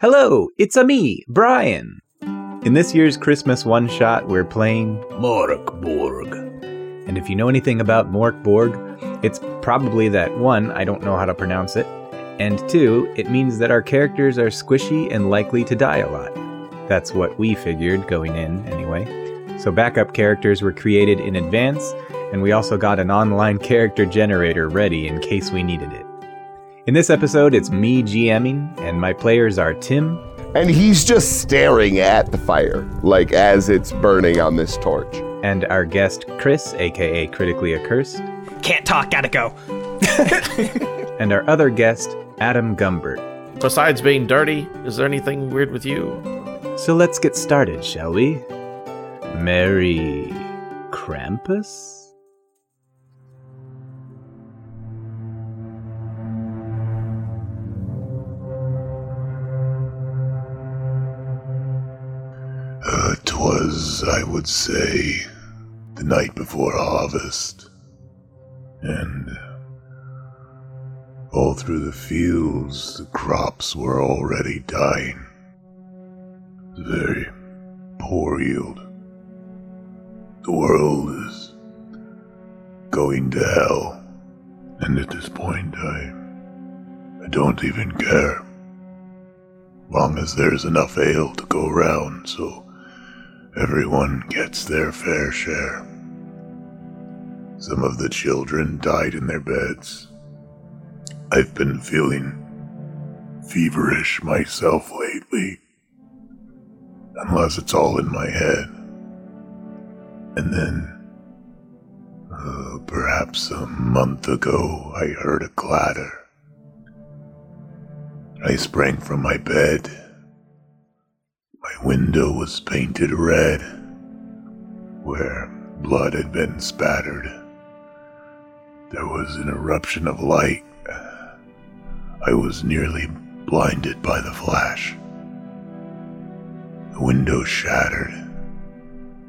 [0.00, 2.00] Hello, it's a me, Brian.
[2.22, 6.32] In this year's Christmas one shot, we're playing Mörk Borg.
[7.06, 8.78] And if you know anything about Mörk Borg,
[9.22, 11.84] it's probably that one, I don't know how to pronounce it,
[12.40, 16.34] and two, it means that our characters are squishy and likely to die a lot.
[16.88, 19.04] That's what we figured going in, anyway.
[19.58, 21.92] So backup characters were created in advance,
[22.32, 26.06] and we also got an online character generator ready in case we needed it.
[26.86, 30.18] In this episode, it's me GMing, and my players are Tim,
[30.54, 35.14] And he's just staring at the fire, like as it's burning on this torch.
[35.42, 38.22] and our guest Chris, aka Critically Accursed,
[38.62, 39.54] Can't talk, gotta go.
[41.20, 43.20] and our other guest, Adam Gumbert.
[43.60, 46.20] Besides being dirty, is there anything weird with you?
[46.76, 48.42] So let's get started, shall we?
[49.36, 50.28] Merry
[50.90, 51.99] Krampus?
[63.80, 65.26] 'Twas, I would say,
[65.94, 67.70] the night before harvest.
[68.82, 69.30] And
[71.32, 75.24] all through the fields, the crops were already dying.
[76.76, 77.26] Very
[77.98, 78.80] poor yield.
[80.42, 81.54] The world is
[82.90, 84.04] going to hell.
[84.80, 86.12] And at this point, I,
[87.24, 88.44] I don't even care.
[89.90, 92.69] Long as there's enough ale to go round, so
[93.56, 95.86] everyone gets their fair share.
[97.58, 100.08] Some of the children died in their beds.
[101.32, 102.36] I've been feeling
[103.48, 105.60] feverish myself lately,
[107.16, 108.68] unless it's all in my head.
[110.36, 111.08] And then,
[112.32, 116.12] uh, perhaps a month ago, I heard a clatter.
[118.44, 120.09] I sprang from my bed.
[121.62, 123.60] My window was painted red,
[125.02, 125.46] where
[125.82, 127.26] blood had been spattered.
[128.90, 130.64] There was an eruption of light.
[132.26, 133.08] I was nearly
[133.44, 134.94] blinded by the flash.
[136.92, 138.14] The window shattered.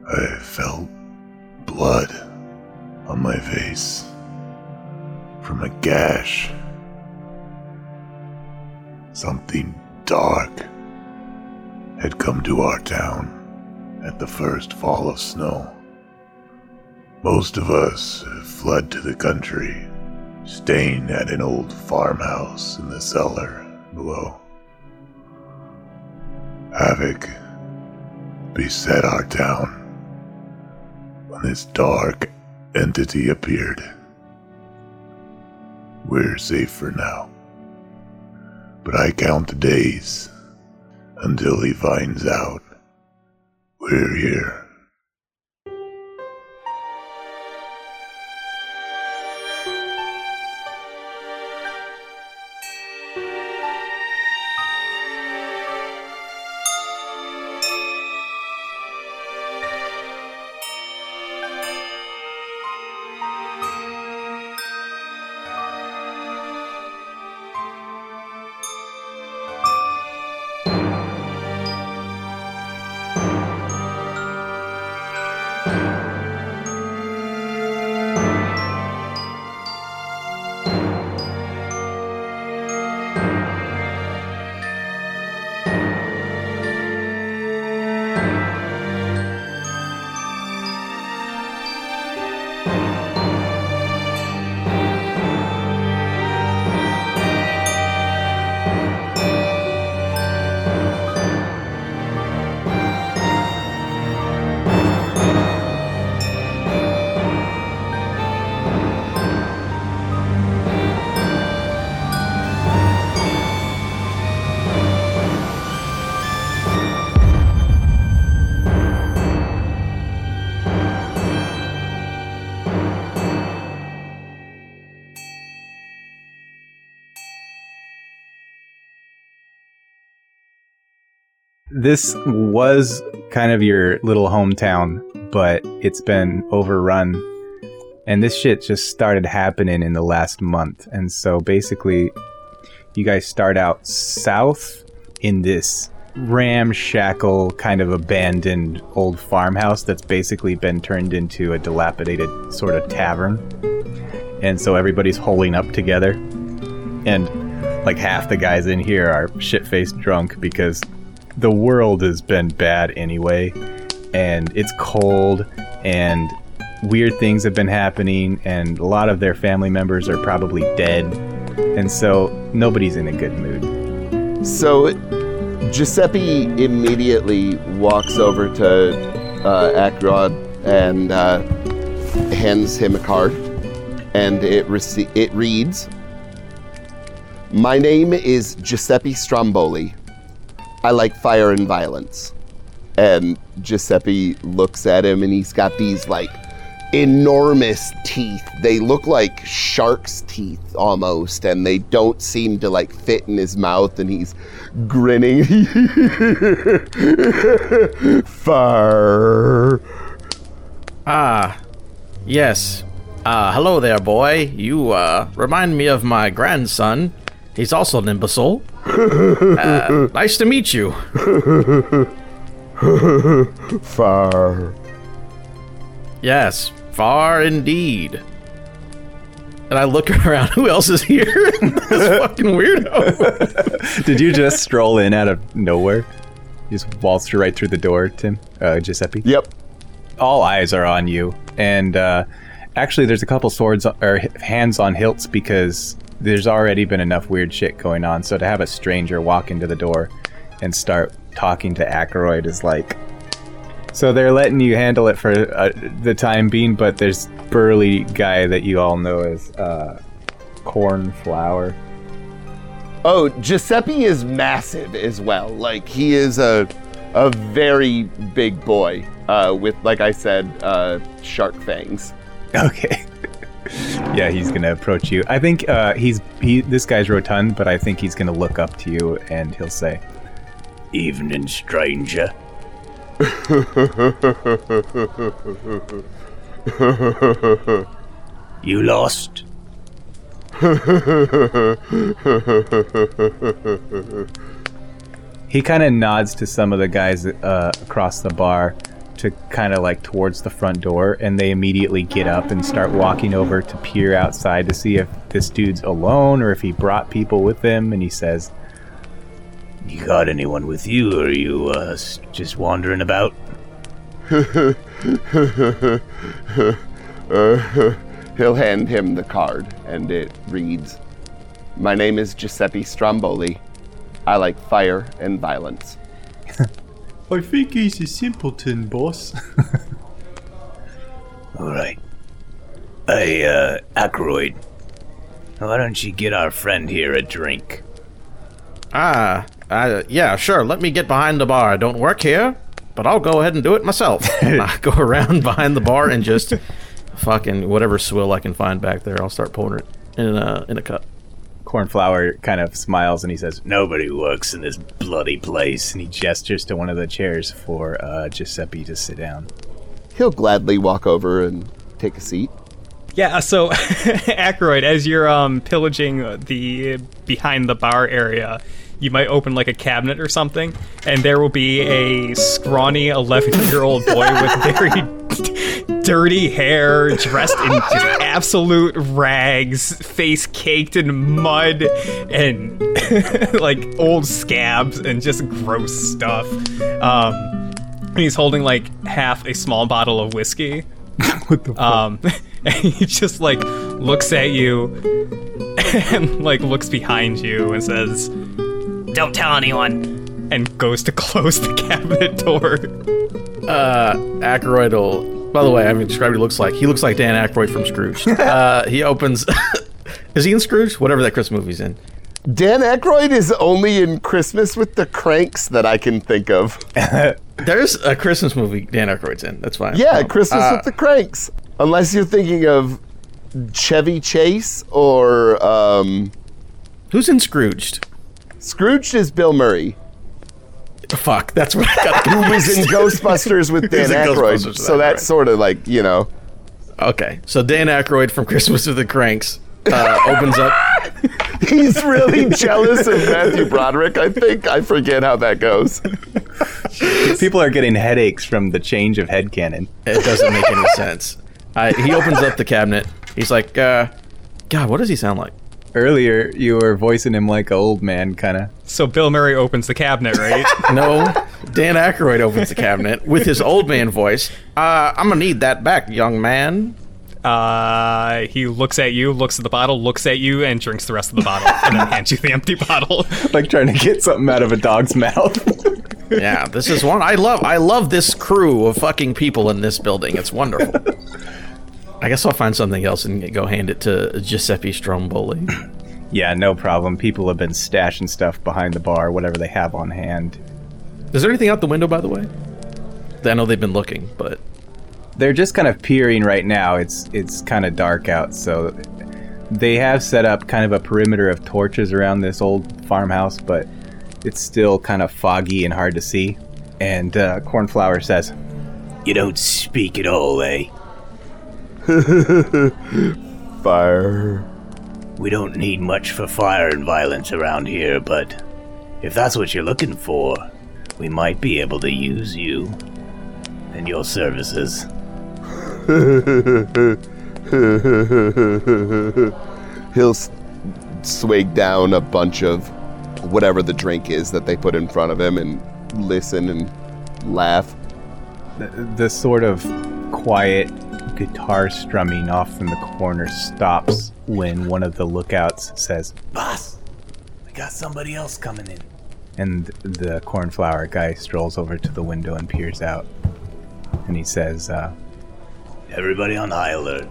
[0.07, 0.89] I felt
[1.65, 2.11] blood
[3.07, 4.05] on my face
[5.41, 6.49] from a gash.
[9.11, 9.75] Something
[10.05, 10.70] dark
[12.01, 15.71] had come to our town at the first fall of snow.
[17.23, 19.87] Most of us fled to the country,
[20.43, 24.41] staying at an old farmhouse in the cellar below.
[26.77, 27.29] Havoc
[28.53, 29.77] beset our town
[31.27, 32.31] when this dark
[32.75, 33.81] entity appeared.
[36.05, 37.29] We're safe for now
[38.83, 40.30] but I count the days
[41.21, 42.63] until he finds out
[43.79, 44.70] we're here.
[131.91, 137.21] This was kind of your little hometown, but it's been overrun.
[138.07, 140.87] And this shit just started happening in the last month.
[140.93, 142.09] And so basically,
[142.95, 144.85] you guys start out south
[145.19, 152.53] in this ramshackle, kind of abandoned old farmhouse that's basically been turned into a dilapidated
[152.53, 153.37] sort of tavern.
[154.41, 156.11] And so everybody's holing up together.
[157.05, 157.25] And
[157.85, 160.81] like half the guys in here are shit faced drunk because
[161.37, 163.51] the world has been bad anyway,
[164.13, 165.45] and it's cold,
[165.83, 166.29] and
[166.83, 171.05] weird things have been happening, and a lot of their family members are probably dead,
[171.57, 174.45] and so nobody's in a good mood.
[174.45, 174.91] So
[175.71, 180.33] Giuseppe immediately walks over to uh, Ackroyd
[180.65, 181.41] and uh,
[182.33, 183.31] hands him a card,
[184.13, 185.87] and it rece- it reads,
[187.51, 189.95] "My name is Giuseppe Stromboli.
[190.83, 192.33] I like fire and violence."
[192.97, 196.29] And Giuseppe looks at him, and he's got these like
[196.93, 198.47] enormous teeth.
[198.61, 203.57] They look like shark's teeth almost, and they don't seem to like fit in his
[203.57, 203.99] mouth.
[203.99, 204.35] And he's
[204.87, 205.43] grinning.
[208.25, 209.81] Fire.
[211.07, 211.59] Ah,
[212.25, 212.83] yes.
[213.25, 214.51] Uh, hello there, boy.
[214.55, 217.13] You, uh, remind me of my grandson.
[217.55, 218.61] He's also an imbecile.
[218.85, 220.91] Uh, nice to meet you.
[223.81, 224.73] far.
[226.21, 228.21] Yes, far indeed.
[229.69, 231.25] And I look around, who else is here?
[231.61, 234.03] this fucking weirdo.
[234.05, 236.05] Did you just stroll in out of nowhere?
[236.69, 239.21] You just waltzed right through the door, Tim, uh, Giuseppe.
[239.25, 239.47] Yep.
[240.19, 242.23] all eyes are on you, and uh,
[242.75, 247.53] actually, there's a couple swords or hands on hilts because there's already been enough weird
[247.53, 248.23] shit going on.
[248.23, 250.09] So to have a stranger walk into the door
[250.61, 252.97] and start talking to Ackroyd is like.
[253.93, 255.71] So they're letting you handle it for uh,
[256.01, 260.01] the time being, but there's burly guy that you all know as uh,
[260.63, 261.75] Cornflower.
[263.03, 265.49] Oh, Giuseppe is massive as well.
[265.49, 266.69] Like he is a
[267.13, 272.13] a very big boy uh, with, like I said, uh, shark fangs.
[272.53, 273.05] Okay.
[274.15, 275.23] Yeah, he's gonna approach you.
[275.27, 276.61] I think uh, he's he.
[276.61, 279.99] This guy's rotund, but I think he's gonna look up to you and he'll say,
[280.93, 282.33] Evening, stranger.
[288.63, 289.43] You lost?
[295.47, 298.75] He kind of nods to some of the guys uh, across the bar
[299.21, 302.89] to kind of like towards the front door, and they immediately get up and start
[302.89, 307.11] walking over to peer outside to see if this dude's alone or if he brought
[307.11, 307.93] people with him.
[307.93, 308.51] And he says,
[309.87, 311.95] You got anyone with you, or are you uh,
[312.31, 313.35] just wandering about?
[318.37, 320.97] He'll hand him the card, and it reads,
[321.77, 323.59] "My name is Giuseppe Stromboli.
[324.25, 325.97] I like fire and violence."
[327.31, 329.33] I think he's a simpleton, boss.
[331.57, 331.97] All right.
[333.07, 334.53] Hey, uh, Ackroyd.
[335.59, 337.83] Why don't you get our friend here a drink?
[338.93, 340.65] Ah, uh, yeah, sure.
[340.65, 341.71] Let me get behind the bar.
[341.71, 342.57] I don't work here,
[342.95, 344.27] but I'll go ahead and do it myself.
[344.41, 346.53] I go around behind the bar and just
[347.15, 349.21] fucking whatever swill I can find back there.
[349.21, 349.85] I'll start pouring it
[350.19, 351.05] in a in a cup.
[351.71, 355.93] Cornflower kind of smiles and he says, Nobody works in this bloody place.
[355.93, 359.47] and he gestures to one of the chairs for uh, Giuseppe to sit down.
[360.15, 361.65] He'll gladly walk over and
[361.97, 362.49] take a seat.
[363.15, 363.71] Yeah, so
[364.27, 368.59] Ackroyd, as you're um, pillaging the behind the bar area,
[368.99, 370.73] you might open like a cabinet or something,
[371.05, 374.89] and there will be a scrawny 11 year old boy with very
[376.03, 381.83] dirty hair, dressed in just absolute rags, face caked in mud
[382.31, 382.81] and
[383.59, 386.45] like old scabs and just gross stuff.
[387.01, 387.33] Um,
[388.01, 390.81] and he's holding like half a small bottle of whiskey.
[391.47, 392.19] what the Um,
[392.65, 394.95] and he just like looks at you
[396.11, 398.29] and like looks behind you and says,
[399.13, 400.20] "Don't tell anyone."
[400.51, 402.73] And goes to close the cabinet door.
[403.67, 405.51] Uh, Aykroyd will.
[405.51, 406.73] By the way, I haven't described what he looks like.
[406.73, 408.25] He looks like Dan Aykroyd from Scrooge.
[408.39, 409.45] Uh, he opens.
[410.35, 410.99] is he in Scrooge?
[410.99, 411.97] Whatever that Christmas movie's in.
[412.53, 416.79] Dan Aykroyd is only in Christmas with the Cranks that I can think of.
[417.57, 419.61] There's a Christmas movie Dan Aykroyd's in.
[419.61, 419.95] That's fine.
[419.95, 421.51] Yeah, Um, Christmas uh, with the Cranks.
[421.79, 422.99] Unless you're thinking of
[423.73, 426.31] Chevy Chase or um,
[427.11, 428.07] Who's in Scrooged?
[428.59, 429.95] Scrooged is Bill Murray,
[431.17, 432.27] Fuck, that's what I got.
[432.27, 434.35] who was in Ghostbusters with Dan in Aykroyd.
[434.35, 436.27] Ghostbusters with So that's sort of like you know.
[436.99, 439.59] Okay, so Dan Aykroyd from Christmas with the Cranks
[439.91, 440.73] uh, opens up.
[441.67, 444.17] He's really jealous of Matthew Broderick.
[444.17, 446.01] I think I forget how that goes.
[447.39, 449.87] People are getting headaches from the change of head headcanon.
[450.05, 451.37] It doesn't make any sense.
[451.75, 453.07] Uh, he opens up the cabinet.
[453.35, 454.07] He's like, uh,
[454.69, 455.53] God, what does he sound like?
[455.93, 458.69] Earlier, you were voicing him like an old man, kind of.
[458.85, 460.65] So Bill Murray opens the cabinet, right?
[460.93, 461.25] No,
[461.73, 464.49] Dan Aykroyd opens the cabinet with his old man voice.
[464.77, 466.95] Uh, I'm gonna need that back, young man.
[467.43, 471.13] uh, he looks at you, looks at the bottle, looks at you, and drinks the
[471.13, 473.25] rest of the bottle, and then hands you the empty bottle.
[473.53, 475.57] Like trying to get something out of a dog's mouth.
[476.31, 477.63] Yeah, this is one I love.
[477.63, 480.37] I love this crew of fucking people in this building.
[480.37, 480.93] It's wonderful.
[482.21, 485.67] I guess I'll find something else and go hand it to Giuseppe Stromboli.
[486.31, 487.17] yeah, no problem.
[487.17, 490.57] People have been stashing stuff behind the bar, whatever they have on hand.
[491.33, 492.47] Is there anything out the window, by the way?
[493.43, 494.59] I know they've been looking, but
[495.37, 496.95] They're just kind of peering right now.
[496.95, 498.91] It's it's kind of dark out, so
[499.71, 503.87] they have set up kind of a perimeter of torches around this old farmhouse, but
[504.45, 506.57] it's still kind of foggy and hard to see.
[506.99, 508.53] And uh, Cornflower says,
[509.25, 510.83] You don't speak at all, eh?
[513.83, 514.63] Fire.
[515.37, 518.63] We don't need much for fire and violence around here, but
[519.21, 520.55] if that's what you're looking for,
[521.17, 522.91] we might be able to use you
[523.93, 525.05] and your services.
[530.13, 530.51] He'll s-
[531.23, 532.87] swig down a bunch of
[533.51, 535.81] whatever the drink is that they put in front of him and
[536.13, 536.91] listen and
[537.51, 537.95] laugh.
[538.77, 539.81] the, the sort of
[540.31, 540.89] quiet
[541.35, 546.97] guitar strumming off in the corner stops when one of the lookouts says, Boss,
[547.65, 548.99] we got somebody else coming in.
[549.57, 553.25] and the cornflower guy strolls over to the window and peers out.
[554.27, 555.13] And he says, uh,
[556.11, 557.27] Everybody on high alert.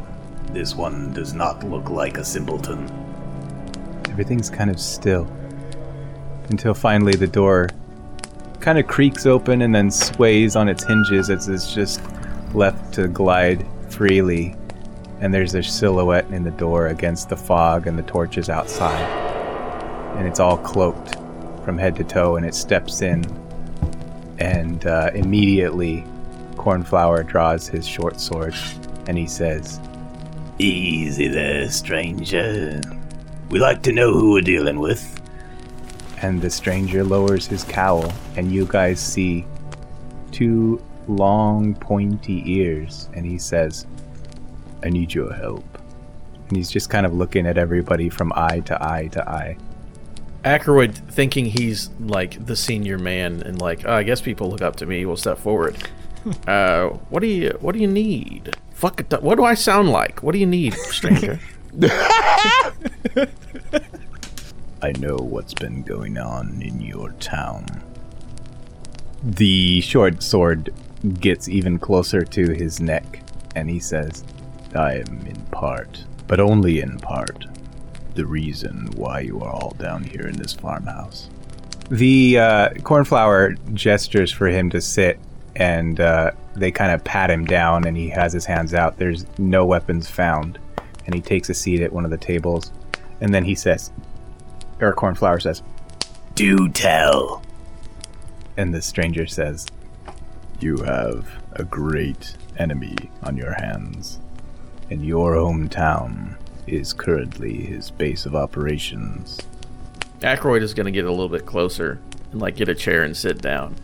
[0.53, 2.89] This one does not look like a simpleton.
[4.11, 5.31] everything's kind of still.
[6.49, 7.69] Until finally the door
[8.59, 12.01] kind of creaks open and then sways on its hinges as it's just
[12.53, 14.55] left to glide freely.
[15.21, 19.05] And there's a silhouette in the door against the fog and the torches outside.
[20.17, 21.17] And it's all cloaked
[21.65, 23.25] from head to toe, and it steps in.
[24.39, 26.05] And uh, immediately,
[26.57, 28.55] Cornflower draws his short sword
[29.07, 29.81] and he says,
[30.59, 32.81] Easy there, stranger.
[33.51, 35.21] We like to know who we're dealing with.
[36.23, 39.47] and the stranger lowers his cowl, and you guys see
[40.33, 43.87] two long, pointy ears, and he says,
[44.83, 45.65] I need your help.
[46.49, 49.57] And he's just kind of looking at everybody from eye to eye to eye.
[50.45, 54.77] Aykroyd, thinking he's like the senior man and like, oh, I guess people look up
[54.77, 55.77] to me, will step forward.
[56.47, 58.57] uh, what do you what do you need?
[58.73, 59.23] Fuck it.
[59.23, 60.23] What do I sound like?
[60.23, 61.39] What do you need, stranger?
[64.83, 67.67] I know what's been going on in your town.
[69.23, 70.73] The short sword
[71.21, 73.23] gets even closer to his neck,
[73.57, 74.25] and he says,
[74.75, 77.47] I am in part, but only in part,
[78.15, 81.31] the reason why you are all down here in this farmhouse.
[81.91, 85.19] The uh, cornflower gestures for him to sit,
[85.57, 88.99] and uh, they kind of pat him down, and he has his hands out.
[88.99, 90.59] There's no weapons found,
[91.07, 92.71] and he takes a seat at one of the tables,
[93.21, 93.91] and then he says,
[94.81, 95.63] or cornflower says,
[96.35, 97.43] Do tell.
[98.57, 99.67] and the stranger says,
[100.61, 104.19] You have a great enemy on your hands,
[104.91, 106.37] and your hometown
[106.67, 109.39] is currently his base of operations.
[110.21, 111.99] Aykroyd is gonna get a little bit closer
[112.31, 113.75] and like get a chair and sit down.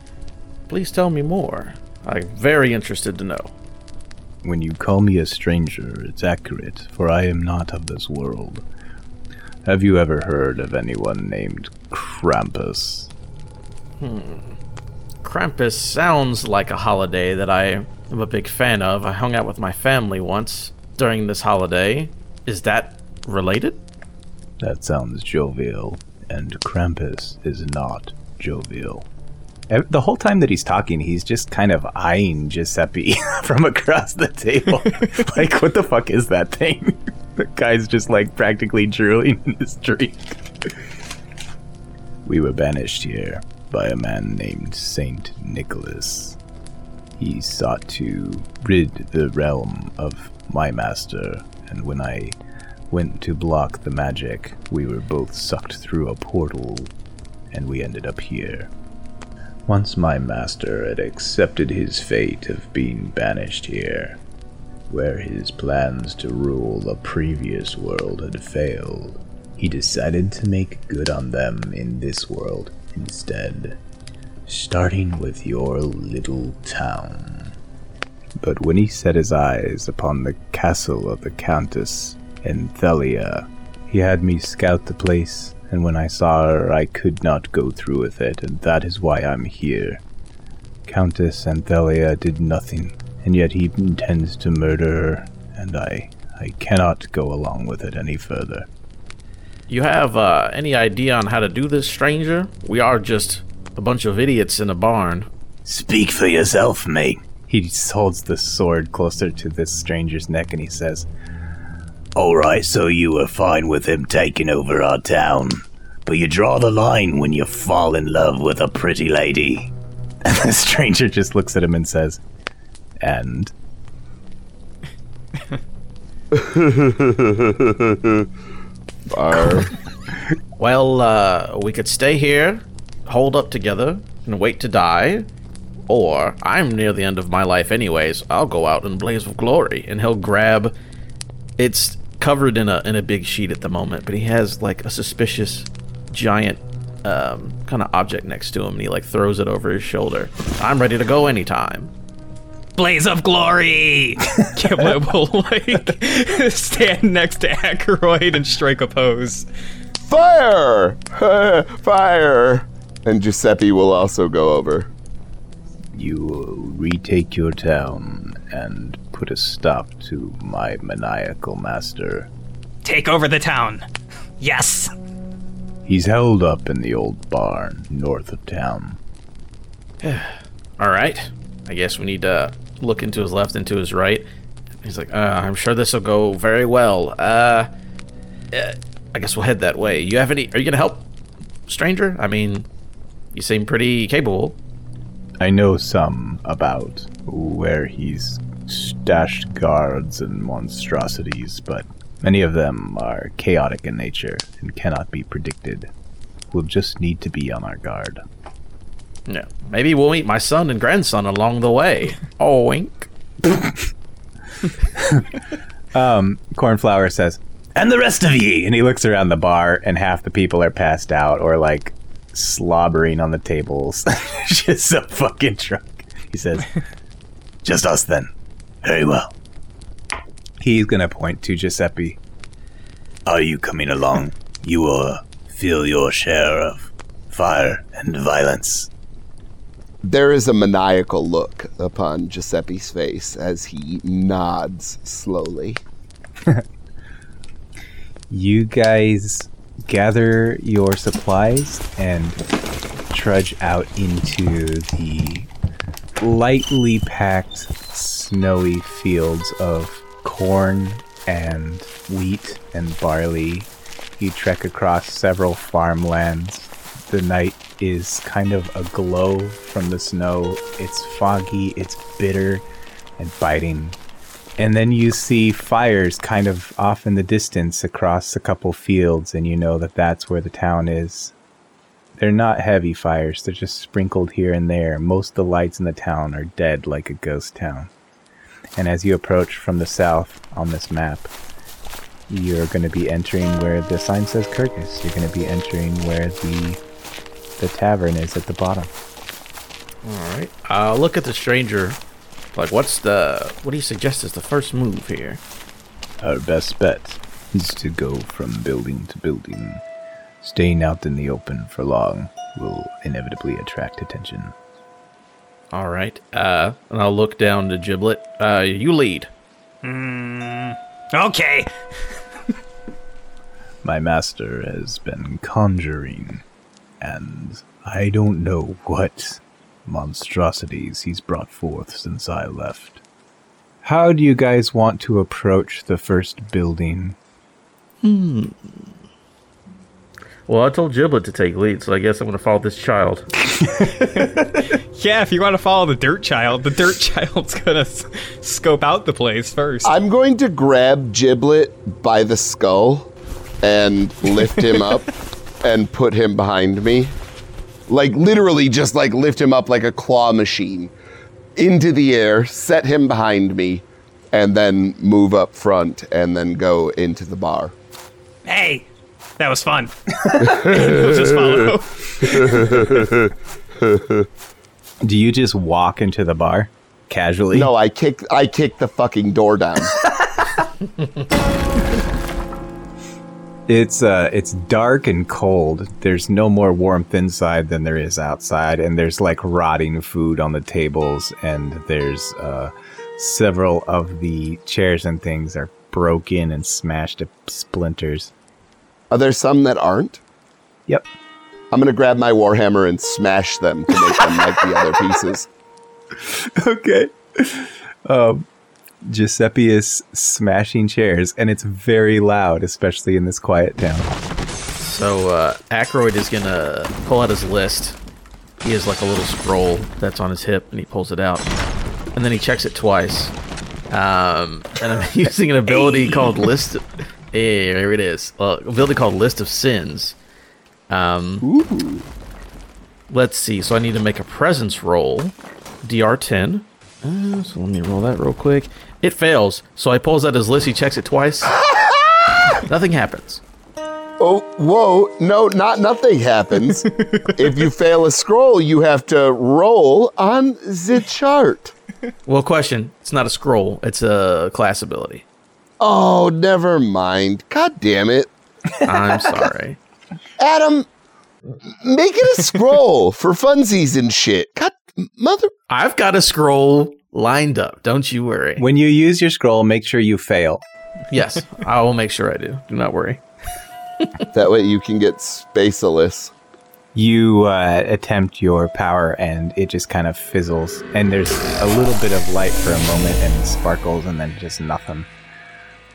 [0.69, 1.73] Please tell me more.
[2.05, 3.51] I'm very interested to know.
[4.43, 8.63] When you call me a stranger, it's accurate, for I am not of this world.
[9.65, 13.11] Have you ever heard of anyone named Krampus?
[13.99, 14.56] Hmm.
[15.37, 19.05] Krampus sounds like a holiday that I am a big fan of.
[19.05, 22.09] I hung out with my family once during this holiday.
[22.47, 23.79] Is that related?
[24.61, 25.99] That sounds jovial,
[26.31, 29.05] and Krampus is not jovial.
[29.69, 34.29] The whole time that he's talking, he's just kind of eyeing Giuseppe from across the
[34.29, 34.81] table.
[35.37, 36.97] like, what the fuck is that thing?
[37.37, 40.15] the guy's just like practically drooling in his drink.
[42.27, 46.37] We were banished here by a man named Saint Nicholas.
[47.19, 48.31] He sought to
[48.65, 52.31] rid the realm of my master, and when I
[52.91, 56.77] went to block the magic, we were both sucked through a portal,
[57.53, 58.69] and we ended up here.
[59.67, 64.17] Once my master had accepted his fate of being banished here,
[64.91, 69.19] where his plans to rule the previous world had failed,
[69.57, 73.79] he decided to make good on them in this world instead,
[74.47, 77.53] starting with your little town.
[78.41, 83.49] But when he set his eyes upon the castle of the Countess Enthelia,
[83.89, 87.71] he had me scout the place, and when I saw her, I could not go
[87.71, 89.99] through with it, and that is why I'm here.
[90.87, 92.93] Countess Anthelia did nothing,
[93.25, 95.27] and yet he intends to murder her,
[95.57, 98.67] and I I cannot go along with it any further.
[99.69, 102.49] You have uh, any idea on how to do this, stranger?
[102.69, 103.43] We are just
[103.77, 105.27] a bunch of idiots in a barn.
[105.65, 107.19] Speak for yourself, mate.
[107.49, 111.07] He holds the sword closer to this stranger's neck and he says,
[112.15, 115.51] Alright, so you were fine with him taking over our town.
[116.05, 119.73] But you draw the line when you fall in love with a pretty lady.
[120.25, 122.19] And the stranger just looks at him and says,
[123.01, 123.53] And?
[129.09, 129.65] Bar.
[130.59, 132.63] Well, uh, we could stay here,
[133.09, 135.25] hold up together, and wait to die.
[135.87, 138.25] Or, I'm near the end of my life anyways.
[138.31, 139.85] I'll go out and blaze of glory.
[139.87, 140.75] And he'll grab.
[141.59, 144.85] It's covered in a in a big sheet at the moment, but he has like
[144.85, 145.63] a suspicious
[146.11, 146.59] giant
[147.05, 150.29] um, kind of object next to him, and he like throws it over his shoulder.
[150.61, 151.91] I'm ready to go anytime.
[152.77, 154.17] Blaze of glory!
[154.57, 159.47] Gimlet will like stand next to Ackroyd and strike a pose.
[160.09, 160.97] Fire!
[161.83, 162.69] Fire!
[163.07, 164.91] And Giuseppe will also go over.
[165.97, 172.29] You will retake your town and put a stop to my maniacal master.
[172.85, 173.85] Take over the town.
[174.39, 174.91] Yes.
[175.87, 178.99] He's held up in the old barn north of town.
[180.05, 181.31] All right.
[181.69, 182.53] I guess we need to
[182.83, 184.25] look into his left and to his right.
[184.85, 187.15] He's like, uh, I'm sure this will go very well.
[187.19, 187.69] Uh,
[188.53, 188.75] uh,
[189.15, 190.01] I guess we'll head that way.
[190.01, 190.53] You have any?
[190.53, 191.01] Are you gonna help,
[191.67, 192.17] stranger?
[192.19, 192.65] I mean,
[193.35, 194.55] you seem pretty capable.
[195.41, 201.85] I know some about where he's stashed guards and monstrosities, but
[202.23, 205.91] many of them are chaotic in nature and cannot be predicted.
[206.53, 208.21] We'll just need to be on our guard.
[209.27, 209.47] Yeah.
[209.71, 212.17] Maybe we'll meet my son and grandson along the way.
[212.41, 213.09] Oh, wink.
[215.95, 217.39] Um, Cornflower says,
[217.75, 218.67] and the rest of ye!
[218.67, 221.95] And he looks around the bar, and half the people are passed out or like
[222.35, 224.05] slobbering on the tables.
[224.47, 225.85] just so fucking drunk.
[226.33, 226.63] He says,
[227.63, 228.29] Just us then.
[228.85, 229.33] Very well.
[230.61, 232.19] he's gonna point to Giuseppe.
[233.27, 234.33] Are you coming along?
[234.67, 236.93] You will feel your share of
[237.31, 238.91] fire and violence.
[240.09, 245.75] There is a maniacal look upon Giuseppe's face as he nods slowly.
[248.31, 249.49] You guys
[249.87, 252.25] gather your supplies and
[253.15, 254.67] trudge out into
[254.97, 255.43] the
[256.23, 259.89] lightly packed, snowy fields of
[260.25, 260.89] corn
[261.29, 263.63] and wheat and barley.
[264.19, 266.67] You trek across several farmlands.
[267.11, 270.57] The night is kind of a glow from the snow.
[270.79, 272.61] It's foggy, it's bitter
[273.19, 273.91] and biting.
[274.59, 279.35] And then you see fires kind of off in the distance across a couple fields,
[279.35, 281.35] and you know that that's where the town is.
[282.17, 284.99] They're not heavy fires, they're just sprinkled here and there.
[284.99, 287.91] Most of the lights in the town are dead like a ghost town.
[288.79, 291.19] And as you approach from the south on this map,
[292.31, 295.05] you're going to be entering where the sign says Kirkus.
[295.05, 296.86] You're going to be entering where the
[297.59, 298.85] the tavern is at the bottom.
[300.07, 300.51] All right.
[300.67, 301.93] I'll look at the stranger.
[302.57, 303.53] Like, what's the?
[303.63, 305.39] What do you suggest is the first move here?
[306.23, 307.19] Our best bet
[307.55, 309.75] is to go from building to building.
[310.43, 314.55] Staying out in the open for long will inevitably attract attention.
[315.73, 316.21] All right.
[316.33, 318.25] Uh, and I'll look down to Giblet.
[318.41, 319.29] Uh, you lead.
[321.13, 321.67] Okay.
[323.85, 326.43] My master has been conjuring,
[327.07, 329.39] and I don't know what
[329.87, 333.01] monstrosities he's brought forth since I left.
[333.83, 337.15] How do you guys want to approach the first building?
[338.01, 338.47] Hmm.
[340.49, 343.25] Well, I told Giblet to take lead, so I guess I'm gonna follow this child.
[345.01, 348.07] Yeah, if you want to follow the dirt child, the dirt child's gonna s-
[348.41, 349.87] scope out the place first.
[349.87, 353.13] I'm going to grab Giblet by the skull
[353.63, 355.03] and lift him up
[355.65, 357.09] and put him behind me.
[357.89, 360.91] Like literally just like lift him up like a claw machine
[361.57, 363.83] into the air, set him behind me,
[364.33, 367.71] and then move up front and then go into the bar.
[368.45, 368.85] hey,
[369.39, 369.87] that was fun.
[370.65, 371.79] He'll just follow.
[375.07, 376.71] Do you just walk into the bar
[377.11, 377.59] casually?
[377.59, 379.77] No, I kick I kick the fucking door down.
[383.69, 385.89] It's uh it's dark and cold.
[386.01, 390.53] There's no more warmth inside than there is outside and there's like rotting food on
[390.53, 392.71] the tables and there's uh
[393.19, 398.33] several of the chairs and things are broken and smashed to splinters.
[399.11, 400.21] Are there some that aren't?
[400.87, 401.05] Yep.
[401.73, 405.49] I'm gonna grab my warhammer and smash them to make them like the other pieces.
[406.69, 407.09] okay.
[408.09, 408.47] Um,
[409.11, 413.99] Giuseppe is smashing chairs, and it's very loud, especially in this quiet town.
[414.49, 417.99] So uh, Ackroyd is gonna pull out his list.
[418.63, 421.41] He has like a little scroll that's on his hip, and he pulls it out,
[422.17, 423.29] and then he checks it twice.
[423.93, 426.77] Um, and I'm using an ability called List.
[427.31, 428.33] Hey, there it is.
[428.39, 430.15] Uh, ability called List of Sins.
[430.91, 432.03] Um,
[433.11, 433.63] Let's see.
[433.63, 435.21] So I need to make a presence roll.
[435.87, 436.63] DR10.
[437.05, 438.67] Uh, so let me roll that real quick.
[439.03, 439.63] It fails.
[439.75, 440.67] So I pulls out his list.
[440.67, 441.43] He checks it twice.
[442.71, 443.41] Nothing happens.
[444.19, 445.15] Oh, whoa!
[445.21, 446.85] No, not nothing happens.
[446.87, 451.75] if you fail a scroll, you have to roll on the chart.
[452.25, 452.93] Well, question.
[453.03, 453.79] It's not a scroll.
[453.83, 455.25] It's a class ability.
[455.81, 457.45] Oh, never mind.
[457.51, 458.27] God damn it,
[458.81, 459.77] I'm sorry.
[460.41, 460.87] Adam!
[461.85, 464.53] Make it a scroll for funsies and shit.
[464.55, 464.73] God,
[465.19, 465.49] mother.
[465.69, 467.83] I've got a scroll lined up.
[467.83, 468.57] Don't you worry.
[468.59, 470.61] When you use your scroll, make sure you fail.
[471.11, 472.59] Yes, I will make sure I do.
[472.69, 473.21] Do not worry.
[474.35, 476.31] That way you can get spaceless.
[476.93, 480.83] You uh, attempt your power, and it just kind of fizzles.
[480.93, 481.31] And there's
[481.63, 485.07] a little bit of light for a moment, and sparkles, and then just nothing.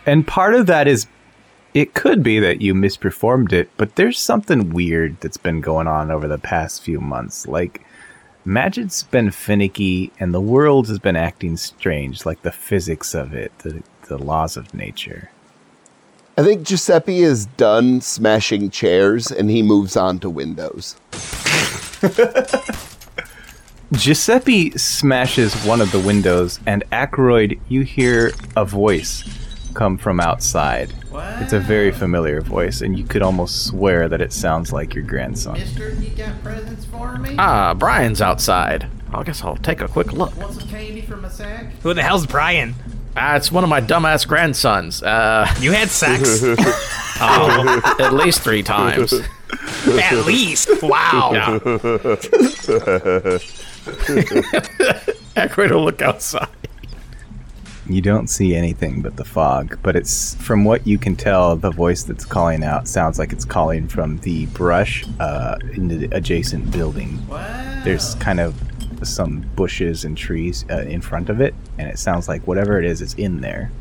[0.08, 1.06] And part of that is,
[1.76, 6.10] it could be that you misperformed it, but there's something weird that's been going on
[6.10, 7.48] over the past few months.
[7.48, 7.86] Like,
[8.46, 13.58] magic's been finicky, and the world has been acting strange, like the physics of it,
[13.60, 15.30] the, the laws of nature.
[16.38, 20.96] I think Giuseppe is done smashing chairs and he moves on to windows.
[23.92, 29.41] Giuseppe smashes one of the windows, and Ackroyd, you hear a voice
[29.74, 30.94] come from outside.
[31.14, 35.04] It's a very familiar voice, and you could almost swear that it sounds like your
[35.04, 35.54] grandson.
[35.54, 37.36] Mister, you got presents for me?
[37.38, 38.88] Ah, Brian's outside.
[39.14, 40.36] I guess I'll take a quick look.
[40.38, 41.74] Want some candy from my sack?
[41.84, 42.76] Who the hell's Brian?
[43.18, 45.04] Ah, it's one of my dumbass grandsons.
[45.04, 46.42] Uh, You had sex?
[47.22, 49.14] oh, at least three times.
[49.86, 50.70] At least.
[50.82, 51.32] Wow.
[51.34, 51.60] Yeah.
[55.36, 56.48] Ackroyd will look outside.
[57.92, 61.72] You don't see anything but the fog, but it's from what you can tell, the
[61.72, 66.72] voice that's calling out sounds like it's calling from the brush uh, in the adjacent
[66.72, 67.20] building.
[67.84, 68.56] There's kind of
[69.04, 72.86] some bushes and trees uh, in front of it, and it sounds like whatever it
[72.86, 73.72] is it's in there.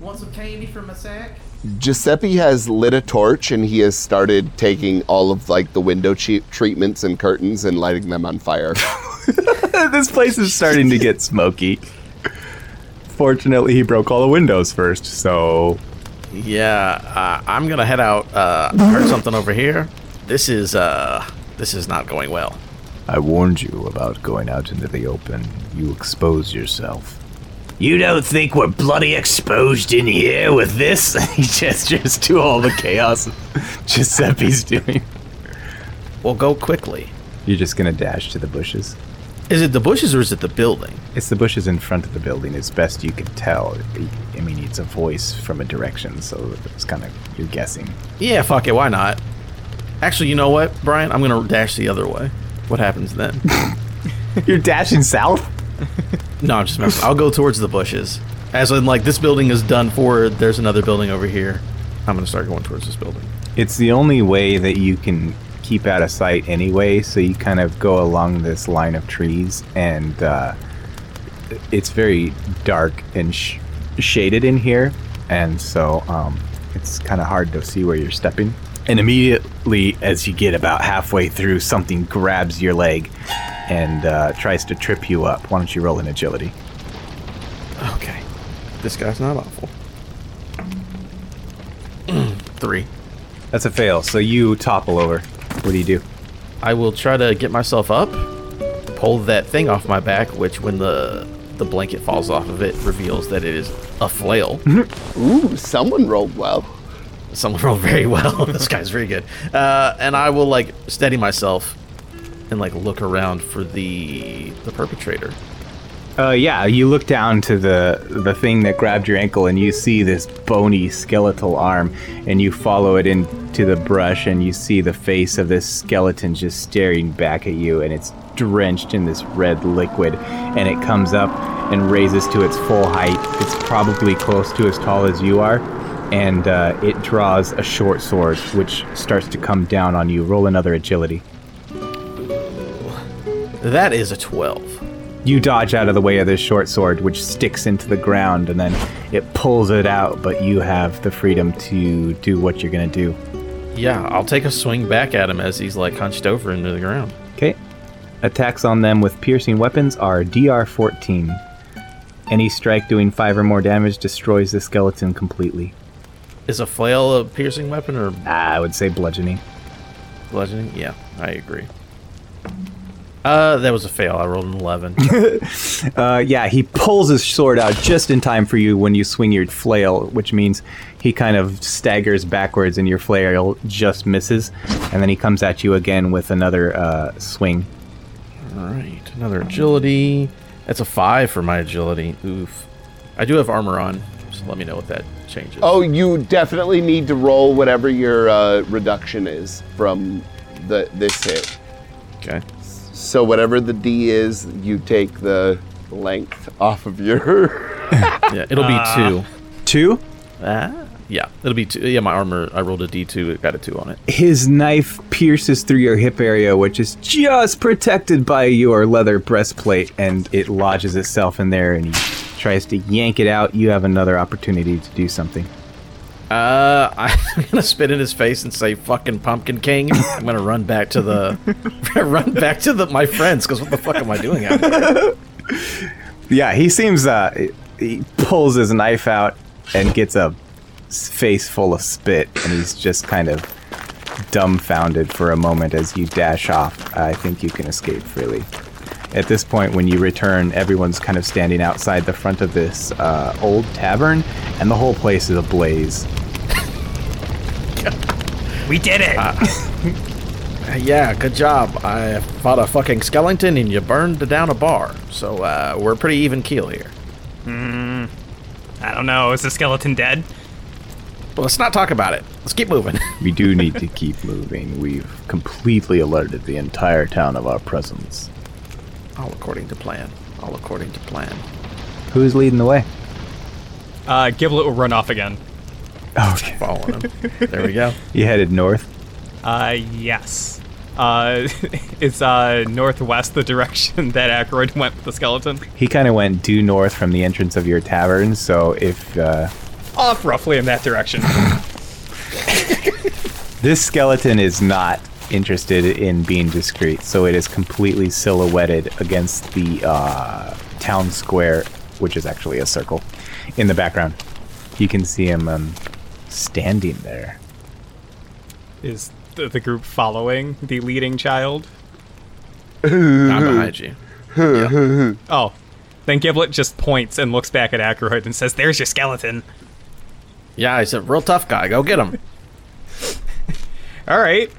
[0.00, 1.38] Want some candy from my sack?
[1.78, 6.14] Giuseppe has lit a torch and he has started taking all of like the window
[6.14, 8.74] che- treatments and curtains and lighting them on fire.
[9.90, 11.80] this place is starting to get smoky.
[13.16, 15.78] Fortunately, he broke all the windows first, so
[16.32, 18.32] Yeah, uh, I'm gonna head out.
[18.34, 19.88] Uh, I heard something over here.
[20.26, 21.24] This is uh,
[21.56, 22.58] this is not going well.
[23.08, 25.46] I warned you about going out into the open.
[25.74, 27.18] You expose yourself.
[27.78, 31.14] You don't think we're bloody exposed in here with this?
[31.34, 33.28] he gestures to all the chaos
[33.86, 35.02] Giuseppe's doing.
[36.22, 37.08] Well, go quickly.
[37.46, 38.96] you're just gonna dash to the bushes.
[39.48, 40.98] Is it the bushes or is it the building?
[41.14, 43.78] It's the bushes in front of the building, as best you can tell.
[44.34, 47.88] I mean, it's a voice from a direction, so it's kind of you're guessing.
[48.18, 48.72] Yeah, fuck it.
[48.72, 49.20] Why not?
[50.02, 51.12] Actually, you know what, Brian?
[51.12, 52.30] I'm gonna dash the other way.
[52.68, 53.40] What happens then?
[54.46, 55.40] You're dashing south.
[56.42, 57.04] no, I'm just messing.
[57.04, 58.20] I'll go towards the bushes.
[58.52, 60.28] As in, like this building is done for.
[60.28, 61.60] There's another building over here.
[62.06, 63.22] I'm gonna start going towards this building.
[63.56, 65.34] It's the only way that you can
[65.66, 67.02] keep out of sight anyway.
[67.02, 70.54] So you kind of go along this line of trees, and uh,
[71.72, 72.32] it's very
[72.64, 73.58] dark and sh-
[73.98, 74.92] shaded in here,
[75.28, 76.38] and so um,
[76.74, 78.54] it's kind of hard to see where you're stepping.
[78.86, 83.10] And immediately, as you get about halfway through, something grabs your leg
[83.68, 85.50] and uh, tries to trip you up.
[85.50, 86.52] Why don't you roll an agility?
[87.94, 88.22] Okay.
[88.82, 89.68] This guy's not awful.
[92.60, 92.86] Three.
[93.50, 94.02] That's a fail.
[94.02, 95.20] So you topple over.
[95.66, 96.00] What do you do?
[96.62, 98.08] I will try to get myself up,
[98.94, 101.26] pull that thing off my back, which when the
[101.56, 103.68] the blanket falls off of it reveals that it is
[104.00, 104.60] a flail.
[105.18, 106.64] Ooh, someone rolled well.
[107.32, 108.46] Someone rolled very well.
[108.46, 109.24] this guy's very good.
[109.52, 111.76] Uh, and I will like steady myself
[112.52, 115.34] and like look around for the the perpetrator.
[116.18, 119.70] Uh, yeah, you look down to the the thing that grabbed your ankle, and you
[119.70, 121.94] see this bony skeletal arm,
[122.26, 126.34] and you follow it into the brush, and you see the face of this skeleton
[126.34, 131.12] just staring back at you, and it's drenched in this red liquid, and it comes
[131.12, 131.28] up
[131.70, 133.18] and raises to its full height.
[133.42, 135.58] It's probably close to as tall as you are,
[136.14, 140.24] and uh, it draws a short sword, which starts to come down on you.
[140.24, 141.20] Roll another agility.
[143.60, 144.95] That is a 12.
[145.26, 148.48] You dodge out of the way of this short sword, which sticks into the ground,
[148.48, 148.72] and then
[149.12, 153.12] it pulls it out, but you have the freedom to do what you're going to
[153.12, 153.74] do.
[153.74, 156.78] Yeah, I'll take a swing back at him as he's like hunched over into the
[156.78, 157.12] ground.
[157.34, 157.56] Okay.
[158.22, 161.34] Attacks on them with piercing weapons are DR 14.
[162.30, 165.74] Any strike doing 5 or more damage destroys the skeleton completely.
[166.46, 169.40] Is a flail a piercing weapon or I would say bludgeoning.
[170.30, 170.72] bludgeoning?
[170.76, 171.66] Yeah, I agree.
[173.26, 174.14] Uh, that was a fail.
[174.14, 174.96] I rolled an 11.
[175.96, 179.30] Uh, yeah, he pulls his sword out just in time for you when you swing
[179.30, 180.62] your flail, which means
[181.00, 184.50] he kind of staggers backwards and your flail just misses,
[184.92, 187.66] and then he comes at you again with another uh, swing.
[188.56, 190.28] All right, another agility.
[190.66, 192.16] That's a 5 for my agility.
[192.24, 192.66] Oof.
[193.18, 195.58] I do have armor on, so let me know what that changes.
[195.62, 200.22] Oh, you definitely need to roll whatever your uh, reduction is from
[200.68, 201.58] the this hit.
[202.16, 202.40] okay.
[203.06, 205.58] So whatever the D is, you take the
[205.90, 207.64] length off of your.
[208.34, 209.24] Yeah, it'll be 2.
[209.64, 210.00] Two?
[210.42, 211.88] Ah, yeah, it'll be 2.
[211.88, 213.98] Yeah, my armor, I rolled a d2, it got a 2 on it.
[214.08, 219.92] His knife pierces through your hip area, which is just protected by your leather breastplate,
[219.96, 221.92] and it lodges itself in there, and he
[222.40, 223.54] tries to yank it out.
[223.54, 225.46] You have another opportunity to do something.
[226.30, 230.64] Uh, I'm gonna spit in his face and say "fucking Pumpkin King." I'm gonna run
[230.64, 231.38] back to the,
[231.96, 235.16] run back to the my friends because what the fuck am I doing out here?
[236.28, 239.36] Yeah, he seems, uh, he pulls his knife out
[239.74, 240.34] and gets a
[240.90, 243.44] face full of spit, and he's just kind of
[244.32, 246.96] dumbfounded for a moment as you dash off.
[246.96, 248.42] I think you can escape freely.
[249.16, 252.92] At this point, when you return, everyone's kind of standing outside the front of this
[252.92, 254.22] uh, old tavern,
[254.60, 256.06] and the whole place is ablaze.
[258.68, 259.16] We did it!
[260.74, 261.84] Yeah, good job.
[261.84, 264.94] I fought a fucking skeleton and you burned down a bar.
[265.10, 266.90] So uh, we're pretty even keel here.
[267.46, 269.32] I don't know.
[269.32, 270.24] Is the skeleton dead?
[271.34, 272.24] But let's not talk about it.
[272.40, 272.98] Let's keep moving.
[273.22, 274.80] We do need to keep moving.
[274.80, 278.30] We've completely alerted the entire town of our presence.
[279.18, 280.10] All according to plan.
[280.42, 281.34] All according to plan.
[282.12, 282.84] Who's leading the way?
[284.06, 285.36] Uh, Giblet will run off again.
[286.18, 286.56] Okay.
[286.58, 287.10] Following him.
[287.40, 287.92] there we go.
[288.12, 288.86] You headed north.
[289.44, 290.60] Uh, yes.
[290.96, 291.46] Uh,
[292.00, 295.58] it's uh northwest the direction that Ackroyd went with the skeleton.
[295.74, 299.48] He kind of went due north from the entrance of your tavern, so if uh,
[299.96, 301.20] Off roughly in that direction.
[303.62, 305.00] This skeleton is not
[305.30, 311.64] interested in being discreet, so it is completely silhouetted against the uh, town square,
[311.98, 313.02] which is actually a circle,
[313.56, 314.14] in the background.
[314.78, 315.72] You can see him um,
[316.28, 317.38] standing there.
[318.82, 321.66] Is the, the group following the leading child?
[322.84, 323.96] I'm behind you.
[325.28, 325.52] Oh.
[326.04, 329.42] Then Giblet just points and looks back at Ackroyd and says, There's your skeleton.
[330.54, 331.68] Yeah, he's a real tough guy.
[331.68, 332.18] Go get him.
[334.08, 334.50] All right.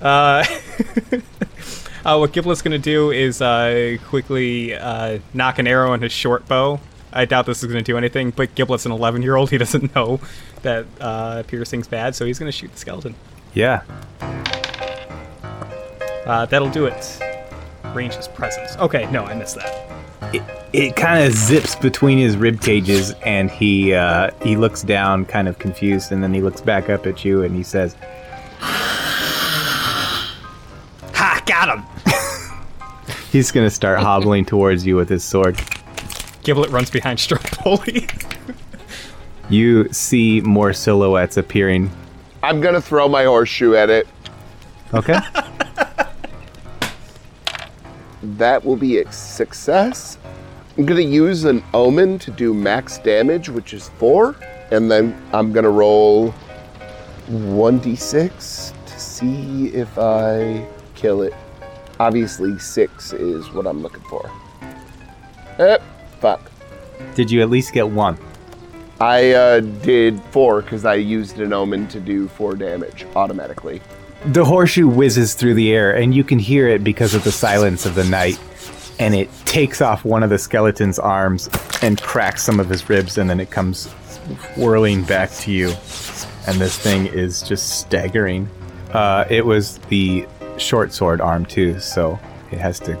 [0.00, 0.44] Uh,
[2.04, 6.12] uh, what Giblet's going to do is uh, quickly uh, knock an arrow in his
[6.12, 6.80] short bow.
[7.12, 9.50] I doubt this is going to do anything, but Giblet's an 11 year old.
[9.56, 10.20] He doesn't know
[10.62, 13.14] that uh, piercing's bad, so he's going to shoot the skeleton.
[13.54, 13.82] Yeah.
[16.26, 17.22] Uh, that'll do it.
[17.94, 18.76] Range his presence.
[18.76, 19.86] Okay, no, I missed that.
[20.34, 25.24] It, it kind of zips between his rib cages, and he uh, he looks down,
[25.24, 27.96] kind of confused, and then he looks back up at you, and he says!
[31.46, 31.84] Got him!
[33.32, 35.58] he's gonna start hobbling towards you with his sword.
[36.42, 38.08] Giblet runs behind Stromboli.
[39.48, 41.90] You see more silhouettes appearing.
[42.42, 44.06] I'm gonna throw my horseshoe at it.
[44.92, 45.18] Okay.
[48.22, 50.18] That will be a success.
[50.76, 54.36] I'm gonna use an omen to do max damage, which is four,
[54.70, 56.34] and then I'm gonna roll
[57.30, 61.34] 1d6 to see if I kill it.
[62.00, 64.30] Obviously, six is what I'm looking for.
[65.58, 65.78] Eh,
[66.20, 66.50] fuck.
[67.14, 68.18] Did you at least get one?
[69.00, 73.80] I uh, did four because I used an omen to do four damage automatically.
[74.26, 77.86] The horseshoe whizzes through the air, and you can hear it because of the silence
[77.86, 78.38] of the night.
[78.98, 81.50] and it takes off one of the skeleton's arms
[81.82, 83.86] and cracks some of his ribs, and then it comes
[84.56, 85.68] whirling back to you.
[86.46, 88.48] And this thing is just staggering.
[88.92, 90.26] Uh, it was the
[90.58, 92.18] short sword arm too, so
[92.50, 92.96] it has to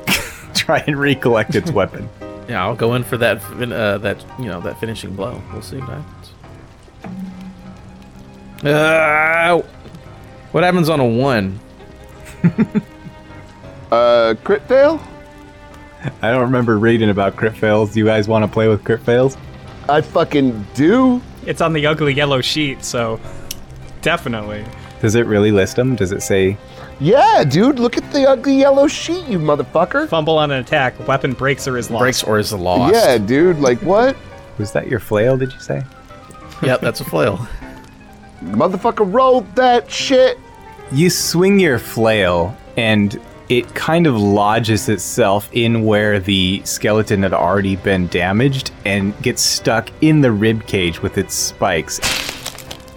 [0.54, 2.08] try and recollect its weapon.
[2.48, 3.42] Yeah, I'll go in for that.
[3.44, 5.42] Uh, that you know that finishing blow.
[5.52, 6.32] We'll see what happens.
[8.64, 9.62] Uh,
[10.52, 11.60] what happens on a one?
[13.90, 15.00] Uh, crit fail?
[16.20, 17.92] I don't remember reading about crit fails.
[17.92, 19.36] Do you guys want to play with crit fails?
[19.88, 21.22] I fucking do.
[21.46, 23.20] It's on the ugly yellow sheet, so
[24.02, 24.64] definitely.
[25.00, 25.94] Does it really list them?
[25.94, 26.58] Does it say
[26.98, 30.08] Yeah, dude, look at the ugly yellow sheet, you motherfucker.
[30.08, 32.00] Fumble on an attack, weapon breaks or is lost.
[32.00, 32.94] Breaks or is lost?
[32.94, 34.16] Yeah, dude, like what?
[34.58, 35.36] was that your flail?
[35.36, 35.82] Did you say?
[36.62, 37.36] Yep, that's a flail.
[38.42, 40.38] Motherfucker rolled that shit.
[40.92, 47.32] You swing your flail, and it kind of lodges itself in where the skeleton had
[47.32, 52.00] already been damaged and gets stuck in the rib cage with its spikes.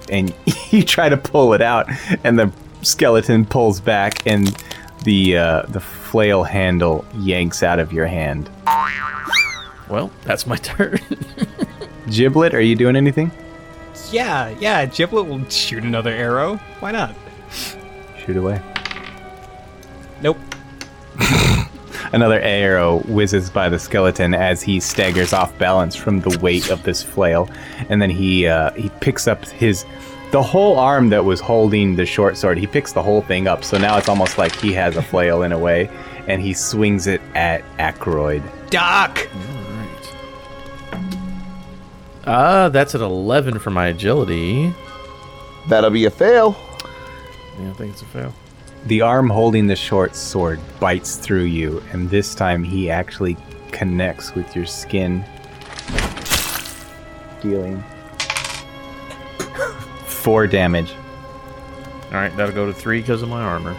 [0.09, 0.33] And
[0.69, 1.87] you try to pull it out,
[2.23, 4.55] and the skeleton pulls back, and
[5.03, 8.49] the uh, the flail handle yanks out of your hand.
[9.89, 10.99] Well, that's my turn.
[12.09, 13.31] Giblet, are you doing anything?
[14.11, 16.55] Yeah, yeah, Giblet will shoot another arrow.
[16.79, 17.15] Why not?
[18.25, 18.61] Shoot away.
[20.21, 20.37] Nope.
[22.11, 26.81] Another arrow whizzes by the skeleton as he staggers off balance from the weight of
[26.83, 27.47] this flail,
[27.89, 29.85] and then he uh, he picks up his
[30.31, 32.57] the whole arm that was holding the short sword.
[32.57, 35.41] He picks the whole thing up, so now it's almost like he has a flail
[35.41, 35.89] in a way,
[36.27, 38.43] and he swings it at Ackroyd.
[38.69, 39.27] Doc!
[42.25, 44.71] Uh, that's an 11 for my agility.
[45.67, 46.55] That'll be a fail.
[47.59, 48.33] Yeah, I think it's a fail.
[48.85, 53.35] The arm holding the short sword bites through you, and this time he actually
[53.71, 55.25] connects with your skin,
[57.41, 57.83] dealing
[60.19, 60.93] four damage.
[62.07, 63.75] All right, that'll go to three because of my armor.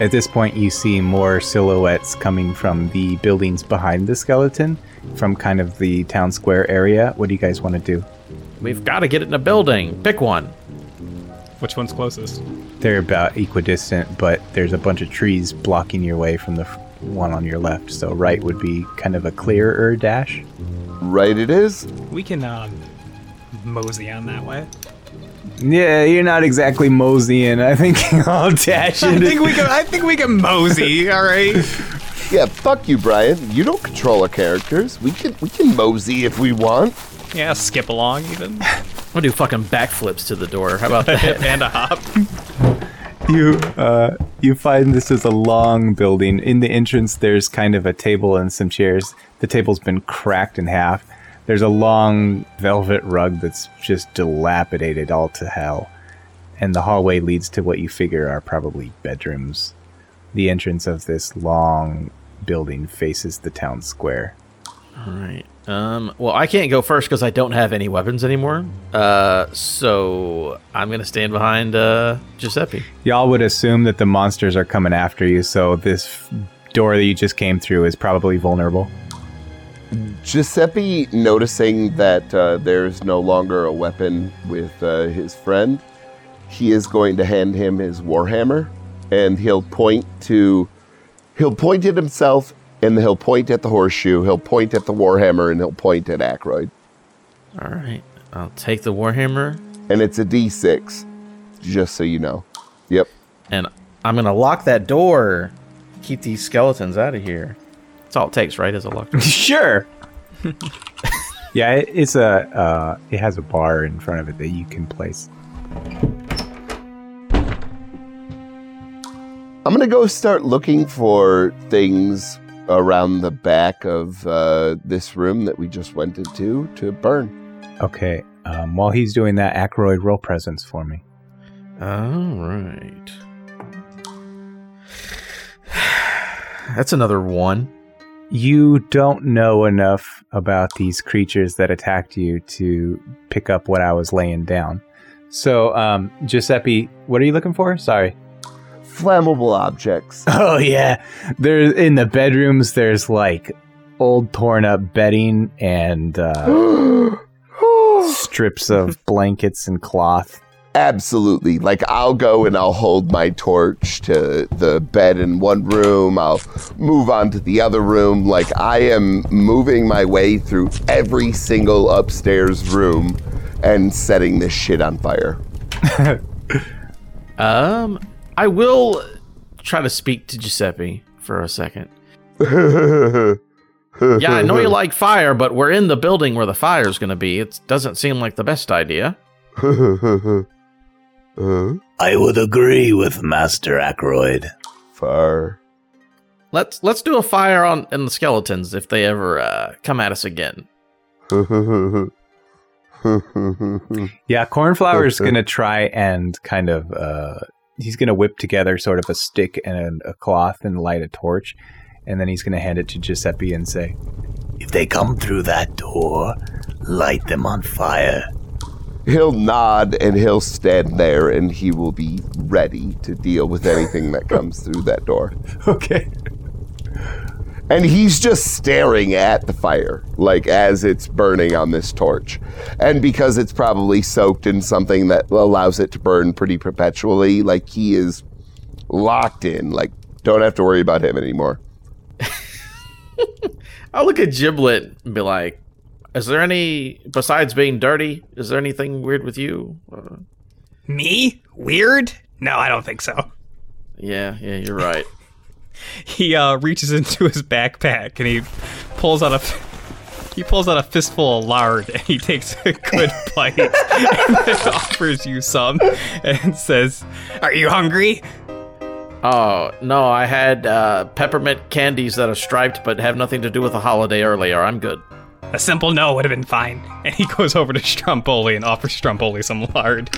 [0.00, 4.76] At this point, you see more silhouettes coming from the buildings behind the skeleton,
[5.14, 7.12] from kind of the town square area.
[7.16, 8.04] What do you guys want to do?
[8.60, 10.02] We've got to get it in a building.
[10.02, 10.46] Pick one.
[11.60, 12.42] Which one's closest?
[12.80, 16.78] They're about equidistant, but there's a bunch of trees blocking your way from the f-
[17.00, 17.92] one on your left.
[17.92, 20.42] So right would be kind of a clearer dash.
[21.00, 21.86] Right, it is.
[22.10, 22.72] We can, um,
[23.64, 24.66] mosey on that way.
[25.58, 27.60] Yeah, you're not exactly moseying.
[27.60, 29.26] I think I'll dash I into.
[29.26, 29.66] think we can.
[29.66, 31.10] I think we can mosey.
[31.10, 31.54] All right.
[32.30, 33.50] Yeah, fuck you, Brian.
[33.50, 35.00] You don't control our characters.
[35.00, 36.94] We can we can mosey if we want.
[37.34, 38.60] Yeah, skip along even,
[39.14, 40.78] I'll do fucking backflips to the door.
[40.78, 41.42] How about that?
[41.44, 42.00] and a hop.
[43.28, 46.38] you uh, you find this is a long building.
[46.38, 49.14] In the entrance, there's kind of a table and some chairs.
[49.40, 51.04] The table's been cracked in half.
[51.46, 55.90] There's a long velvet rug that's just dilapidated all to hell,
[56.60, 59.74] and the hallway leads to what you figure are probably bedrooms.
[60.32, 62.10] The entrance of this long
[62.46, 64.34] building faces the town square.
[64.96, 65.44] All right.
[65.66, 66.14] Um.
[66.18, 68.64] Well, I can't go first because I don't have any weapons anymore.
[68.92, 69.46] Uh.
[69.52, 72.84] So I'm gonna stand behind uh Giuseppe.
[73.04, 76.32] Y'all would assume that the monsters are coming after you, so this f-
[76.74, 78.88] door that you just came through is probably vulnerable.
[80.24, 85.78] Giuseppe, noticing that uh, there's no longer a weapon with uh, his friend,
[86.48, 88.68] he is going to hand him his warhammer,
[89.10, 90.68] and he'll point to,
[91.36, 94.22] he'll point at himself, and he'll point at the horseshoe.
[94.22, 96.70] He'll point at the warhammer, and he'll point at Ackroyd.
[97.60, 98.02] All right.
[98.32, 101.04] I'll take the warhammer And it's a D6,
[101.62, 102.44] just so you know.
[102.88, 103.08] Yep.
[103.50, 103.66] and
[104.04, 105.50] I'm gonna lock that door.
[106.02, 107.56] Keep these skeletons out of here.
[108.04, 108.74] That's all it takes, right?
[108.74, 109.08] Is a lock.
[109.20, 109.86] sure.
[111.54, 114.64] yeah, it, it's a uh, it has a bar in front of it that you
[114.66, 115.28] can place.
[119.66, 125.58] I'm gonna go start looking for things around the back of uh, this room that
[125.58, 127.40] we just went into to burn.
[127.80, 128.22] Okay.
[128.44, 131.02] Um, while he's doing that, Ackroyd roll presence for me.
[131.80, 133.10] All right.
[136.76, 137.72] That's another one.
[138.30, 143.00] You don't know enough about these creatures that attacked you to
[143.30, 144.82] pick up what I was laying down.
[145.28, 147.76] So, um, Giuseppe, what are you looking for?
[147.76, 148.16] Sorry.
[148.84, 150.24] Flammable objects.
[150.28, 151.04] Oh yeah,
[151.38, 152.74] there in the bedrooms.
[152.74, 153.50] There's like
[153.98, 157.16] old torn up bedding and uh,
[158.12, 160.40] strips of blankets and cloth.
[160.74, 161.58] Absolutely.
[161.58, 166.18] Like I'll go and I'll hold my torch to the bed in one room.
[166.18, 166.40] I'll
[166.76, 168.26] move on to the other room.
[168.26, 173.16] Like I am moving my way through every single upstairs room
[173.62, 175.38] and setting this shit on fire.
[177.36, 177.98] Um,
[178.36, 179.02] I will
[179.58, 181.88] try to speak to Giuseppe for a second.
[184.00, 187.10] Yeah, I know you like fire, but we're in the building where the fire's going
[187.10, 187.38] to be.
[187.38, 189.16] It doesn't seem like the best idea.
[191.36, 194.50] Uh, I would agree with Master Ackroyd.
[194.92, 195.60] fire.
[196.52, 200.12] Let's let's do a fire on in the skeletons if they ever uh, come at
[200.12, 200.68] us again.
[204.28, 207.40] Yeah, Cornflower's gonna try and kind of uh
[207.76, 211.08] he's gonna whip together sort of a stick and a, a cloth and light a
[211.08, 211.54] torch,
[212.06, 213.94] and then he's gonna hand it to Giuseppe and say,
[214.58, 216.34] If they come through that door,
[216.88, 218.24] light them on fire.
[219.06, 224.12] He'll nod and he'll stand there and he will be ready to deal with anything
[224.12, 225.34] that comes through that door.
[225.68, 226.10] "Okay."
[227.70, 232.38] And he's just staring at the fire, like as it's burning on this torch.
[232.78, 237.68] And because it's probably soaked in something that allows it to burn pretty perpetually, like
[237.68, 238.22] he is
[238.88, 239.70] locked in.
[239.70, 239.92] Like,
[240.22, 241.58] don't have to worry about him anymore.
[243.94, 245.60] I'll look at Giblet and be like,
[246.14, 248.22] "Is there any besides being dirty?
[248.36, 250.16] Is there anything weird with you?" Uh,
[250.86, 251.42] Me?
[251.54, 252.12] Weird?
[252.40, 253.32] No, I don't think so.
[253.96, 255.04] yeah, yeah, you're right.
[256.04, 258.42] He uh, reaches into his backpack and he
[258.96, 259.40] pulls out a
[260.34, 263.72] he pulls out a fistful of lard and he takes a good bite and
[264.46, 265.80] then offers you some
[266.22, 267.04] and says,
[267.42, 268.22] "Are you hungry?"
[269.24, 273.60] Oh no, I had uh, peppermint candies that are striped but have nothing to do
[273.60, 274.62] with the holiday earlier.
[274.62, 275.00] I'm good.
[275.54, 276.82] A simple no would have been fine.
[277.04, 280.10] And he goes over to Stromboli and offers Stromboli some lard.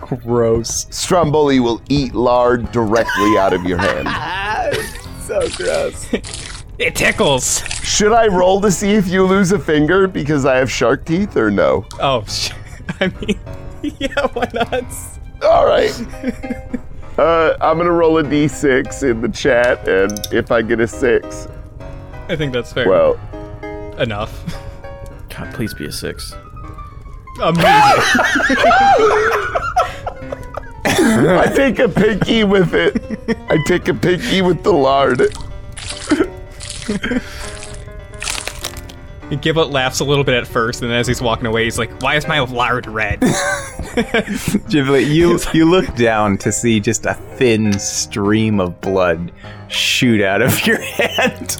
[0.00, 0.86] Gross.
[0.90, 4.08] Stromboli will eat lard directly out of your hand.
[5.26, 6.06] So gross.
[6.78, 7.62] It tickles.
[7.82, 11.34] Should I roll to see if you lose a finger because I have shark teeth
[11.36, 11.86] or no?
[11.98, 12.50] Oh, sh-
[13.00, 13.40] I mean,
[13.98, 14.84] yeah, why not?
[15.42, 15.90] All right.
[17.18, 21.48] Uh, I'm gonna roll a d6 in the chat, and if I get a six,
[22.28, 22.86] I think that's fair.
[22.86, 23.18] well,
[23.98, 24.44] enough.
[25.28, 26.32] God, please be a six.
[27.42, 27.64] Amazing.
[30.98, 33.36] I take a pinky with it.
[33.50, 35.20] I take a pinky with the lard.
[39.40, 41.90] Giblet laughs a little bit at first, and then as he's walking away, he's like,
[42.00, 43.20] "Why is my lard red?"
[44.68, 49.32] Giblet, you you look down to see just a thin stream of blood
[49.68, 51.56] shoot out of your hand.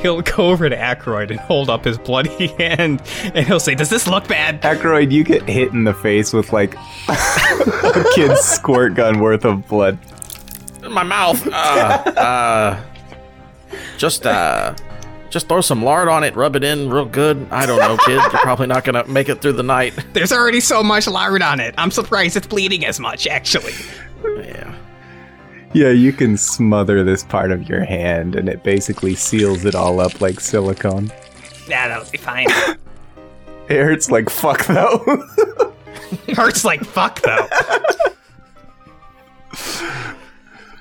[0.00, 3.02] He'll go over to Ackroyd and hold up his bloody hand,
[3.34, 6.52] and he'll say, "Does this look bad?" Ackroyd, you get hit in the face with
[6.52, 6.74] like
[7.08, 9.98] a kid's squirt gun worth of blood.
[10.82, 11.46] In my mouth.
[11.46, 11.50] Uh,
[12.16, 12.80] uh,
[13.98, 14.74] just uh,
[15.28, 17.46] just throw some lard on it, rub it in real good.
[17.50, 18.14] I don't know, kid.
[18.14, 19.94] You're probably not gonna make it through the night.
[20.12, 21.74] There's already so much lard on it.
[21.78, 23.74] I'm surprised it's bleeding as much, actually.
[24.24, 24.74] Yeah.
[25.72, 30.00] Yeah, you can smother this part of your hand and it basically seals it all
[30.00, 31.12] up like silicone.
[31.68, 32.46] Yeah, that'll be fine.
[33.68, 35.04] It hurts like fuck though.
[36.26, 37.46] it Hurts like fuck, though.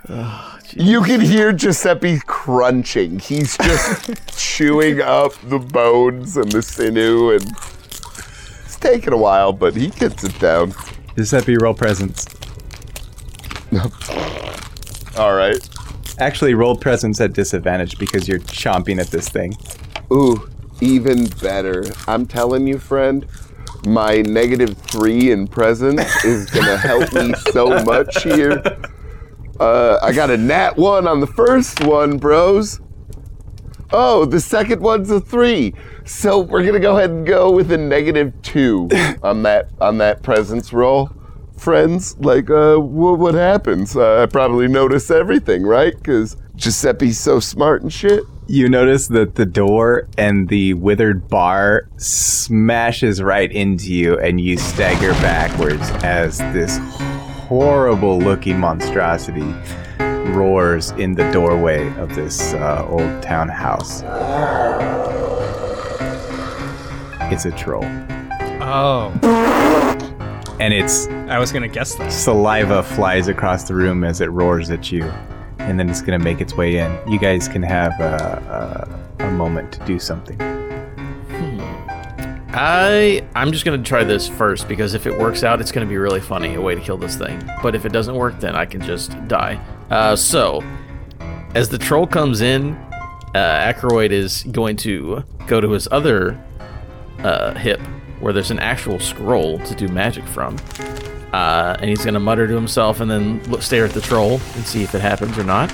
[0.74, 3.20] You can hear Giuseppe crunching.
[3.20, 7.42] He's just chewing up the bones and the sinew, and
[8.66, 10.74] it's taking a while, but he gets it down.
[11.16, 12.28] Giuseppe, roll presence.
[15.20, 15.59] All right.
[16.20, 19.53] Actually, roll presence at disadvantage because you're chomping at this thing.
[20.13, 20.49] Ooh,
[20.80, 21.84] even better.
[22.07, 23.26] I'm telling you, friend,
[23.86, 28.63] my negative three in presence is gonna help me so much here.
[29.59, 32.80] Uh, I got a nat one on the first one, bros.
[33.91, 35.74] Oh, the second one's a three.
[36.05, 38.88] So we're gonna go ahead and go with a negative two
[39.24, 41.11] on that on that presence roll.
[41.60, 43.95] Friends, like, uh, wh- what happens?
[43.95, 45.93] Uh, I probably notice everything, right?
[45.93, 48.24] Because Giuseppe's so smart and shit.
[48.47, 54.57] You notice that the door and the withered bar smashes right into you, and you
[54.57, 56.78] stagger backwards as this
[57.47, 59.53] horrible looking monstrosity
[60.32, 64.01] roars in the doorway of this uh, old townhouse.
[67.32, 67.84] It's a troll.
[68.62, 69.14] Oh,
[70.60, 72.12] And its I was gonna guess that.
[72.12, 75.03] saliva flies across the room as it roars at you.
[75.60, 76.97] And then it's going to make its way in.
[77.07, 78.89] You guys can have a,
[79.20, 80.38] a, a moment to do something.
[82.51, 85.97] I I'm just gonna try this first because if it works out, it's gonna be
[85.97, 87.41] really funny a way to kill this thing.
[87.62, 89.64] But if it doesn't work, then I can just die.
[89.89, 90.64] Uh, so
[91.53, 92.74] as the troll comes in,
[93.36, 96.41] uh, Ackroyd is going to go to his other
[97.20, 97.80] uh, hip
[98.20, 100.57] where there's an actual scroll to do magic from.
[101.34, 104.65] Uh, and he's gonna mutter to himself and then look, stare at the troll and
[104.65, 105.72] see if it happens or not.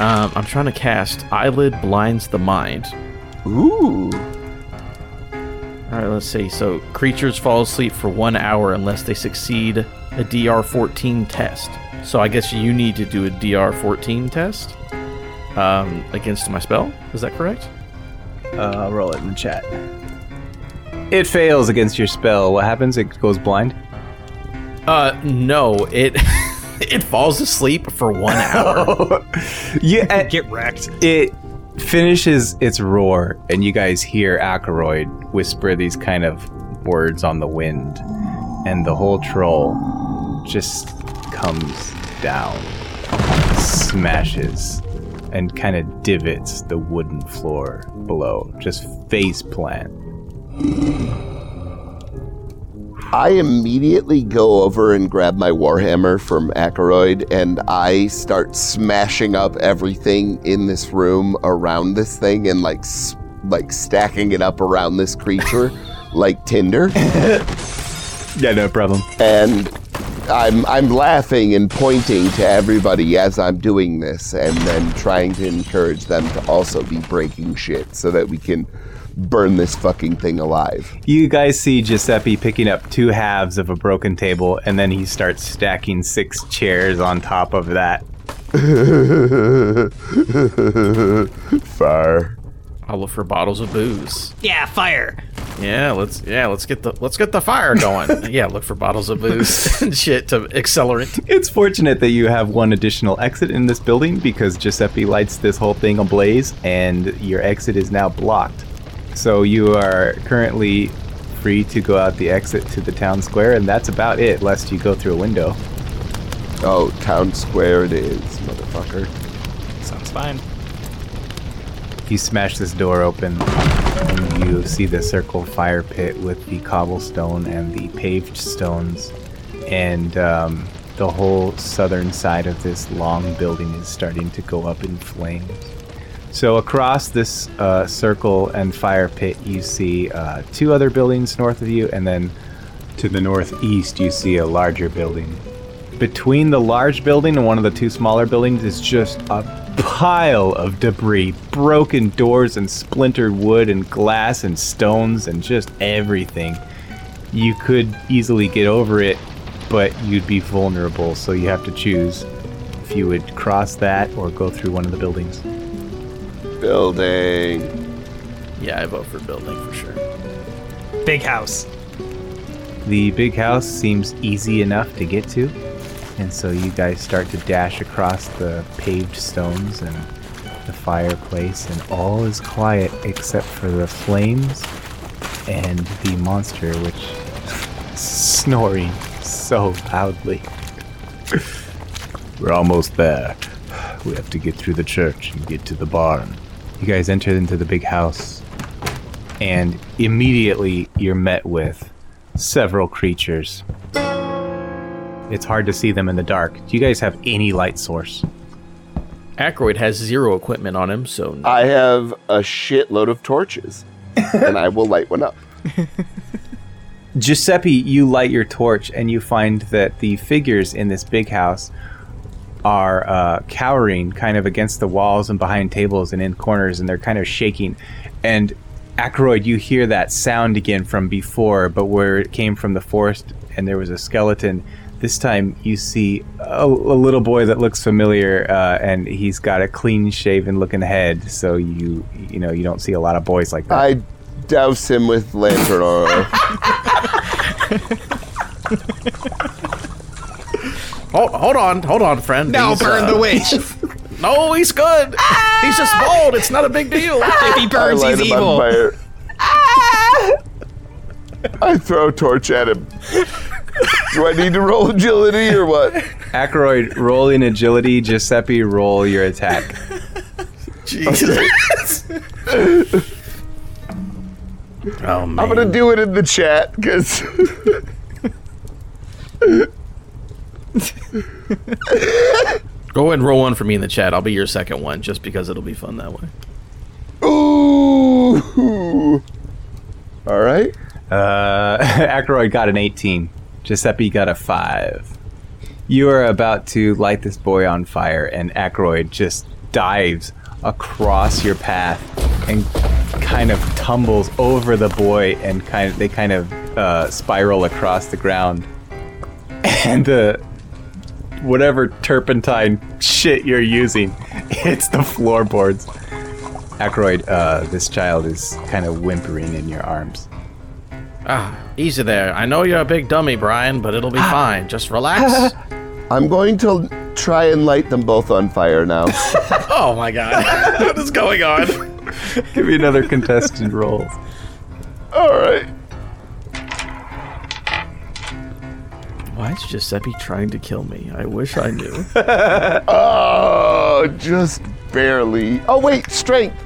[0.00, 2.86] Um, I'm trying to cast Eyelid Blinds the Mind.
[3.46, 4.10] Ooh.
[5.92, 6.48] All right, let's see.
[6.48, 11.70] So creatures fall asleep for one hour unless they succeed a DR14 test.
[12.02, 14.74] So I guess you need to do a DR14 test
[15.56, 16.92] um, against my spell.
[17.12, 17.68] Is that correct?
[18.54, 19.64] Uh, roll it in the chat.
[21.12, 22.52] It fails against your spell.
[22.54, 22.96] What happens?
[22.96, 23.74] It goes blind.
[24.86, 25.74] Uh, no.
[25.92, 26.14] It
[26.80, 29.24] it falls asleep for one hour.
[29.82, 30.88] Yeah, Get wrecked.
[31.02, 31.32] it
[31.78, 36.48] finishes its roar, and you guys hear Ackroyd whisper these kind of
[36.84, 37.98] words on the wind,
[38.66, 39.74] and the whole troll
[40.46, 40.88] just
[41.32, 41.92] comes
[42.22, 42.58] down,
[43.56, 44.82] smashes,
[45.32, 49.90] and kind of divots the wooden floor below, just face plant.
[53.14, 59.56] I immediately go over and grab my warhammer from Ackroyd and I start smashing up
[59.56, 62.84] everything in this room around this thing and like
[63.44, 65.70] like stacking it up around this creature
[66.14, 66.88] like tinder
[68.38, 69.02] Yeah, no problem.
[69.20, 69.68] and
[70.30, 75.46] I'm I'm laughing and pointing to everybody as I'm doing this and then trying to
[75.46, 78.66] encourage them to also be breaking shit so that we can
[79.16, 80.96] burn this fucking thing alive.
[81.06, 85.04] You guys see Giuseppe picking up two halves of a broken table, and then he
[85.04, 88.04] starts stacking six chairs on top of that.
[91.64, 92.36] Fire.
[92.88, 94.34] I'll look for bottles of booze.
[94.42, 95.16] Yeah, fire.
[95.60, 98.24] Yeah, let's yeah let's get the let's get the fire going.
[98.32, 101.18] yeah, look for bottles of booze and shit to accelerate.
[101.26, 105.56] It's fortunate that you have one additional exit in this building because Giuseppe lights this
[105.56, 108.64] whole thing ablaze, and your exit is now blocked.
[109.14, 110.88] So you are currently
[111.40, 114.70] free to go out the exit to the town square, and that's about it, lest
[114.72, 115.54] you go through a window.
[116.64, 119.06] Oh, town square it is, motherfucker.
[119.82, 120.40] Sounds fine.
[122.08, 127.46] You smash this door open, and you see the circle fire pit with the cobblestone
[127.46, 129.12] and the paved stones,
[129.66, 130.64] and um,
[130.96, 135.50] the whole southern side of this long building is starting to go up in flames.
[136.32, 141.60] So across this uh, circle and fire pit, you see uh, two other buildings north
[141.60, 142.30] of you, and then
[142.96, 145.38] to the northeast, you see a larger building.
[145.98, 149.42] Between the large building and one of the two smaller buildings is just a
[149.76, 156.56] pile of debris, broken doors and splintered wood and glass and stones and just everything.
[157.32, 159.18] You could easily get over it,
[159.68, 162.22] but you'd be vulnerable, so you have to choose
[162.84, 165.42] if you would cross that or go through one of the buildings.
[166.62, 167.60] Building.
[168.60, 171.04] Yeah, I vote for building for sure.
[171.04, 171.66] Big house.
[172.86, 175.48] The big house seems easy enough to get to,
[176.18, 179.92] and so you guys start to dash across the paved stones and
[180.66, 184.62] the fireplace, and all is quiet except for the flames
[185.48, 186.94] and the monster, which
[187.92, 190.40] is snoring so loudly.
[192.40, 193.36] We're almost there.
[194.04, 196.36] We have to get through the church and get to the barn.
[196.82, 198.42] You guys enter into the big house,
[199.40, 201.88] and immediately you're met with
[202.34, 203.62] several creatures.
[203.94, 206.54] It's hard to see them in the dark.
[206.54, 208.24] Do you guys have any light source?
[209.38, 211.48] Ackroyd has zero equipment on him, so no.
[211.48, 213.84] I have a shitload of torches,
[214.16, 215.36] and I will light one up.
[217.16, 221.70] Giuseppe, you light your torch and you find that the figures in this big house
[222.64, 226.88] are uh, cowering kind of against the walls and behind tables and in corners, and
[226.88, 227.76] they're kind of shaking.
[228.22, 228.52] And
[228.98, 233.32] Ackroyd, you hear that sound again from before, but where it came from the forest
[233.56, 234.62] and there was a skeleton.
[235.00, 239.60] This time you see a, a little boy that looks familiar, uh, and he's got
[239.60, 241.28] a clean-shaven looking head.
[241.30, 243.78] So you you know you don't see a lot of boys like that.
[243.78, 243.94] I
[244.46, 246.06] douse him with lantern oil.
[251.12, 252.50] Hold, hold on, hold on, friend.
[252.50, 253.54] Now He's, burn uh, the witch.
[254.20, 255.08] No, he's good.
[255.08, 256.04] He's just ah!
[256.06, 256.36] bald.
[256.36, 257.18] It's not a big deal.
[257.20, 257.50] Ah!
[257.50, 258.56] if he burns, he's evil.
[258.56, 258.94] fire.
[259.40, 260.32] Ah!
[261.60, 262.86] I throw a torch at him.
[264.14, 265.92] Do I need to roll agility or what?
[266.32, 268.00] Ackroyd, roll in agility.
[268.00, 269.74] Giuseppe, roll your attack.
[270.84, 272.04] Jesus.
[275.04, 275.38] Oh man.
[275.38, 277.22] I'm gonna do it in the chat because
[282.92, 284.12] Go ahead and roll one for me in the chat.
[284.12, 286.28] I'll be your second one, just because it'll be fun that way.
[287.24, 289.22] ooh.
[290.26, 290.74] All right.
[291.10, 293.28] Uh, Ackroyd got an 18.
[293.64, 295.18] Giuseppe got a 5.
[295.88, 301.54] You are about to light this boy on fire, and Ackroyd just dives across your
[301.56, 302.00] path
[302.48, 302.64] and
[303.22, 308.06] kind of tumbles over the boy, and kind of they kind of uh, spiral across
[308.06, 308.64] the ground.
[309.84, 310.40] And the
[311.42, 314.10] whatever turpentine shit you're using
[314.50, 315.86] hits the floorboards.
[316.80, 320.28] Ackroyd, uh, this child is kind of whimpering in your arms.
[321.26, 322.34] Ah, easy there.
[322.34, 324.68] I know you're a big dummy, Brian, but it'll be fine.
[324.68, 325.54] Just relax.
[326.10, 329.04] I'm going to try and light them both on fire now.
[329.70, 330.44] oh my god.
[330.80, 331.66] what is going on?
[332.54, 334.06] Give me another contestant roll.
[335.14, 335.66] All right.
[339.42, 341.10] Why is Giuseppe trying to kill me?
[341.16, 342.04] I wish I knew.
[342.86, 344.62] Oh, just
[344.92, 345.60] barely.
[345.66, 346.56] Oh wait, strength.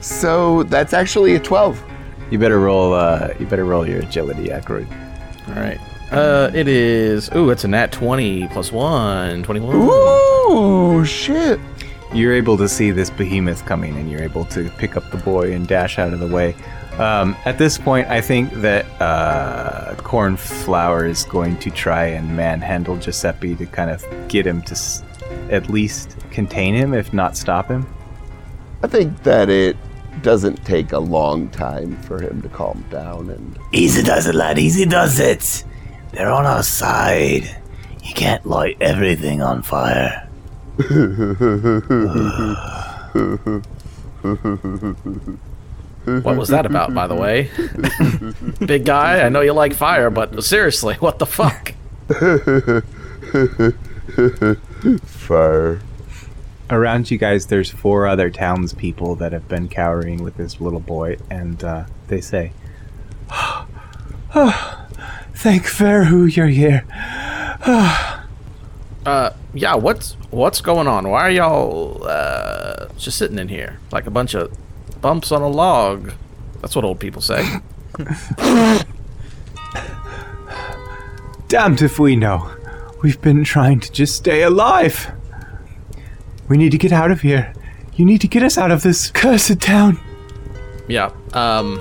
[0.00, 1.82] So that's actually a 12.
[2.30, 2.94] You better roll.
[2.94, 4.86] Uh, you better roll your agility, Ackroyd.
[5.48, 5.80] All right.
[6.12, 7.28] Uh, it is.
[7.34, 9.74] Ooh, it's a nat 20 plus 1, 21.
[9.74, 11.58] Ooh, shit.
[12.14, 15.52] You're able to see this behemoth coming, and you're able to pick up the boy
[15.52, 16.54] and dash out of the way.
[16.98, 22.96] Um, at this point, I think that uh, Cornflower is going to try and manhandle
[22.98, 25.02] Giuseppe to kind of get him to s-
[25.50, 27.86] at least contain him, if not stop him.
[28.82, 29.76] I think that it
[30.20, 34.58] doesn't take a long time for him to calm down and Easy does it, lad.
[34.58, 35.64] Easy does it.
[36.12, 37.44] They're on our side.
[38.02, 40.28] You can't light everything on fire.
[46.04, 47.50] What was that about, by the way?
[48.66, 51.74] Big guy, I know you like fire, but seriously, what the fuck?
[55.06, 55.80] fire.
[56.70, 61.18] Around you guys, there's four other townspeople that have been cowering with this little boy,
[61.30, 62.52] and uh, they say,
[64.32, 66.84] "Thank Verhu you're here."
[69.04, 71.08] Uh, yeah, what's what's going on?
[71.08, 74.56] Why are y'all uh, just sitting in here like a bunch of
[75.02, 76.12] bumps on a log?
[76.62, 77.44] That's what old people say.
[81.48, 82.50] Damned if we know.
[83.02, 85.12] We've been trying to just stay alive.
[86.48, 87.52] We need to get out of here.
[87.94, 90.00] You need to get us out of this cursed town.
[90.88, 91.10] Yeah.
[91.34, 91.78] Um.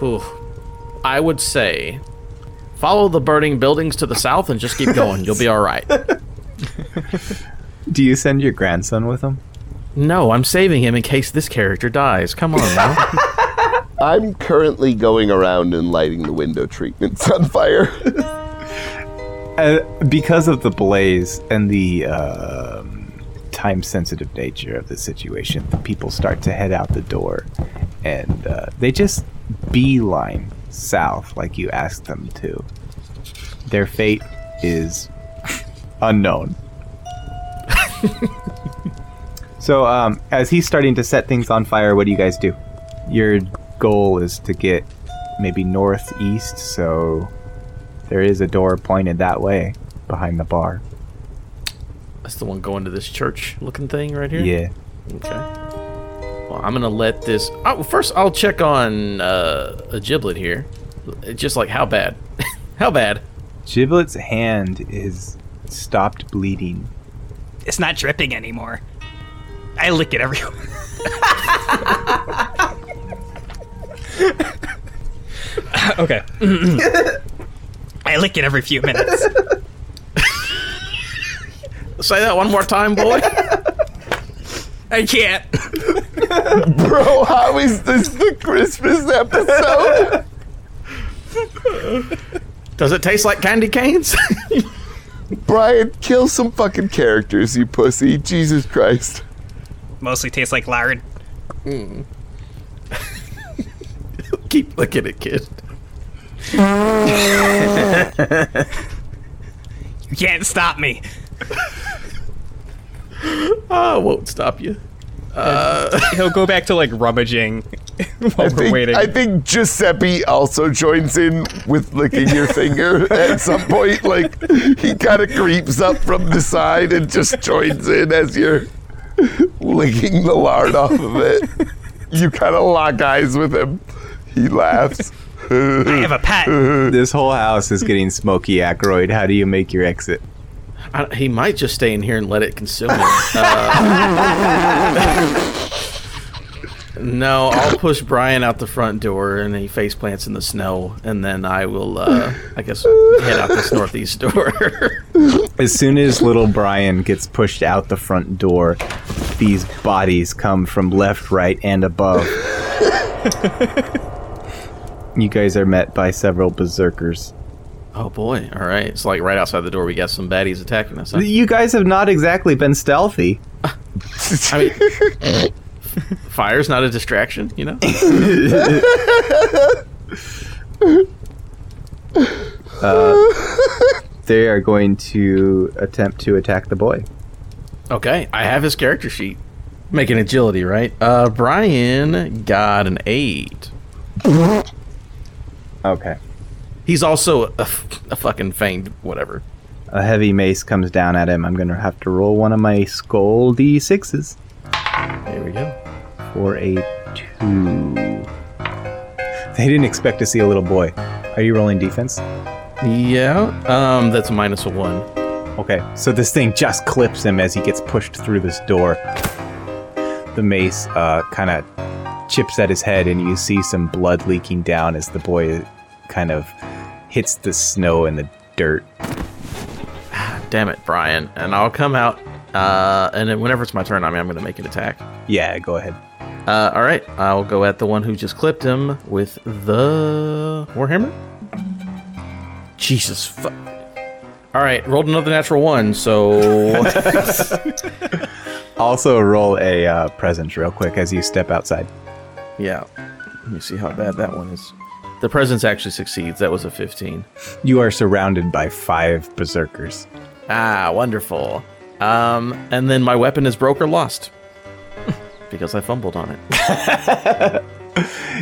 [0.00, 0.22] Whew.
[1.04, 2.00] I would say
[2.74, 5.24] follow the burning buildings to the south and just keep going.
[5.24, 5.86] You'll be all right.
[7.90, 9.38] Do you send your grandson with them?
[9.96, 12.34] No, I'm saving him in case this character dies.
[12.34, 12.94] Come on now.
[14.00, 17.90] I'm currently going around and lighting the window treatments on fire.
[19.56, 19.80] Uh,
[20.10, 23.10] because of the blaze and the um,
[23.52, 27.46] time sensitive nature of the situation, the people start to head out the door
[28.04, 29.24] and uh, they just
[29.70, 32.62] beeline south like you asked them to.
[33.68, 34.20] Their fate
[34.62, 35.08] is
[36.02, 36.54] unknown.
[39.66, 42.54] so, um, as he's starting to set things on fire, what do you guys do?
[43.10, 43.40] Your
[43.80, 44.84] goal is to get
[45.40, 47.26] maybe northeast, so
[48.08, 49.74] there is a door pointed that way
[50.06, 50.80] behind the bar.
[52.22, 54.40] That's the one going to this church looking thing right here?
[54.40, 54.68] Yeah.
[55.14, 55.30] Okay.
[56.48, 57.50] Well, I'm gonna let this.
[57.64, 60.64] Oh, first, I'll check on uh, a giblet here.
[61.34, 62.14] Just like how bad?
[62.76, 63.20] how bad?
[63.64, 66.88] Giblet's hand is stopped bleeding.
[67.66, 68.80] It's not dripping anymore.
[69.78, 70.52] I lick it everywhere.
[75.98, 76.22] okay.
[78.06, 79.24] I lick it every few minutes.
[82.00, 83.20] Say that one more time, boy.
[84.90, 85.44] I can't.
[86.76, 90.24] Bro, how is this the Christmas episode?
[92.76, 94.14] Does it taste like candy canes?
[95.46, 98.18] Brian, kill some fucking characters, you pussy.
[98.18, 99.22] Jesus Christ.
[100.00, 101.00] Mostly tastes like lard.
[101.64, 102.04] Mm.
[104.48, 105.46] Keep licking it, kid.
[110.08, 111.02] You can't stop me.
[113.70, 114.76] Ah, I won't stop you.
[115.34, 117.62] Uh, He'll go back to like rummaging
[118.20, 118.94] while I we're think, waiting.
[118.94, 124.04] I think Giuseppe also joins in with licking your finger at some point.
[124.04, 124.38] Like,
[124.78, 128.66] he kind of creeps up from the side and just joins in as you're
[129.60, 131.48] licking the lard off of it.
[132.10, 133.80] You kind of lock eyes with him.
[134.34, 135.12] He laughs.
[135.50, 135.54] I
[136.00, 136.46] have a pet.
[136.46, 139.10] This whole house is getting smoky, Ackroyd.
[139.10, 140.20] How do you make your exit?
[140.92, 143.00] I, he might just stay in here and let it consume him.
[143.38, 145.52] Uh,
[147.00, 150.96] no, I'll push Brian out the front door, and he face plants in the snow,
[151.04, 154.52] and then I will, uh, I guess, head out this northeast door.
[155.58, 158.76] As soon as little Brian gets pushed out the front door,
[159.38, 162.24] these bodies come from left, right, and above.
[165.16, 167.34] you guys are met by several berserkers.
[167.94, 168.48] oh boy!
[168.54, 169.84] All right, it's like right outside the door.
[169.84, 171.12] We got some baddies attacking us.
[171.12, 171.18] Huh?
[171.18, 173.40] You guys have not exactly been stealthy.
[174.52, 175.52] I mean,
[176.28, 177.78] fire's not a distraction, you know.
[184.26, 187.04] They are going to attempt to attack the boy.
[187.90, 189.38] Okay, I have his character sheet.
[189.92, 190.92] Making agility, right?
[191.00, 193.70] Uh, Brian got an eight.
[195.84, 196.16] Okay.
[196.84, 199.42] He's also a, f- a fucking fanged whatever.
[199.88, 201.44] A heavy mace comes down at him.
[201.44, 204.36] I'm going to have to roll one of my skull d6s
[205.26, 205.72] There we go.
[206.32, 206.74] for a
[207.14, 207.94] two.
[209.56, 210.92] They didn't expect to see a little boy.
[211.36, 212.18] Are you rolling defense?
[212.84, 213.52] Yeah.
[213.66, 214.96] Um, that's a minus a one.
[215.58, 218.94] Okay, so this thing just clips him as he gets pushed through this door.
[220.34, 221.64] The mace uh, kind of
[222.28, 225.66] chips at his head, and you see some blood leaking down as the boy
[226.08, 226.46] kind of
[227.08, 228.84] hits the snow and the dirt.
[230.50, 231.30] Damn it, Brian.
[231.36, 232.20] And I'll come out.
[232.54, 234.98] Uh, and then whenever it's my turn, I mean, I'm going to make an attack.
[235.28, 235.94] Yeah, go ahead.
[236.48, 237.06] Uh, all right.
[237.18, 241.12] I'll go at the one who just clipped him with the warhammer.
[242.76, 243.52] Jesus fuck.
[244.54, 246.40] All right, rolled another natural one, so
[248.78, 251.86] Also, roll a uh, presence real quick as you step outside.
[252.58, 252.84] yeah.
[253.44, 254.72] Let me see how bad that one is.
[255.20, 256.40] The presence actually succeeds.
[256.40, 257.24] That was a 15.
[257.62, 260.06] You are surrounded by five berserkers.
[260.48, 261.62] Ah, wonderful.
[262.00, 264.30] Um, and then my weapon is broke or lost
[265.50, 267.64] because I fumbled on it.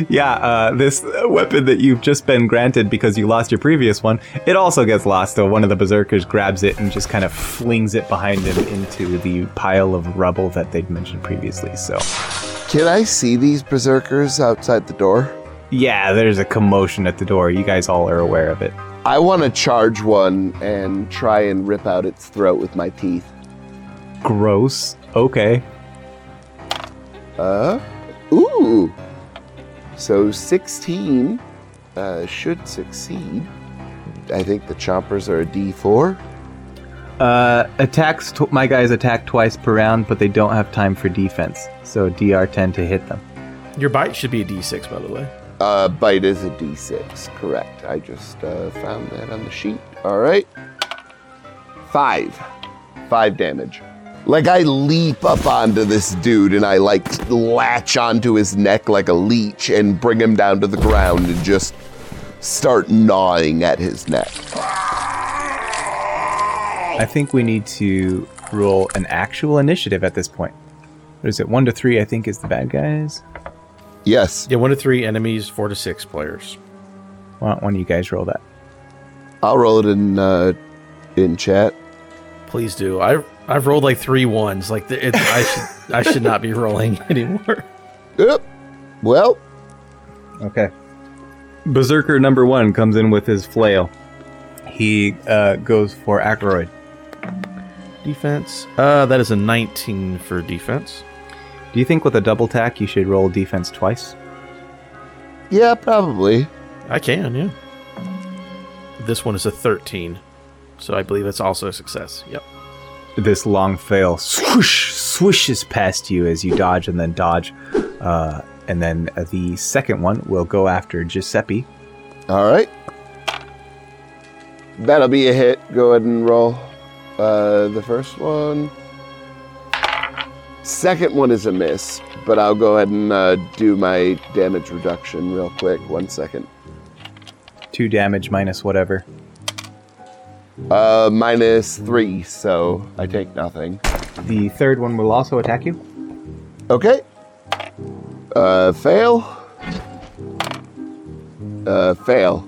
[0.09, 4.03] Yeah, uh, this uh, weapon that you've just been granted because you lost your previous
[4.03, 5.35] one, it also gets lost.
[5.35, 8.67] So one of the berserkers grabs it and just kind of flings it behind him
[8.67, 11.73] into the pile of rubble that they'd mentioned previously.
[11.77, 11.97] So,
[12.67, 15.33] Can I see these berserkers outside the door?
[15.71, 17.49] yeah, there's a commotion at the door.
[17.49, 18.73] You guys all are aware of it.
[19.05, 23.25] I want to charge one and try and rip out its throat with my teeth.
[24.25, 24.97] Gross.
[25.15, 25.61] Okay.
[27.37, 27.79] Uh,
[28.33, 28.91] ooh.
[29.95, 31.39] So 16
[31.95, 33.45] uh, should succeed.
[34.33, 36.19] I think the chompers are a D4.
[37.19, 38.31] Uh, attacks.
[38.31, 41.67] Tw- my guys attack twice per round, but they don't have time for defense.
[41.83, 43.21] So DR10 to hit them.
[43.77, 45.29] Your bite should be a d6, by the way.
[45.59, 47.85] Uh, bite is a D6, correct.
[47.85, 49.79] I just uh, found that on the sheet.
[50.03, 50.45] All right.
[51.91, 52.37] Five.
[53.09, 53.81] Five damage.
[54.27, 59.07] Like I leap up onto this dude and I like latch onto his neck like
[59.07, 61.75] a leech and bring him down to the ground and just
[62.39, 64.31] start gnawing at his neck.
[66.97, 70.55] I think we need to roll an actual initiative at this point.
[71.21, 71.47] What is it?
[71.47, 73.21] One to three, I think, is the bad guys.
[74.05, 76.57] Yes, Yeah, one to three enemies, four to six players.
[77.39, 78.41] Why don't one of you guys roll that?
[79.43, 80.53] I'll roll it in uh,
[81.15, 81.75] in chat.
[82.47, 83.01] Please do.
[83.01, 84.71] I I've rolled like three ones.
[84.71, 87.63] Like the- it, I should I should not be rolling anymore.
[88.17, 88.41] Yep.
[89.03, 89.37] Well,
[90.41, 90.69] Okay.
[91.65, 93.89] Berserker number one comes in with his flail.
[94.67, 96.69] He uh, goes for Ackroyd.
[98.03, 98.67] Defense.
[98.77, 101.03] Uh, that is a 19 for defense.
[101.73, 104.15] Do you think with a double tack you should roll defense twice?
[105.49, 106.47] yeah, probably.
[106.89, 107.49] I can, yeah.
[109.01, 110.19] This one is a 13,
[110.77, 112.23] so I believe it's also a success.
[112.29, 112.43] Yep.
[113.17, 117.53] This long fail swoosh swishes past you as you dodge and then dodge.
[118.01, 121.65] Uh, and then the second one will go after Giuseppe.
[122.27, 122.69] All right.
[124.79, 125.59] That'll be a hit.
[125.73, 126.57] Go ahead and roll.
[127.17, 128.69] Uh, the first one.
[130.63, 135.33] Second one is a miss, but I'll go ahead and uh, do my damage reduction
[135.33, 135.79] real quick.
[135.89, 136.47] One second.
[137.71, 139.05] Two damage minus whatever.
[140.71, 143.79] Uh, minus three, so I take nothing.
[144.21, 145.79] The third one will also attack you.
[146.69, 147.01] Okay.
[148.35, 149.37] Uh, fail.
[151.67, 152.47] Uh, fail.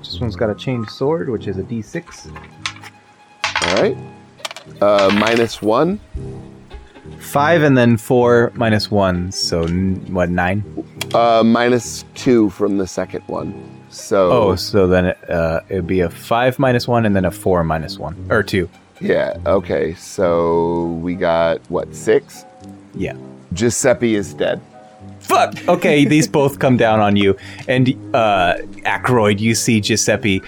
[0.00, 2.30] This one's got a chained sword, which is a d6.
[3.66, 3.96] All right.
[4.80, 5.98] Uh, minus one.
[7.18, 10.62] Five and then four minus one, so n- what nine?
[11.14, 13.54] Uh, minus two from the second one.
[13.90, 17.24] So Oh, so then it, uh, it would be a five minus one and then
[17.24, 18.68] a four minus one or two.
[19.00, 19.94] yeah, okay.
[19.94, 22.44] So we got what six?
[22.94, 23.16] Yeah.
[23.52, 24.60] Giuseppe is dead.
[25.20, 25.54] Fuck.
[25.68, 27.36] Okay, these both come down on you,
[27.68, 30.42] and uh, Ackroyd, you see Giuseppe.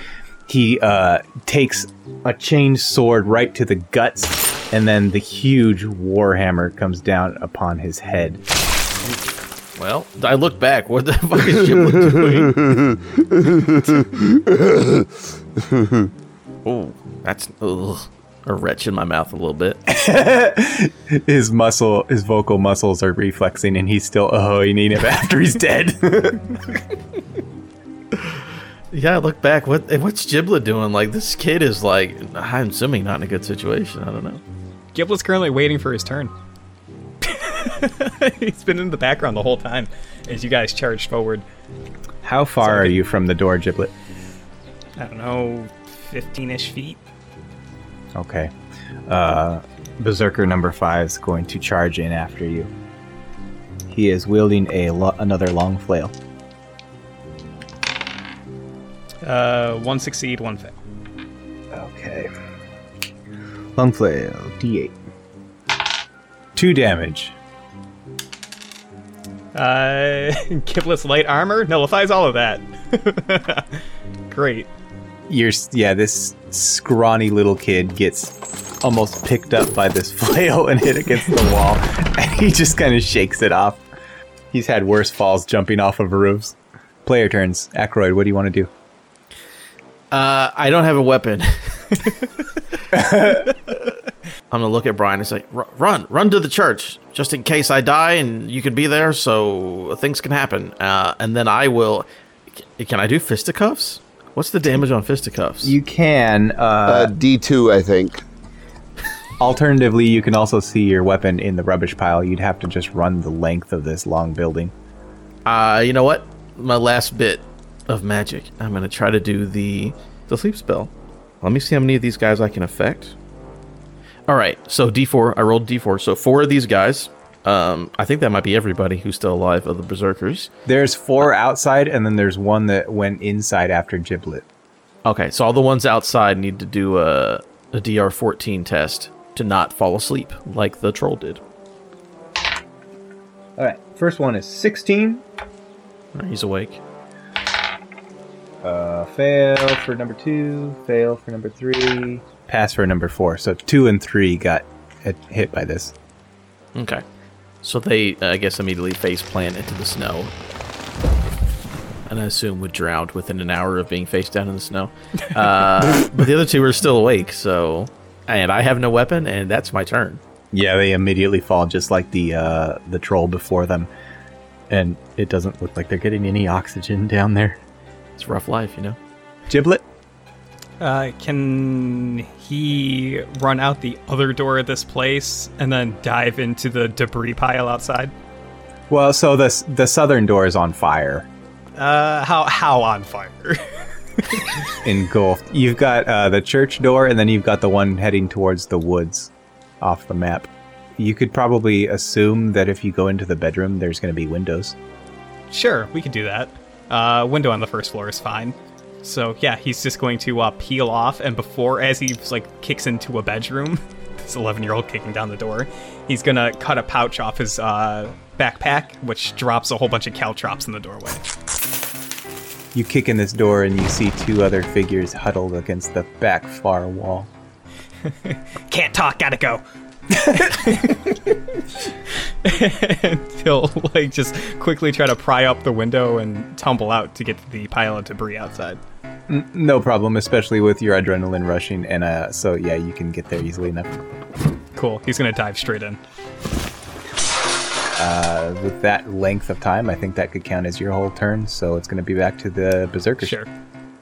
[0.48, 1.86] He uh, takes
[2.24, 7.78] a chain sword right to the guts, and then the huge warhammer comes down upon
[7.78, 8.38] his head.
[9.78, 10.88] Well, I look back.
[10.88, 12.54] What the fuck is Giblet doing?
[16.66, 18.08] oh, that's ugh,
[18.46, 19.76] a retch in my mouth a little bit.
[21.26, 25.54] His muscle, his vocal muscles are reflexing, and he's still oh, ahoing him after he's
[25.54, 25.92] dead.
[28.94, 29.66] Yeah, I look back.
[29.66, 30.92] What what's Giblet doing?
[30.92, 34.04] Like this kid is like, I'm assuming not in a good situation.
[34.04, 34.40] I don't know.
[34.92, 36.30] Giblet's currently waiting for his turn.
[38.40, 39.86] He's been in the background the whole time
[40.28, 41.42] as you guys charged forward.
[42.22, 43.90] How far are you from the door, Giblet?
[44.96, 45.66] I don't know,
[46.10, 46.96] 15 ish feet.
[48.16, 48.50] Okay.
[49.08, 49.60] Uh,
[50.00, 52.66] Berserker number five is going to charge in after you.
[53.88, 56.10] He is wielding a lo- another long flail.
[59.24, 60.72] Uh, one succeed, one fail.
[61.72, 62.28] Okay.
[63.76, 64.90] Long flail, d8.
[66.54, 67.32] Two damage.
[69.54, 70.34] Uh,
[70.64, 72.60] Giblet's light armor nullifies all of that.
[74.30, 74.66] Great.
[75.28, 75.94] You're yeah.
[75.94, 81.50] This scrawny little kid gets almost picked up by this flail and hit against the
[81.52, 81.76] wall,
[82.18, 83.78] and he just kind of shakes it off.
[84.52, 86.56] He's had worse falls jumping off of roofs.
[87.06, 87.70] Player turns.
[87.74, 88.68] Ackroyd, what do you want to do?
[90.12, 91.42] Uh, I don't have a weapon.
[94.52, 97.70] I'm gonna look at Brian and say, "Run, run to the church, just in case
[97.70, 101.68] I die, and you can be there, so things can happen." Uh, and then I
[101.68, 102.04] will.
[102.78, 104.00] Can I do fisticuffs?
[104.34, 105.64] What's the damage on fisticuffs?
[105.66, 106.52] You can.
[106.52, 108.22] Uh, Uh, D two, I think.
[109.40, 112.22] alternatively, you can also see your weapon in the rubbish pile.
[112.22, 114.70] You'd have to just run the length of this long building.
[115.44, 116.24] Uh, you know what?
[116.56, 117.40] My last bit
[117.88, 118.44] of magic.
[118.60, 119.92] I'm gonna try to do the
[120.28, 120.88] the sleep spell.
[121.42, 123.14] Let me see how many of these guys I can affect.
[124.26, 125.34] All right, so D4.
[125.36, 126.00] I rolled D4.
[126.00, 127.10] So four of these guys.
[127.44, 130.48] Um, I think that might be everybody who's still alive of the berserkers.
[130.64, 134.44] There's four outside, and then there's one that went inside after Giblet.
[135.04, 137.42] Okay, so all the ones outside need to do a
[137.74, 141.40] a DR14 test to not fall asleep like the troll did.
[143.58, 145.20] All right, first one is 16.
[145.38, 145.46] All
[146.14, 146.80] right, he's awake.
[148.62, 150.74] Uh, fail for number two.
[150.86, 152.20] Fail for number three.
[152.48, 153.38] Pass for number four.
[153.38, 154.64] So two and three got
[155.02, 155.94] hit- hit by this.
[156.76, 157.02] Okay.
[157.62, 160.24] So they, uh, I guess, immediately face plant into the snow.
[162.10, 164.90] And I assume would drown within an hour of being face down in the snow.
[165.34, 167.86] Uh, but the other two are still awake, so.
[168.28, 170.18] And I have no weapon, and that's my turn.
[170.52, 173.88] Yeah, they immediately fall just like the uh, the troll before them,
[174.70, 177.58] and it doesn't look like they're getting any oxygen down there.
[178.14, 178.96] It's rough life, you know?
[179.48, 179.82] Giblet.
[180.84, 186.68] Uh, can he run out the other door of this place and then dive into
[186.68, 188.10] the debris pile outside?
[188.90, 191.26] Well, so the the southern door is on fire,
[191.76, 193.30] Uh, how how on fire?
[194.86, 195.52] engulfed.
[195.54, 198.78] You've got uh, the church door, and then you've got the one heading towards the
[198.78, 199.32] woods,
[199.80, 200.46] off the map.
[200.98, 204.26] You could probably assume that if you go into the bedroom, there's going to be
[204.26, 204.76] windows.
[205.50, 206.48] sure, we could do that.
[206.90, 208.52] Uh, window on the first floor is fine.
[209.04, 212.86] So yeah, he's just going to uh, peel off, and before as he like kicks
[212.86, 213.78] into a bedroom,
[214.16, 215.68] this 11 year old kicking down the door,
[216.08, 220.14] he's gonna cut a pouch off his uh, backpack, which drops a whole bunch of
[220.14, 221.12] caltrops in the doorway.
[222.74, 226.44] You kick in this door, and you see two other figures huddled against the back
[226.44, 227.26] far wall.
[228.70, 229.62] Can't talk, gotta go.
[232.44, 237.24] and he'll like just quickly try to pry up the window and tumble out to
[237.24, 238.78] get the pile of debris outside.
[239.28, 243.42] No problem, especially with your adrenaline rushing, and uh, so yeah, you can get there
[243.42, 243.86] easily enough.
[244.76, 244.98] Cool.
[245.06, 245.96] He's gonna dive straight in.
[247.96, 251.46] Uh, with that length of time, I think that could count as your whole turn.
[251.46, 253.24] So it's going to be back to the berserker.
[253.24, 253.46] Sure.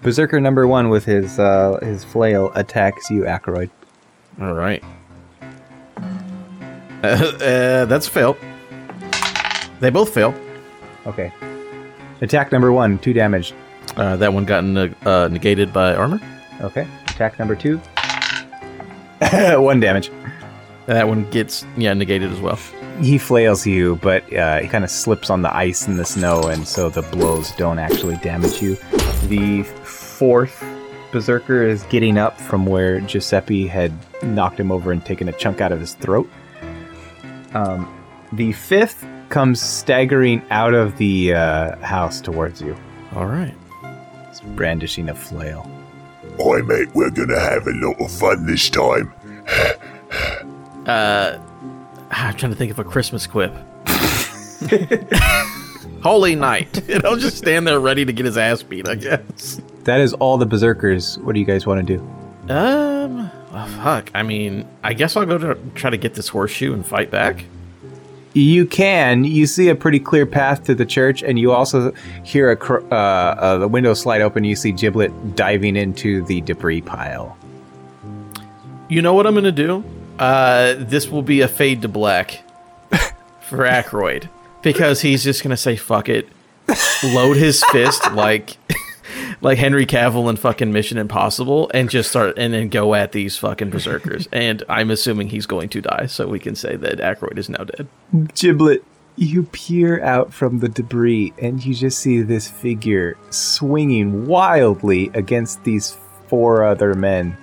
[0.00, 3.70] Berserker number one with his uh, his flail attacks you, Ackroyd.
[4.40, 4.82] All right.
[7.04, 8.36] Uh, uh, that's a fail.
[9.78, 10.34] They both fail.
[11.06, 11.32] Okay.
[12.22, 13.54] Attack number one, two damage.
[13.96, 16.20] Uh, that one got neg- uh, negated by armor.
[16.60, 16.86] Okay.
[17.08, 17.78] Attack number two,
[19.58, 20.10] one damage.
[20.86, 22.58] That one gets yeah negated as well.
[23.00, 26.42] He flails you, but uh, he kind of slips on the ice and the snow,
[26.44, 28.76] and so the blows don't actually damage you.
[29.28, 30.62] The fourth
[31.10, 35.60] berserker is getting up from where Giuseppe had knocked him over and taken a chunk
[35.60, 36.28] out of his throat.
[37.54, 37.92] Um,
[38.32, 42.76] the fifth comes staggering out of the uh, house towards you,
[43.14, 43.54] All right.
[44.42, 45.70] He's brandishing a flail.
[46.40, 49.12] Oi, mate, we're gonna have a lot of fun this time.
[50.86, 51.38] Uh,
[52.10, 53.52] I'm trying to think of a Christmas quip.
[56.02, 56.88] Holy night!
[56.88, 58.88] And I'll just stand there ready to get his ass beat.
[58.88, 59.60] I guess.
[59.84, 61.18] That is all the berserkers.
[61.20, 62.02] What do you guys want to do?
[62.52, 63.30] Um.
[63.52, 64.10] well, fuck.
[64.14, 67.44] I mean, I guess I'll go to try to get this horseshoe and fight back.
[68.34, 69.24] You can.
[69.24, 71.92] You see a pretty clear path to the church, and you also
[72.24, 74.44] hear a cr- uh, uh, the window slide open.
[74.44, 77.36] You see Giblet diving into the debris pile.
[78.88, 79.84] You know what I'm gonna do?
[80.18, 82.42] Uh, this will be a fade to black
[83.40, 84.28] for Ackroyd
[84.62, 86.28] because he's just gonna say fuck it,
[87.04, 88.56] load his fist like
[89.42, 93.36] like Henry Cavill in fucking Mission Impossible, and just start and then go at these
[93.36, 94.28] fucking berserkers.
[94.32, 97.64] and I'm assuming he's going to die, so we can say that Ackroyd is now
[97.64, 97.88] dead.
[98.34, 98.84] Giblet,
[99.16, 105.64] you peer out from the debris, and you just see this figure swinging wildly against
[105.64, 105.96] these
[106.28, 107.36] four other men.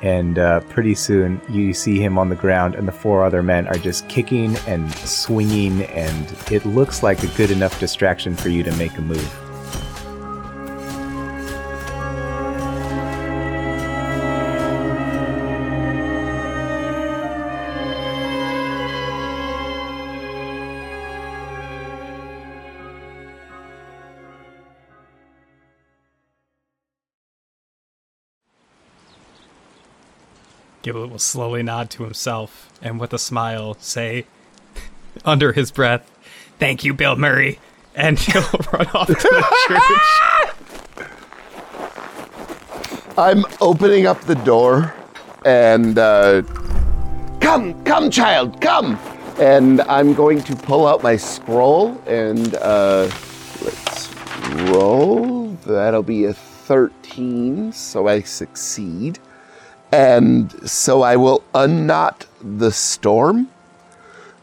[0.00, 3.68] And uh, pretty soon, you see him on the ground, and the four other men
[3.68, 8.62] are just kicking and swinging, and it looks like a good enough distraction for you
[8.62, 9.51] to make a move.
[30.82, 34.26] Giblet will slowly nod to himself and with a smile say,
[35.24, 36.08] under his breath,
[36.62, 37.58] Thank you, Bill Murray.
[37.96, 40.54] And he'll run off to the
[40.96, 41.08] church.
[43.18, 44.94] I'm opening up the door
[45.44, 46.42] and uh,
[47.40, 48.96] come, come, child, come.
[49.40, 53.10] And I'm going to pull out my scroll and uh,
[53.64, 54.14] let's
[54.70, 55.48] roll.
[55.66, 59.18] That'll be a 13, so I succeed.
[59.92, 63.48] And so I will unknot the storm.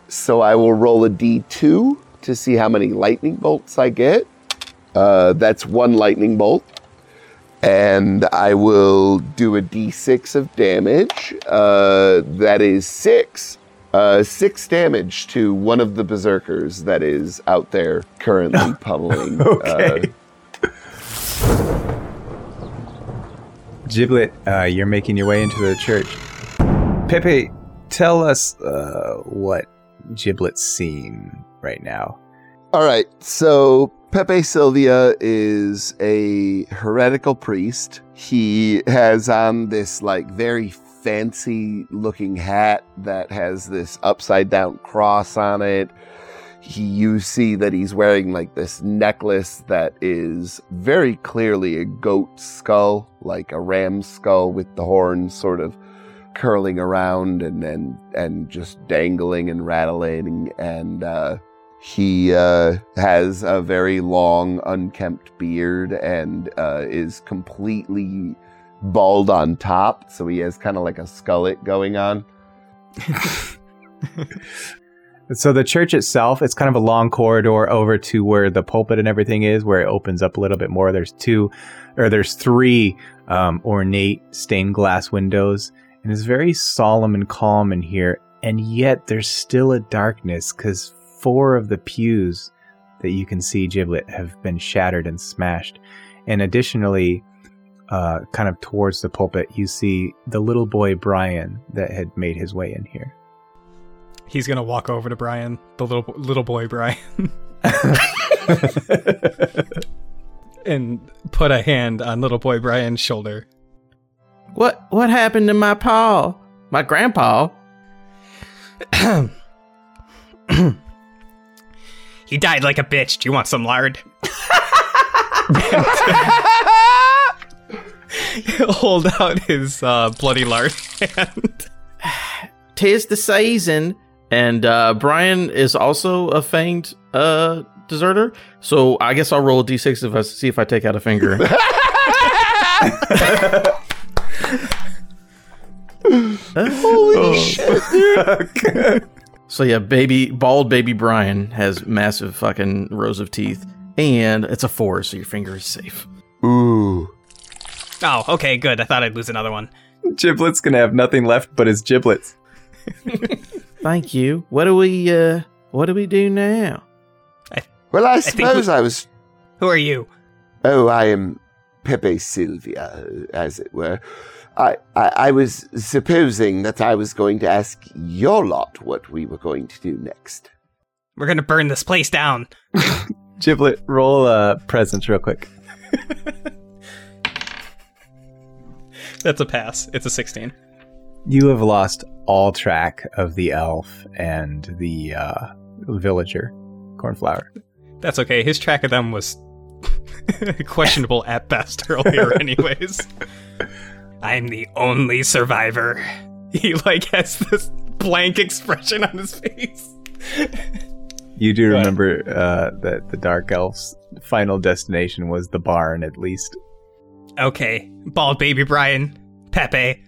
[0.07, 4.27] So I will roll a d2 to see how many lightning bolts I get.
[4.95, 6.63] Uh, that's one lightning bolt
[7.61, 11.35] and I will do a d6 of damage.
[11.47, 13.57] Uh, that is six.
[13.93, 19.41] Uh, six damage to one of the berserkers that is out there currently pummeling.
[19.41, 20.13] Okay.
[23.89, 26.07] Giblet, uh, you're making your way into the church.
[27.09, 27.51] Pepe,
[27.89, 29.65] tell us uh, what
[30.13, 32.19] Giblet's seeing right now.
[32.71, 38.01] All right, so Pepe Silvia is a heretical priest.
[38.13, 45.35] He has on this like very fancy looking hat that has this upside down cross
[45.35, 45.89] on it.
[46.69, 52.39] He, you see that he's wearing like this necklace that is very clearly a goat
[52.39, 55.75] skull, like a ram skull with the horns sort of
[56.35, 61.37] curling around and and and just dangling and rattling and uh
[61.81, 68.35] he uh, has a very long, unkempt beard and uh, is completely
[68.81, 70.11] bald on top.
[70.11, 72.25] So he has kind of like a skullet going on.
[75.33, 78.97] So the church itself, it's kind of a long corridor over to where the pulpit
[78.97, 80.91] and everything is, where it opens up a little bit more.
[80.91, 81.51] There's two,
[81.97, 85.71] or there's three um, ornate stained glass windows,
[86.03, 88.19] and it's very solemn and calm in here.
[88.41, 92.51] And yet there's still a darkness because four of the pews
[93.01, 95.77] that you can see Giblet have been shattered and smashed.
[96.25, 97.23] And additionally,
[97.89, 102.35] uh, kind of towards the pulpit, you see the little boy Brian that had made
[102.35, 103.13] his way in here.
[104.29, 106.97] He's gonna walk over to Brian, the little little boy Brian,
[110.65, 110.99] and
[111.31, 113.47] put a hand on little boy Brian's shoulder.
[114.53, 116.35] What what happened to my paw?
[116.71, 117.49] My grandpa?
[122.29, 123.17] He died like a bitch.
[123.17, 123.97] Do you want some lard?
[128.69, 131.69] Hold out his uh, bloody lard hand.
[132.75, 133.95] Tis the season.
[134.31, 138.33] And uh, Brian is also a fanged uh, deserter.
[138.59, 140.99] So I guess I'll roll a d6 if I see if I take out a
[140.99, 141.37] finger.
[146.05, 147.81] Holy shit!
[148.63, 149.09] dude.
[149.51, 153.65] So yeah, baby bald baby Brian has massive fucking rows of teeth,
[153.97, 156.07] and it's a four, so your finger is safe.
[156.45, 157.07] Ooh.
[158.03, 158.79] Oh, okay, good.
[158.79, 159.67] I thought I'd lose another one.
[160.13, 162.35] Giblet's gonna have nothing left but his giblets.
[163.81, 164.45] Thank you.
[164.49, 166.83] What do we uh what do we do now?
[167.91, 169.07] Well, I think suppose we- I was.
[169.59, 170.07] Who are you?
[170.63, 171.39] Oh, I am
[171.83, 173.03] Pepe Silvia,
[173.33, 173.99] as it were.
[174.57, 179.25] I, I, I was supposing that I was going to ask your lot what we
[179.25, 180.51] were going to do next.
[181.17, 182.47] We're gonna burn this place down.
[183.39, 185.47] Giblet, roll uh, presence real quick.
[189.23, 189.89] That's a pass.
[189.93, 190.53] It's a 16.
[191.25, 195.47] You have lost all track of the elf and the uh,
[195.79, 196.53] villager,
[196.97, 197.51] Cornflower.
[198.01, 198.43] That's okay.
[198.43, 199.35] His track of them was
[200.67, 203.01] questionable at best earlier, anyways.
[204.21, 206.05] I'm the only survivor.
[206.53, 209.89] He like has this blank expression on his face.
[211.37, 216.55] You do remember uh, that the dark elf's final destination was the barn, at least.
[217.39, 219.17] Okay, bald baby Brian,
[219.51, 220.03] Pepe.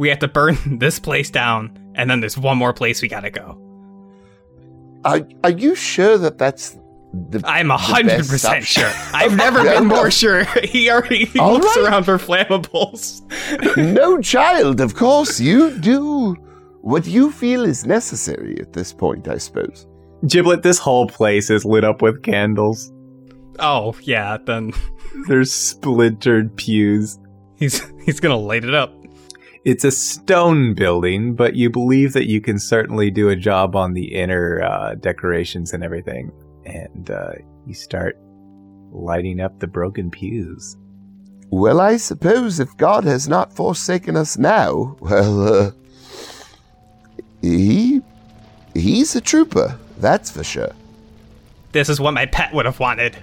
[0.00, 3.28] We have to burn this place down, and then there's one more place we gotta
[3.28, 3.58] go.
[5.04, 6.78] Are, are you sure that that's
[7.12, 7.42] the.
[7.44, 8.90] I'm a hundred percent sure.
[9.12, 10.44] I've never been more sure.
[10.62, 11.86] He already he looks right.
[11.86, 13.20] around for flammables.
[13.76, 15.38] no, child, of course.
[15.38, 16.32] You do
[16.80, 19.86] what you feel is necessary at this point, I suppose.
[20.26, 22.90] Giblet, this whole place is lit up with candles.
[23.58, 24.72] Oh yeah, then
[25.28, 27.18] There's splintered pews.
[27.56, 28.94] he's he's gonna light it up.
[29.62, 33.92] It's a stone building, but you believe that you can certainly do a job on
[33.92, 36.32] the inner uh, decorations and everything.
[36.64, 37.32] And uh,
[37.66, 38.16] you start
[38.90, 40.78] lighting up the broken pews.
[41.50, 45.70] Well, I suppose if God has not forsaken us now, well, uh,
[47.42, 48.00] he
[48.72, 50.72] he's a trooper, that's for sure.
[51.72, 53.18] This is what my pet would have wanted.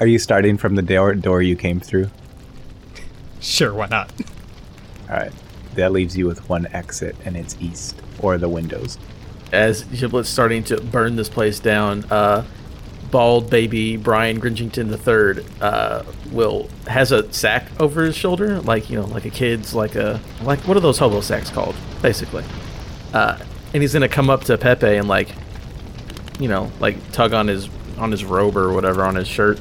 [0.00, 2.10] Are you starting from the door, door you came through?
[3.44, 4.10] Sure, why not?
[5.10, 5.32] All right.
[5.74, 8.96] That leaves you with one exit, and it's east, or the windows.
[9.52, 12.44] As Giblet's starting to burn this place down, uh
[13.10, 18.96] bald baby Brian Gringington III uh will has a sack over his shoulder, like you
[18.98, 22.44] know, like a kid's like a like what are those hobo sacks called, basically.
[23.12, 23.38] Uh
[23.72, 25.28] and he's gonna come up to Pepe and like
[26.40, 27.68] you know, like tug on his
[27.98, 29.60] on his robe or whatever on his shirt.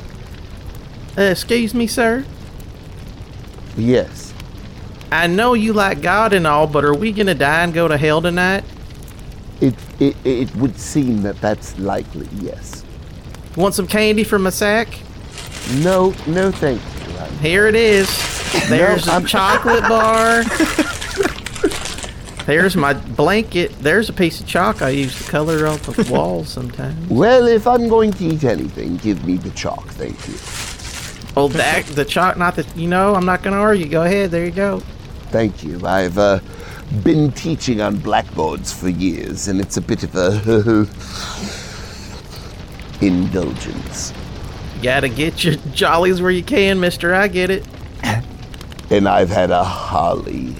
[1.17, 2.25] Uh, excuse me, sir.
[3.77, 4.33] Yes.
[5.11, 7.97] I know you like God and all, but are we gonna die and go to
[7.97, 8.63] hell tonight?
[9.61, 12.83] It, it it would seem that that's likely, yes.
[13.55, 14.87] Want some candy from my sack?
[15.75, 17.37] No, no thank you.
[17.39, 18.07] Here it is.
[18.69, 20.43] There's I'm- a chocolate bar.
[22.45, 23.71] There's my blanket.
[23.79, 27.09] There's a piece of chalk I use to color up the walls sometimes.
[27.09, 30.33] Well, if I'm going to eat anything, give me the chalk, thank you.
[31.35, 32.65] Oh, that the chalk, not the.
[32.75, 33.87] You know, I'm not gonna argue.
[33.87, 34.31] Go ahead.
[34.31, 34.79] There you go.
[35.31, 35.83] Thank you.
[35.85, 36.39] I've uh,
[37.03, 40.87] been teaching on blackboards for years, and it's a bit of a
[43.05, 44.13] indulgence.
[44.81, 47.13] Gotta get your jollies where you can, Mister.
[47.15, 47.65] I get it.
[48.89, 50.55] And I've had a holly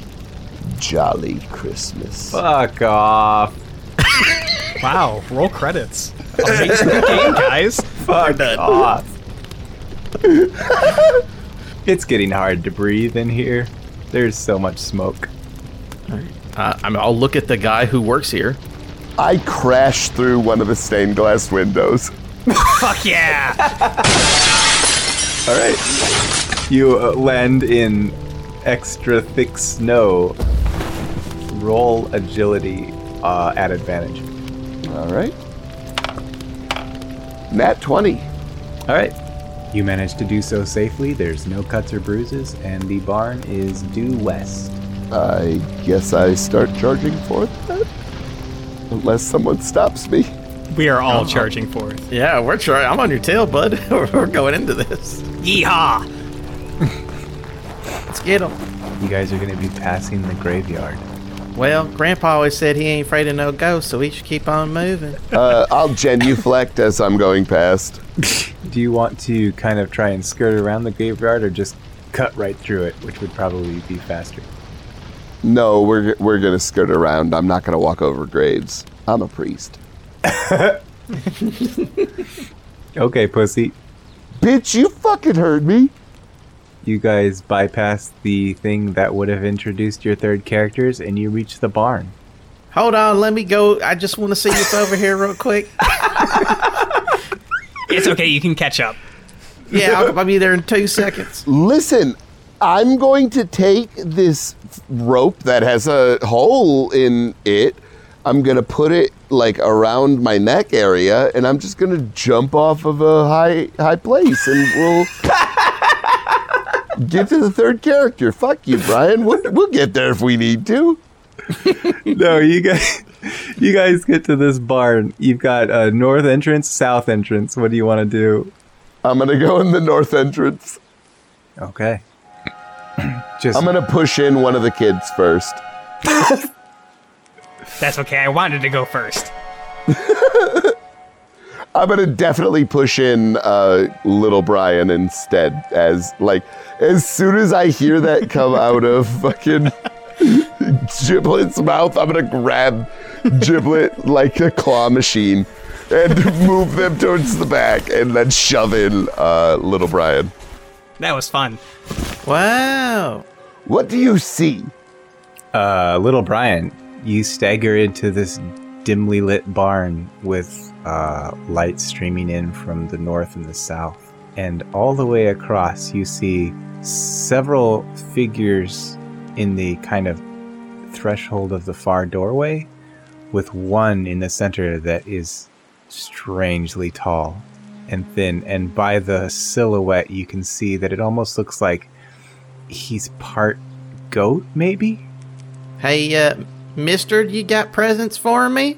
[0.80, 2.32] jolly Christmas.
[2.32, 3.54] Fuck off.
[4.82, 6.14] Wow, roll credits.
[6.38, 7.80] Amazing game, guys.
[7.80, 9.06] Fuck off.
[11.86, 13.68] it's getting hard to breathe in here.
[14.12, 15.30] There's so much smoke.
[16.56, 18.56] Uh, I mean, I'll look at the guy who works here.
[19.18, 22.10] I crash through one of the stained glass windows.
[22.80, 23.56] Fuck yeah!
[25.48, 26.68] All right.
[26.70, 28.14] You uh, land in
[28.66, 30.36] extra thick snow.
[31.54, 32.94] Roll agility
[33.24, 34.22] uh, at advantage.
[34.90, 35.34] All right.
[37.52, 38.20] Nat 20.
[38.20, 39.14] All right.
[39.74, 41.14] You managed to do so safely.
[41.14, 44.72] There's no cuts or bruises, and the barn is due west.
[45.12, 47.88] I guess I start charging for that.
[48.92, 50.26] Unless someone stops me.
[50.78, 51.30] We are all uh-huh.
[51.30, 52.12] charging forth.
[52.12, 52.86] Yeah, we're trying.
[52.86, 53.80] I'm on your tail, bud.
[53.92, 55.22] we're going into this.
[55.42, 56.08] Yeehaw!
[58.06, 58.52] Let's get him.
[59.02, 61.00] You guys are going to be passing the graveyard.
[61.56, 64.74] Well, Grandpa always said he ain't afraid of no ghosts, so we should keep on
[64.74, 65.16] moving.
[65.34, 68.00] Uh, I'll genuflect as I'm going past.
[68.70, 71.76] Do you want to kind of try and skirt around the graveyard or just
[72.12, 74.42] cut right through it, which would probably be faster?
[75.42, 77.34] No, we're we're gonna skirt around.
[77.34, 78.86] I'm not gonna walk over graves.
[79.08, 79.78] I'm a priest.
[82.96, 83.72] Okay, pussy.
[84.40, 85.90] Bitch, you fucking heard me.
[86.86, 91.60] You guys bypass the thing that would have introduced your third characters, and you reach
[91.60, 92.12] the barn.
[92.72, 93.80] Hold on, let me go.
[93.82, 95.70] I just want to see what's over here real quick.
[97.94, 98.96] It's okay, you can catch up.
[99.72, 101.48] Yeah, I'll, I'll be there in two seconds.
[101.48, 102.16] Listen,
[102.60, 104.56] I'm going to take this
[104.90, 107.76] rope that has a hole in it.
[108.26, 112.02] I'm going to put it like around my neck area and I'm just going to
[112.16, 115.06] jump off of a high high place and we'll
[117.08, 118.32] get to the third character.
[118.32, 119.26] Fuck you, Brian.
[119.26, 120.98] We'll, we'll get there if we need to.
[122.06, 123.04] no, you guys,
[123.58, 125.14] you guys get to this barn.
[125.18, 127.58] You've got a north entrance, south entrance.
[127.58, 128.52] What do you want to do?
[129.04, 130.80] I'm going to go in the north entrance.
[131.58, 132.02] Okay.
[133.42, 135.54] Just I'm going to push in one of the kids first.
[137.80, 139.32] That's okay, I wanted to go first.
[141.76, 145.64] I'm gonna definitely push in uh, little Brian instead.
[145.72, 146.44] As like,
[146.80, 149.72] as soon as I hear that come out of fucking
[151.08, 152.90] Giblet's mouth, I'm gonna grab
[153.40, 155.46] Giblet like a claw machine
[155.92, 160.32] and move them towards the back, and then shove in uh, little Brian.
[161.00, 161.58] That was fun.
[162.26, 163.26] Wow.
[163.66, 164.64] What do you see?
[165.54, 166.72] uh, little Brian,
[167.04, 168.40] you stagger into this
[168.84, 174.14] dimly lit barn with uh, light streaming in from the north and the south.
[174.36, 177.84] And all the way across, you see several
[178.14, 178.98] figures
[179.38, 180.22] in the kind of
[180.94, 182.68] threshold of the far doorway,
[183.32, 185.50] with one in the center that is
[185.90, 187.42] strangely tall
[187.90, 188.44] and thin.
[188.46, 191.90] And by the silhouette, you can see that it almost looks like
[192.68, 193.58] he's part
[194.10, 195.06] goat, maybe?
[195.80, 196.38] Hey, uh,
[196.76, 198.78] mister, you got presents for me?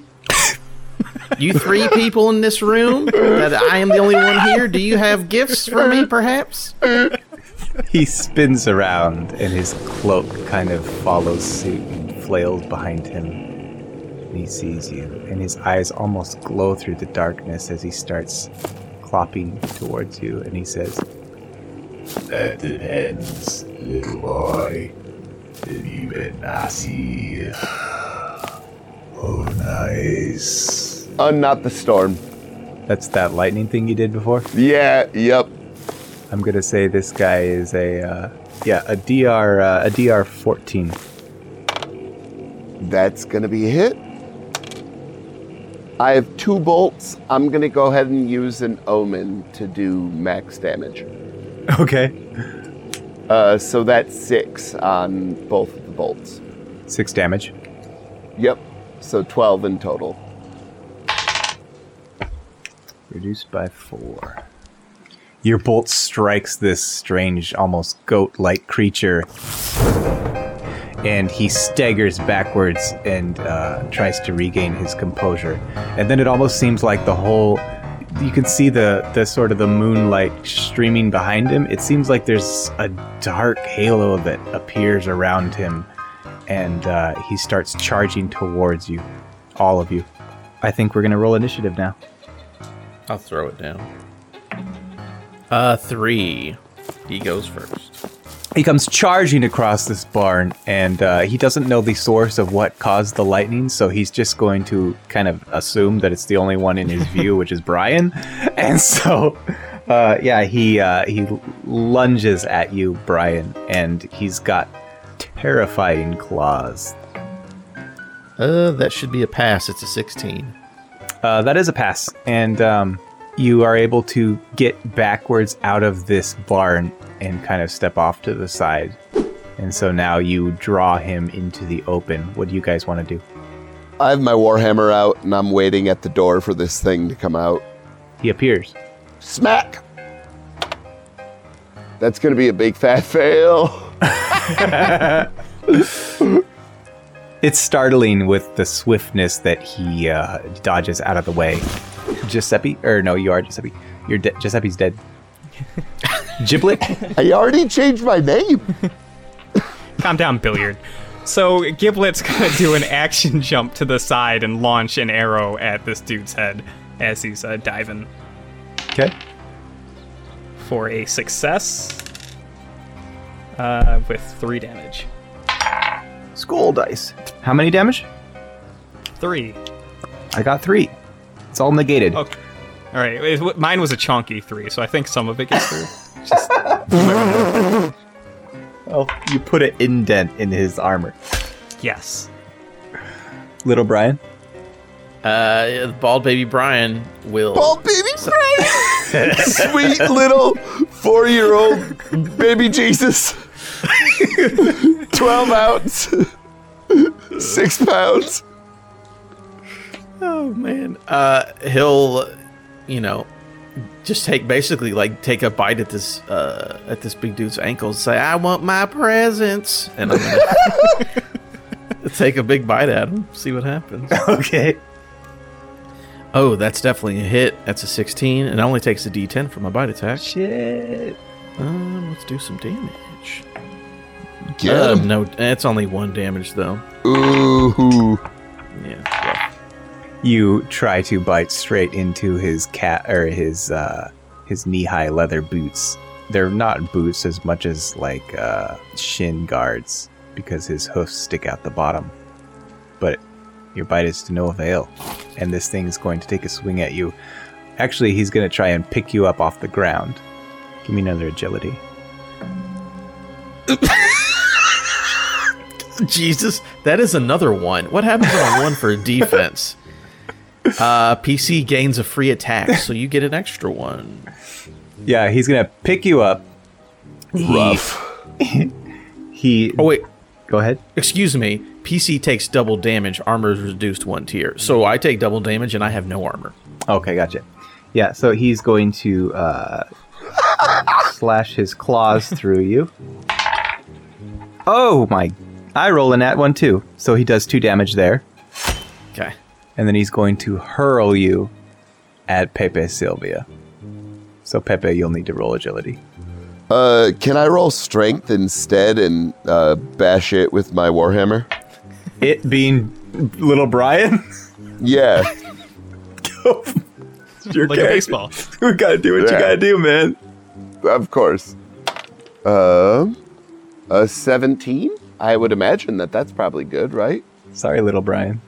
[1.39, 4.67] You three people in this room that I am the only one here.
[4.67, 6.73] Do you have gifts for me, perhaps?
[7.89, 13.25] He spins around and his cloak kind of follows suit and flails behind him.
[13.25, 18.49] And he sees you, and his eyes almost glow through the darkness as he starts
[19.01, 20.95] clopping towards you, and he says,
[22.27, 24.91] That depends, little boy.
[25.67, 27.49] Have you been nasty?
[29.17, 30.84] Oh, nice.
[31.17, 32.17] Uh, not the storm.
[32.87, 34.43] That's that lightning thing you did before?
[34.53, 35.07] Yeah.
[35.13, 35.47] Yep.
[36.31, 38.29] I'm gonna say this guy is a, uh,
[38.65, 40.91] yeah, a DR, uh, a DR 14.
[42.89, 43.97] That's gonna be a hit.
[45.99, 47.17] I have two bolts.
[47.29, 51.05] I'm gonna go ahead and use an omen to do max damage.
[51.79, 52.13] Okay.
[53.27, 56.39] Uh, so that's six on both of the bolts.
[56.85, 57.55] Six damage.
[58.37, 58.59] Yep.
[58.99, 60.15] So 12 in total.
[63.15, 64.43] Reduced by four.
[65.41, 69.23] Your bolt strikes this strange, almost goat like creature,
[71.05, 75.53] and he staggers backwards and uh, tries to regain his composure.
[75.97, 77.57] And then it almost seems like the whole.
[78.21, 81.67] You can see the, the sort of the moonlight streaming behind him.
[81.67, 82.89] It seems like there's a
[83.21, 85.85] dark halo that appears around him,
[86.49, 89.01] and uh, he starts charging towards you,
[89.55, 90.03] all of you.
[90.63, 91.95] I think we're gonna roll initiative now.
[93.09, 94.05] I'll throw it down.
[95.51, 96.57] Uh, three.
[97.07, 98.07] He goes first.
[98.55, 102.79] He comes charging across this barn, and uh, he doesn't know the source of what
[102.79, 106.55] caused the lightning, so he's just going to kind of assume that it's the only
[106.55, 108.13] one in his view, which is Brian.
[108.55, 109.37] And so,
[109.87, 111.27] uh, yeah, he uh, he
[111.65, 114.69] lunges at you, Brian, and he's got
[115.17, 116.95] terrifying claws.
[118.37, 119.67] Uh, that should be a pass.
[119.69, 120.53] It's a 16.
[121.25, 122.99] Uh, that is a pass, and um,
[123.35, 128.21] you are able to get backwards out of this barn and kind of step off
[128.21, 128.95] to the side.
[129.57, 132.21] And so now you draw him into the open.
[132.35, 133.19] What do you guys want to do?
[133.99, 137.15] I have my warhammer out and I'm waiting at the door for this thing to
[137.15, 137.63] come out.
[138.21, 138.75] He appears.
[139.19, 139.83] Smack!
[141.97, 143.81] That's gonna be a big fat fail.
[147.45, 151.61] It's startling with the swiftness that he uh, dodges out of the way.
[152.27, 153.71] Giuseppe, or no, you are Giuseppe.
[154.09, 154.97] You're de- Giuseppe's dead.
[156.47, 156.81] Giblet,
[157.19, 158.59] I already changed my name.
[159.99, 160.75] Calm down, Billiard.
[161.23, 165.85] So Giblet's gonna do an action jump to the side and launch an arrow at
[165.85, 166.63] this dude's head
[166.99, 168.07] as he's uh, diving
[168.89, 169.13] okay.
[170.67, 171.95] for a success
[173.59, 175.05] uh, with three damage.
[176.45, 177.11] Skull dice.
[177.41, 178.05] How many damage?
[179.15, 179.55] Three.
[180.35, 180.91] I got three.
[181.49, 182.13] It's all negated.
[182.13, 182.39] Okay.
[182.93, 183.13] All right.
[183.23, 185.85] it- Mine was a chunky three, so I think some of it gets through.
[186.23, 186.51] Just
[188.87, 191.15] Oh, you put an indent in his armor.
[191.81, 192.29] Yes.
[193.65, 194.19] Little Brian?
[195.23, 197.55] Uh, bald baby Brian will.
[197.55, 199.33] Bald baby Brian!
[199.37, 200.53] Sweet little
[200.91, 201.79] four year old
[202.37, 203.33] baby Jesus.
[205.15, 206.13] 12 ounce.
[207.43, 208.43] Six pounds.
[210.21, 210.97] Oh man.
[211.07, 212.29] Uh, he'll,
[212.87, 213.25] you know,
[214.03, 217.97] just take basically like take a bite at this uh at this big dude's ankles.
[217.97, 223.27] And say, "I want my presents," and I'm gonna take a big bite at him.
[223.33, 224.11] See what happens.
[224.29, 224.77] Okay.
[226.33, 227.55] Oh, that's definitely a hit.
[227.65, 230.19] That's a 16, and it only takes a D10 for my bite attack.
[230.19, 231.15] Shit.
[231.57, 232.91] Um, let's do some damage.
[234.57, 235.07] Get Uh, him.
[235.07, 236.79] no, it's only one damage though.
[237.05, 238.19] Ooh.
[238.85, 239.01] Yeah.
[239.27, 239.57] rough.
[240.23, 244.09] You try to bite straight into his cat or his uh,
[244.45, 245.97] his knee-high leather boots.
[246.29, 251.63] They're not boots as much as like uh, shin guards because his hoofs stick out
[251.63, 252.09] the bottom.
[252.99, 253.19] But
[253.75, 254.89] your bite is to no avail,
[255.37, 257.13] and this thing is going to take a swing at you.
[257.77, 260.15] Actually, he's going to try and pick you up off the ground.
[260.85, 261.75] Give me another agility.
[266.07, 267.85] Jesus, that is another one.
[267.91, 269.75] What happens on one for defense?
[270.65, 274.23] Uh, PC gains a free attack, so you get an extra one.
[275.05, 276.43] Yeah, he's going to pick you up.
[277.33, 278.01] Rough.
[279.31, 279.73] He.
[279.77, 280.01] Oh wait,
[280.47, 280.79] Go ahead.
[280.95, 281.59] excuse me.
[281.83, 283.19] PC takes double damage.
[283.27, 286.53] Armor is reduced one tier, so I take double damage and I have no armor.
[286.87, 287.43] Okay, gotcha.
[287.93, 289.83] Yeah, so he's going to uh,
[291.11, 292.89] slash his claws through you.
[294.65, 295.29] Oh my!
[295.75, 298.23] I roll in that one too, so he does two damage there,
[299.11, 299.33] Okay.
[299.77, 301.49] and then he's going to hurl you
[302.27, 303.45] at Pepe Silvia.
[304.43, 305.99] So Pepe, you'll need to roll agility.
[306.69, 311.45] Uh, can I roll strength instead and uh, bash it with my warhammer?
[312.21, 312.91] It being
[313.37, 314.23] little Brian.
[314.81, 315.23] Yeah.
[317.51, 318.29] Your Like a baseball.
[318.61, 319.37] you gotta do what Yeah.
[319.37, 320.17] you gotta do, man.
[320.83, 321.55] of course.
[322.45, 323.15] Um,
[323.89, 324.91] a 17?
[325.19, 327.23] I would imagine that that's probably good, right?
[327.53, 328.41] Sorry, little Brian.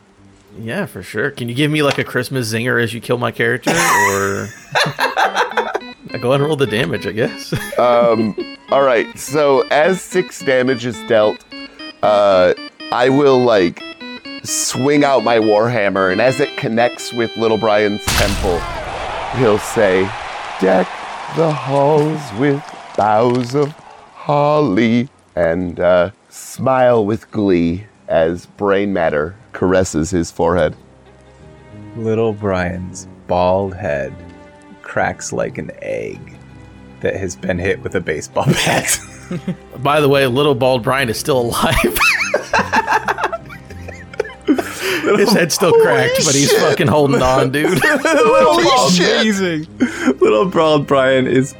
[0.60, 1.32] Yeah, for sure.
[1.32, 4.50] Can you give me like a Christmas zinger as you kill my character, or
[4.84, 7.06] I go ahead and roll the damage?
[7.06, 7.54] I guess.
[7.80, 9.18] All right.
[9.18, 11.44] So as six damage is dealt,
[12.02, 12.54] uh,
[12.92, 13.84] I will like
[14.44, 18.60] swing out my warhammer, and as it connects with little Brian's temple,
[19.40, 20.04] he'll say,
[20.60, 20.88] "Deck
[21.36, 22.64] the halls with
[22.98, 23.72] boughs of
[24.16, 30.76] holly," and uh, smile with glee as brain matter caresses his forehead.
[31.96, 34.14] Little Brian's bald head
[34.82, 36.38] cracks like an egg
[37.02, 39.00] that has been hit with a baseball bat.
[39.80, 41.76] By the way, little bald Brian is still alive.
[44.48, 46.60] His head's still cracked, but he's shit.
[46.60, 47.80] fucking holding on, dude.
[47.84, 49.22] Holy shit!
[49.22, 49.68] Amazing.
[50.20, 51.56] Little bald Brian is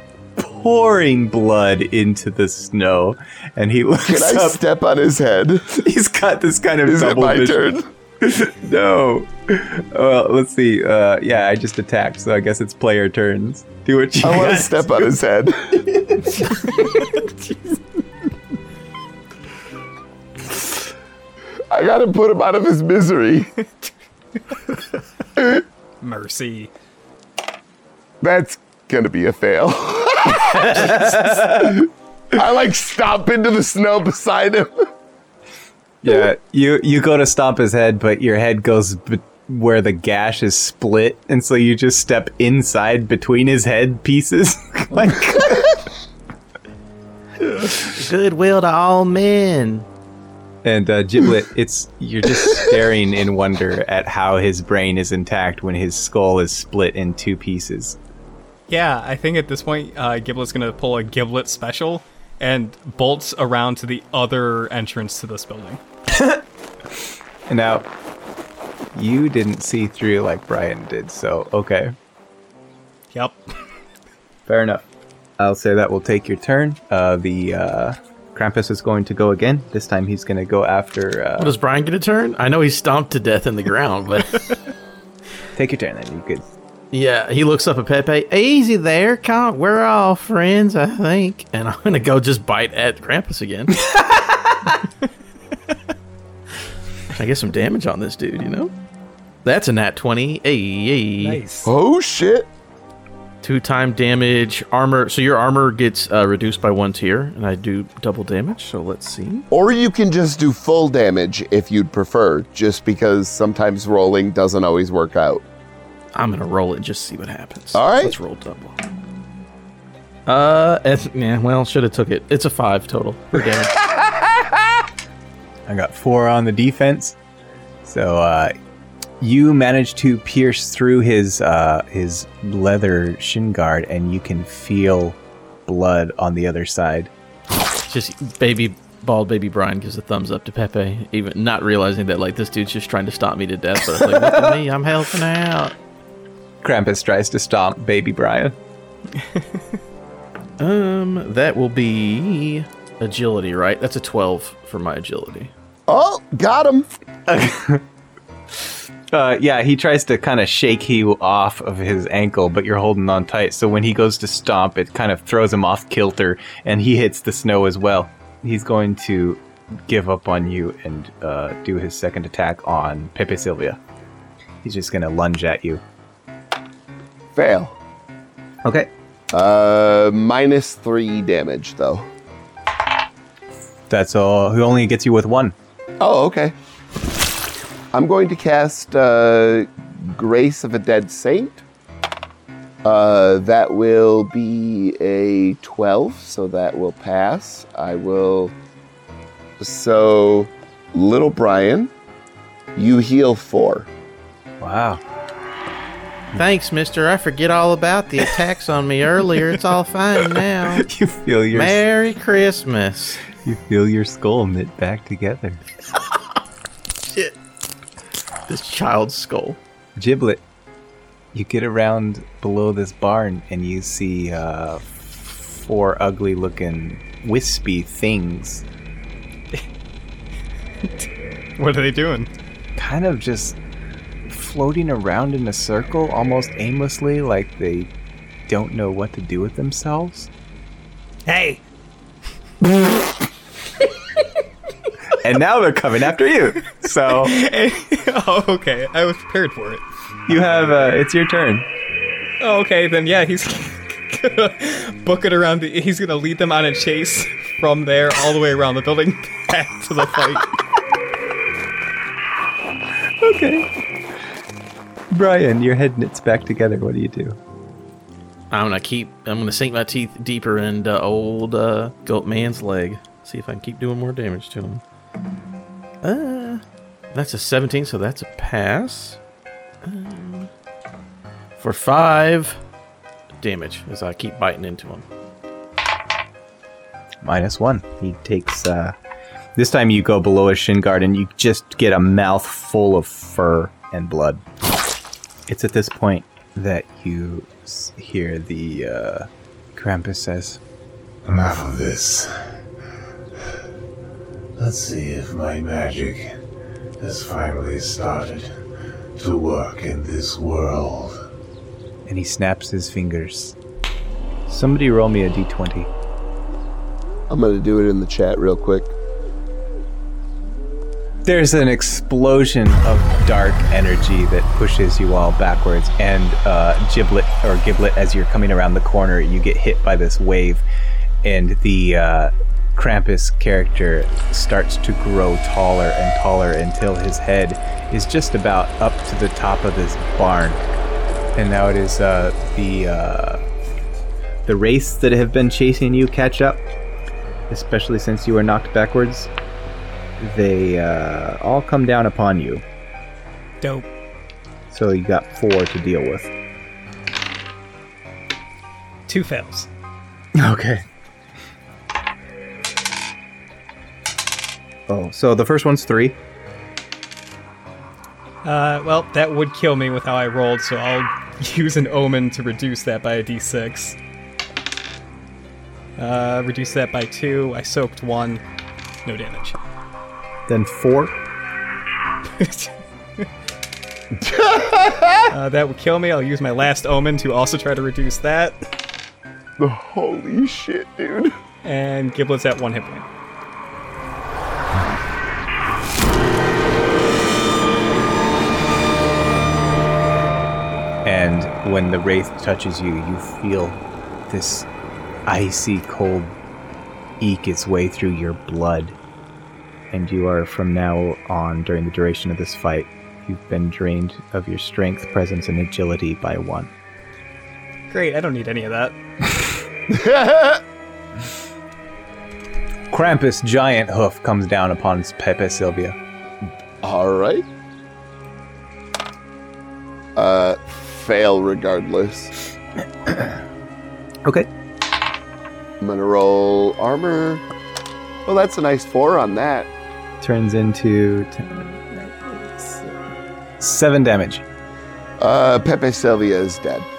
[0.62, 3.16] pouring blood into the snow,
[3.56, 4.50] and he looks Can I up.
[4.52, 5.50] step on his head?
[5.86, 7.82] He's got this kind of Is it my vision.
[7.82, 7.94] turn?
[8.64, 9.24] No.
[9.92, 10.82] Well, let's see.
[10.82, 13.64] Uh, yeah, I just attacked, so I guess it's player turns.
[13.84, 15.48] Do what you I want to step on his head.
[21.70, 23.46] I gotta put him out of his misery.
[26.00, 26.70] Mercy.
[28.22, 28.58] That's
[28.88, 29.68] gonna be a fail.
[32.32, 34.68] I like stomp into the snow beside him.
[36.02, 39.92] Yeah, you you go to stomp his head, but your head goes be- where the
[39.92, 44.54] gash is split, and so you just step inside between his head pieces.
[44.90, 45.10] like,
[48.10, 49.84] Goodwill to all men.
[50.64, 55.62] and uh, Giblet, it's you're just staring in wonder at how his brain is intact
[55.62, 57.96] when his skull is split in two pieces.
[58.68, 62.02] Yeah, I think at this point, uh, Giblet's gonna pull a Giblet special
[62.40, 65.78] and bolts around to the other entrance to this building.
[67.48, 67.82] And now,
[68.98, 71.92] you didn't see through like Brian did, so okay,
[73.12, 73.32] Yep.
[74.44, 74.84] fair enough.
[75.38, 76.76] I'll say that will take your turn.
[76.90, 77.92] Uh, the uh,
[78.34, 79.62] Krampus is going to go again.
[79.72, 81.24] This time he's going to go after.
[81.26, 82.34] Uh, Does Brian get a turn?
[82.38, 84.24] I know he's stomped to death in the ground, but
[85.56, 86.12] take your turn then.
[86.16, 86.42] You could.
[86.90, 88.26] Yeah, he looks up at Pepe.
[88.34, 89.56] Easy there, can't.
[89.56, 91.44] We're all friends, I think.
[91.52, 93.66] And I'm gonna go just bite at Krampus again.
[97.20, 98.70] I get some damage on this dude, you know.
[99.44, 100.40] That's a nat twenty.
[100.44, 101.40] Hey, hey.
[101.40, 101.64] Nice.
[101.66, 102.46] Oh shit!
[103.42, 105.08] Two time damage, armor.
[105.08, 108.64] So your armor gets uh, reduced by one tier, and I do double damage.
[108.64, 109.42] So let's see.
[109.50, 114.64] Or you can just do full damage if you'd prefer, just because sometimes rolling doesn't
[114.64, 115.42] always work out.
[116.18, 117.74] I'm gonna roll it and just see what happens.
[117.74, 118.04] All right.
[118.04, 118.72] let's roll double.
[120.26, 121.38] Uh, it's, yeah.
[121.38, 122.22] Well, should have took it.
[122.28, 123.66] It's a five total for damage.
[125.68, 127.16] I got four on the defense.
[127.84, 128.52] So uh,
[129.22, 135.14] you manage to pierce through his uh, his leather shin guard, and you can feel
[135.66, 137.08] blood on the other side.
[137.90, 138.74] just baby
[139.04, 142.50] bald baby Brian gives a thumbs up to Pepe, even not realizing that like this
[142.50, 143.82] dude's just trying to stop me to death.
[143.86, 145.72] But it's like, look at me, I'm helping out.
[146.62, 148.52] Krampus tries to stomp baby Brian.
[150.60, 152.64] Um, that will be
[153.00, 153.80] agility, right?
[153.80, 155.50] That's a twelve for my agility.
[155.86, 156.84] Oh, got him.
[159.10, 162.76] Uh, yeah, he tries to kind of shake you off of his ankle, but you're
[162.76, 163.54] holding on tight.
[163.54, 166.36] So when he goes to stomp, it kind of throws him off kilter,
[166.66, 168.10] and he hits the snow as well.
[168.42, 169.38] He's going to
[169.86, 173.80] give up on you and uh, do his second attack on Pepe Silvia.
[174.62, 175.80] He's just going to lunge at you.
[177.38, 177.70] Fail.
[178.66, 178.90] Okay.
[179.32, 182.04] Uh, minus three damage though.
[183.88, 184.52] That's all.
[184.52, 185.52] He only gets you with one.
[186.00, 186.52] Oh, okay.
[187.94, 189.66] I'm going to cast uh,
[190.16, 191.52] Grace of a Dead Saint.
[192.84, 197.66] Uh, that will be a 12, so that will pass.
[197.76, 198.50] I will.
[199.60, 200.44] So,
[200.92, 201.88] little Brian,
[202.76, 203.86] you heal four.
[204.60, 204.98] Wow.
[206.36, 207.08] Thanks, Mister.
[207.08, 209.50] I forget all about the attacks on me earlier.
[209.50, 210.78] It's all fine now.
[210.98, 213.16] You feel your Merry Christmas.
[213.46, 215.52] you feel your skull knit back together.
[217.02, 217.36] Shit.
[218.48, 219.56] This child's skull.
[219.98, 220.40] Giblet,
[221.34, 228.64] you get around below this barn and you see uh, four ugly looking wispy things
[231.58, 232.28] What are they doing?
[232.76, 233.56] kind of just
[234.58, 237.86] floating around in a circle almost aimlessly like they
[238.48, 240.28] don't know what to do with themselves.
[241.24, 241.60] Hey,
[245.24, 246.60] And now they're coming after you.
[246.80, 248.88] So oh, okay.
[248.92, 249.78] I was prepared for it.
[250.28, 251.62] you have uh, it's your turn.
[252.40, 253.46] Oh, okay, then yeah, he's
[254.20, 254.52] gonna
[255.04, 255.60] book it around.
[255.60, 257.24] The, he's gonna lead them on a chase
[257.60, 259.12] from there all the way around the building
[259.48, 260.36] back to the fight.
[263.22, 263.84] Okay.
[265.12, 266.76] Brian, your head knits back together.
[266.76, 267.34] What do you do?
[268.50, 269.08] I'm gonna keep.
[269.26, 272.98] I'm gonna sink my teeth deeper into old uh, goat man's leg.
[273.24, 274.80] See if I can keep doing more damage to him.
[276.02, 276.58] Uh,
[277.14, 279.18] that's a 17, so that's a pass.
[279.84, 280.48] Um,
[281.58, 282.56] for five
[283.40, 285.02] damage as I keep biting into him.
[287.22, 287.82] minus one.
[288.00, 288.66] He takes.
[288.66, 288.92] uh
[289.56, 292.96] This time you go below his shin guard and you just get a mouth full
[292.96, 294.38] of fur and blood.
[295.48, 296.24] It's at this point
[296.56, 297.44] that you
[297.96, 299.26] hear the uh,
[299.76, 300.58] Krampus says,
[301.26, 302.30] Enough of this.
[304.54, 306.16] Let's see if my magic
[307.00, 308.42] has finally started
[309.20, 311.14] to work in this world.
[312.08, 313.54] and he snaps his fingers.
[314.48, 315.84] Somebody roll me a d20.
[317.30, 318.84] I'm going to do it in the chat real quick.
[321.28, 327.60] There's an explosion of dark energy that pushes you all backwards, and uh, Giblet or
[327.66, 330.58] Giblet, as you're coming around the corner, you get hit by this wave,
[331.26, 332.30] and the uh,
[332.76, 337.52] Krampus character starts to grow taller and taller until his head
[337.94, 340.50] is just about up to the top of this barn.
[341.36, 346.40] And now it is uh, the uh, the race that have been chasing you catch
[346.40, 346.56] up,
[347.50, 349.28] especially since you were knocked backwards
[350.36, 352.60] they uh, all come down upon you.
[353.60, 353.84] Dope.
[354.70, 356.24] So you got four to deal with.
[359.08, 359.68] Two fails.
[360.38, 360.82] Okay.
[364.88, 366.14] Oh, so the first one's three.
[368.44, 371.06] Uh, well, that would kill me with how I rolled, so I'll
[371.54, 374.00] use an omen to reduce that by a d6.
[375.98, 377.52] Uh, reduce that by two.
[377.54, 378.40] I soaked one.
[379.06, 379.52] No damage.
[380.48, 381.08] Then four.
[385.32, 386.10] uh, that would kill me.
[386.10, 388.58] I'll use my last omen to also try to reduce that.
[389.58, 391.32] The holy shit, dude.
[391.64, 393.02] And Giblet's at one hit point.
[401.06, 403.66] And when the wraith touches you, you feel
[404.30, 404.64] this
[405.26, 406.22] icy cold
[407.20, 408.90] eke its way through your blood.
[409.92, 412.86] And you are from now on, during the duration of this fight,
[413.28, 416.68] you've been drained of your strength, presence, and agility by one.
[417.90, 418.92] Great, I don't need any of that.
[422.92, 425.94] Krampus' giant hoof comes down upon Pepe Silvia.
[426.82, 427.44] All right.
[430.16, 430.56] Uh,
[431.06, 432.56] fail regardless.
[434.26, 434.46] Okay.
[434.82, 437.38] I'm gonna roll armor.
[438.26, 439.64] Well, that's a nice four on that.
[440.22, 442.10] Turns into 10,
[443.60, 444.40] seven damage.
[445.20, 446.82] Uh, Pepe Silvia is dead.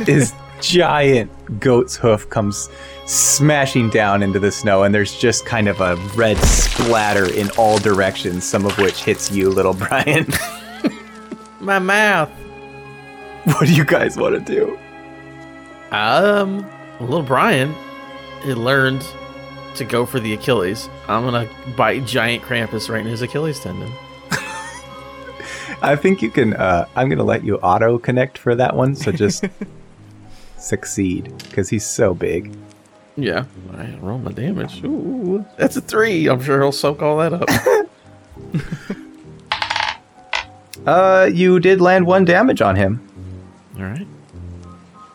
[0.06, 1.30] His giant
[1.60, 2.68] goat's hoof comes
[3.06, 7.78] smashing down into the snow, and there's just kind of a red splatter in all
[7.78, 10.26] directions, some of which hits you, little Brian.
[11.60, 12.30] My mouth.
[13.44, 14.78] what do you guys want to do?
[15.94, 16.68] Um,
[17.00, 17.74] little Brian,
[18.42, 19.02] he learned
[19.78, 20.88] to go for the Achilles.
[21.08, 23.92] I'm gonna bite giant Krampus right in his Achilles tendon.
[25.80, 26.54] I think you can.
[26.54, 29.44] Uh, I'm gonna let you auto connect for that one, so just
[30.58, 32.52] succeed because he's so big.
[33.16, 34.82] Yeah, I roll my damage.
[34.84, 36.28] Ooh, that's a three.
[36.28, 37.48] I'm sure he'll soak all that up.
[40.86, 43.02] Uh, you did land one damage on him.
[43.76, 44.06] all right.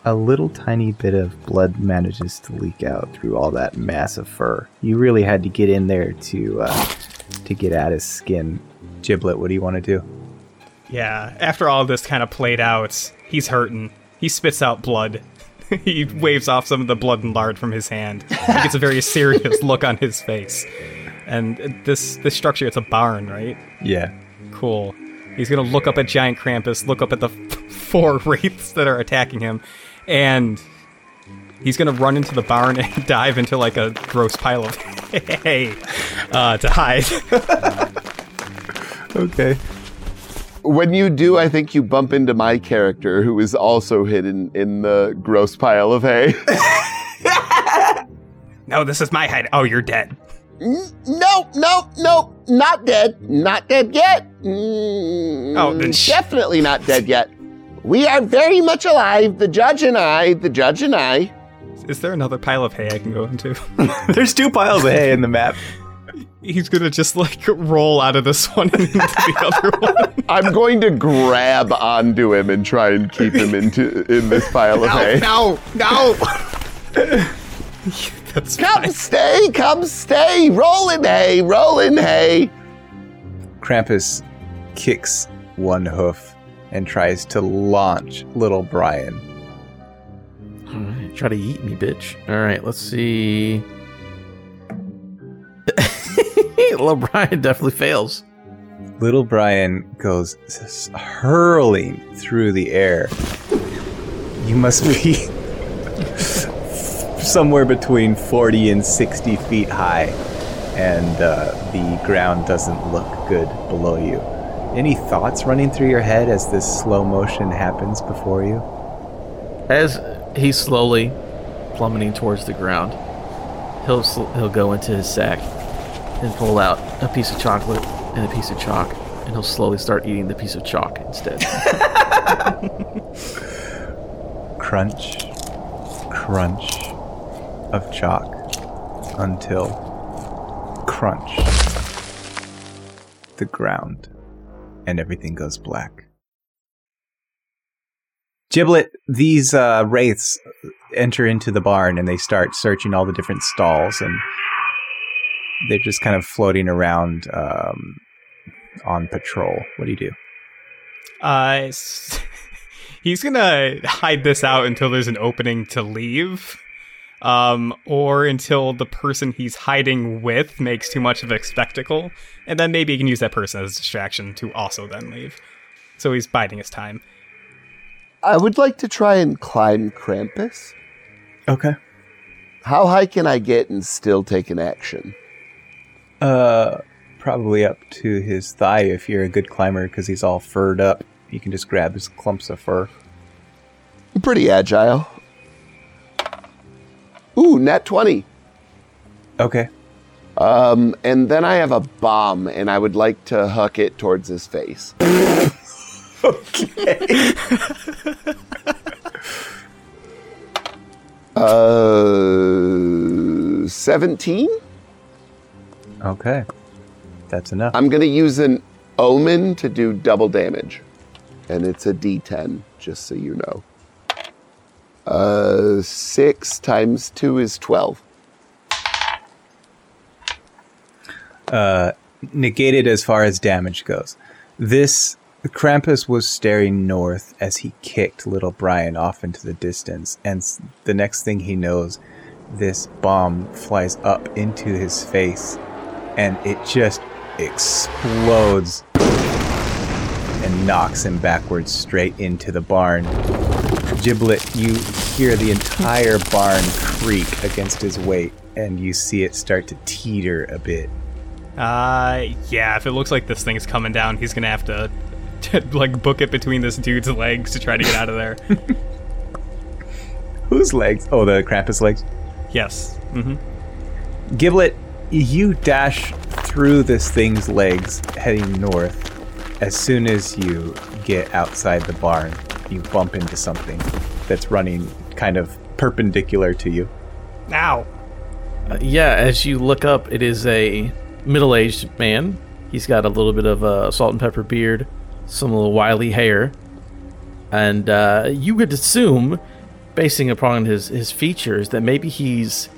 [0.06, 4.68] A little tiny bit of blood manages to leak out through all that massive fur.
[4.82, 6.86] You really had to get in there to uh,
[7.46, 8.60] to get at his skin.
[9.02, 10.04] Giblet, what do you want to do?
[10.90, 13.92] Yeah, after all this kind of played out, he's hurting.
[14.20, 15.22] He spits out blood.
[15.84, 18.24] he waves off some of the blood and lard from his hand.
[18.24, 20.66] He gets a very serious look on his face.
[21.26, 23.58] And this this structure, it's a barn, right?
[23.82, 24.14] Yeah.
[24.52, 24.94] Cool.
[25.36, 28.88] He's gonna look up at Giant Krampus, look up at the f- four wraiths that
[28.88, 29.62] are attacking him,
[30.08, 30.62] and
[31.64, 34.76] he's gonna run into the barn and dive into like a gross pile of
[35.44, 35.74] hay
[36.32, 37.06] uh, to hide.
[39.16, 39.54] Okay.
[40.64, 44.82] When you do, I think you bump into my character, who is also hidden in
[44.82, 46.34] the gross pile of hay.
[48.68, 49.48] no, this is my hide.
[49.54, 50.16] Oh, you're dead.
[50.60, 53.22] no, no, no, not dead.
[53.30, 54.26] Not dead yet.
[54.42, 57.30] Mm, Oh, then sh- definitely not dead yet.
[57.84, 59.40] We are very much alive.
[59.40, 60.34] The judge and I.
[60.36, 61.34] The judge and I.
[61.90, 63.56] Is there another pile of hay I can go into?
[64.14, 65.56] There's two piles of hay in the map.
[66.42, 70.24] He's gonna just like roll out of this one and into the other one.
[70.30, 74.84] I'm going to grab onto him and try and keep him into in this pile
[74.84, 75.20] of hay.
[75.22, 76.14] no, no.
[78.34, 78.92] That's Come fine.
[78.92, 80.50] stay, come stay.
[80.50, 82.50] Rolling hay, rolling hay.
[83.60, 84.22] Krampus
[84.76, 86.33] kicks one hoof
[86.74, 89.22] and tries to launch little Brian.
[90.68, 92.16] All right, try to eat me, bitch.
[92.28, 93.64] All right, let's see.
[96.72, 98.24] Little Brian definitely fails.
[99.00, 100.36] Little Brian goes
[100.96, 103.08] hurling through the air.
[104.46, 105.14] You must be
[107.24, 110.06] somewhere between 40 and 60 feet high,
[110.76, 114.33] and uh, the ground doesn't look good below you.
[114.76, 118.56] Any thoughts running through your head as this slow motion happens before you?
[119.70, 120.00] As
[120.36, 121.12] he's slowly
[121.76, 122.92] plummeting towards the ground,
[123.86, 125.38] he'll sl- he'll go into his sack
[126.24, 127.86] and pull out a piece of chocolate
[128.16, 128.92] and a piece of chalk,
[129.26, 131.40] and he'll slowly start eating the piece of chalk instead.
[134.58, 135.30] crunch,
[136.10, 136.88] crunch
[137.72, 138.34] of chalk
[139.20, 139.68] until
[140.88, 141.38] crunch
[143.38, 144.10] the ground
[144.88, 146.06] and everything goes black.
[148.50, 150.40] Giblet, these uh, wraiths
[150.96, 154.16] enter into the barn and they start searching all the different stalls and
[155.70, 157.96] they're just kind of floating around um,
[158.86, 159.56] on patrol.
[159.78, 160.12] What do you do?
[161.22, 161.72] Uh,
[163.04, 166.62] he's gonna hide this out until there's an opening to leave,
[167.24, 172.12] um, or until the person he's hiding with makes too much of a spectacle,
[172.46, 175.40] and then maybe he can use that person as a distraction to also then leave.
[175.98, 177.02] So he's biding his time.
[178.22, 180.74] I would like to try and climb Krampus.
[181.48, 181.76] Okay.
[182.64, 185.16] How high can I get and still take an action?
[186.22, 186.78] Uh,
[187.20, 191.04] probably up to his thigh if you're a good climber because he's all furred up.
[191.30, 192.90] You can just grab his clumps of fur.
[194.16, 195.08] I'm pretty agile.
[197.38, 198.26] Ooh, nat 20.
[199.40, 199.70] Okay.
[200.38, 204.28] Um, and then I have a bomb, and I would like to huck it towards
[204.28, 204.94] his face.
[206.26, 207.34] Okay.
[211.36, 214.48] uh, 17?
[216.02, 216.46] Okay.
[217.30, 217.76] That's enough.
[217.76, 218.64] I'm going to use an
[218.98, 220.82] omen to do double damage.
[221.50, 223.64] And it's a d10, just so you know.
[225.06, 228.02] Uh, 6 times 2 is 12.
[231.50, 231.92] Uh,
[232.32, 234.16] negated as far as damage goes.
[234.58, 235.18] This
[235.48, 240.42] Krampus was staring north as he kicked little Brian off into the distance, and
[240.86, 242.00] the next thing he knows,
[242.54, 245.58] this bomb flies up into his face,
[246.16, 247.02] and it just
[247.40, 253.06] explodes and knocks him backwards straight into the barn.
[254.04, 254.74] Giblet, you
[255.16, 256.62] hear the entire barn
[257.00, 260.90] creak against his weight, and you see it start to teeter a bit.
[261.58, 264.92] Uh, yeah, if it looks like this thing's coming down, he's gonna have to,
[265.72, 268.36] like, book it between this dude's legs to try to get out of there.
[270.50, 271.08] Whose legs?
[271.12, 272.04] Oh, the Krampus legs.
[272.52, 273.00] yes.
[273.14, 274.36] Mm-hmm.
[274.38, 274.76] Giblet,
[275.12, 276.12] you dash
[276.46, 279.12] through this thing's legs heading north.
[279.62, 280.76] As soon as you
[281.06, 282.34] get outside the barn,
[282.74, 283.80] you bump into something
[284.28, 286.90] that's running kind of perpendicular to you.
[287.52, 287.86] Ow!
[288.70, 290.92] Uh, yeah, as you look up, it is a
[291.26, 292.38] middle-aged man.
[292.72, 294.88] He's got a little bit of a salt and pepper beard,
[295.26, 296.52] some little wily hair,
[297.52, 299.40] and uh, you would assume,
[299.96, 302.70] basing upon his his features, that maybe he's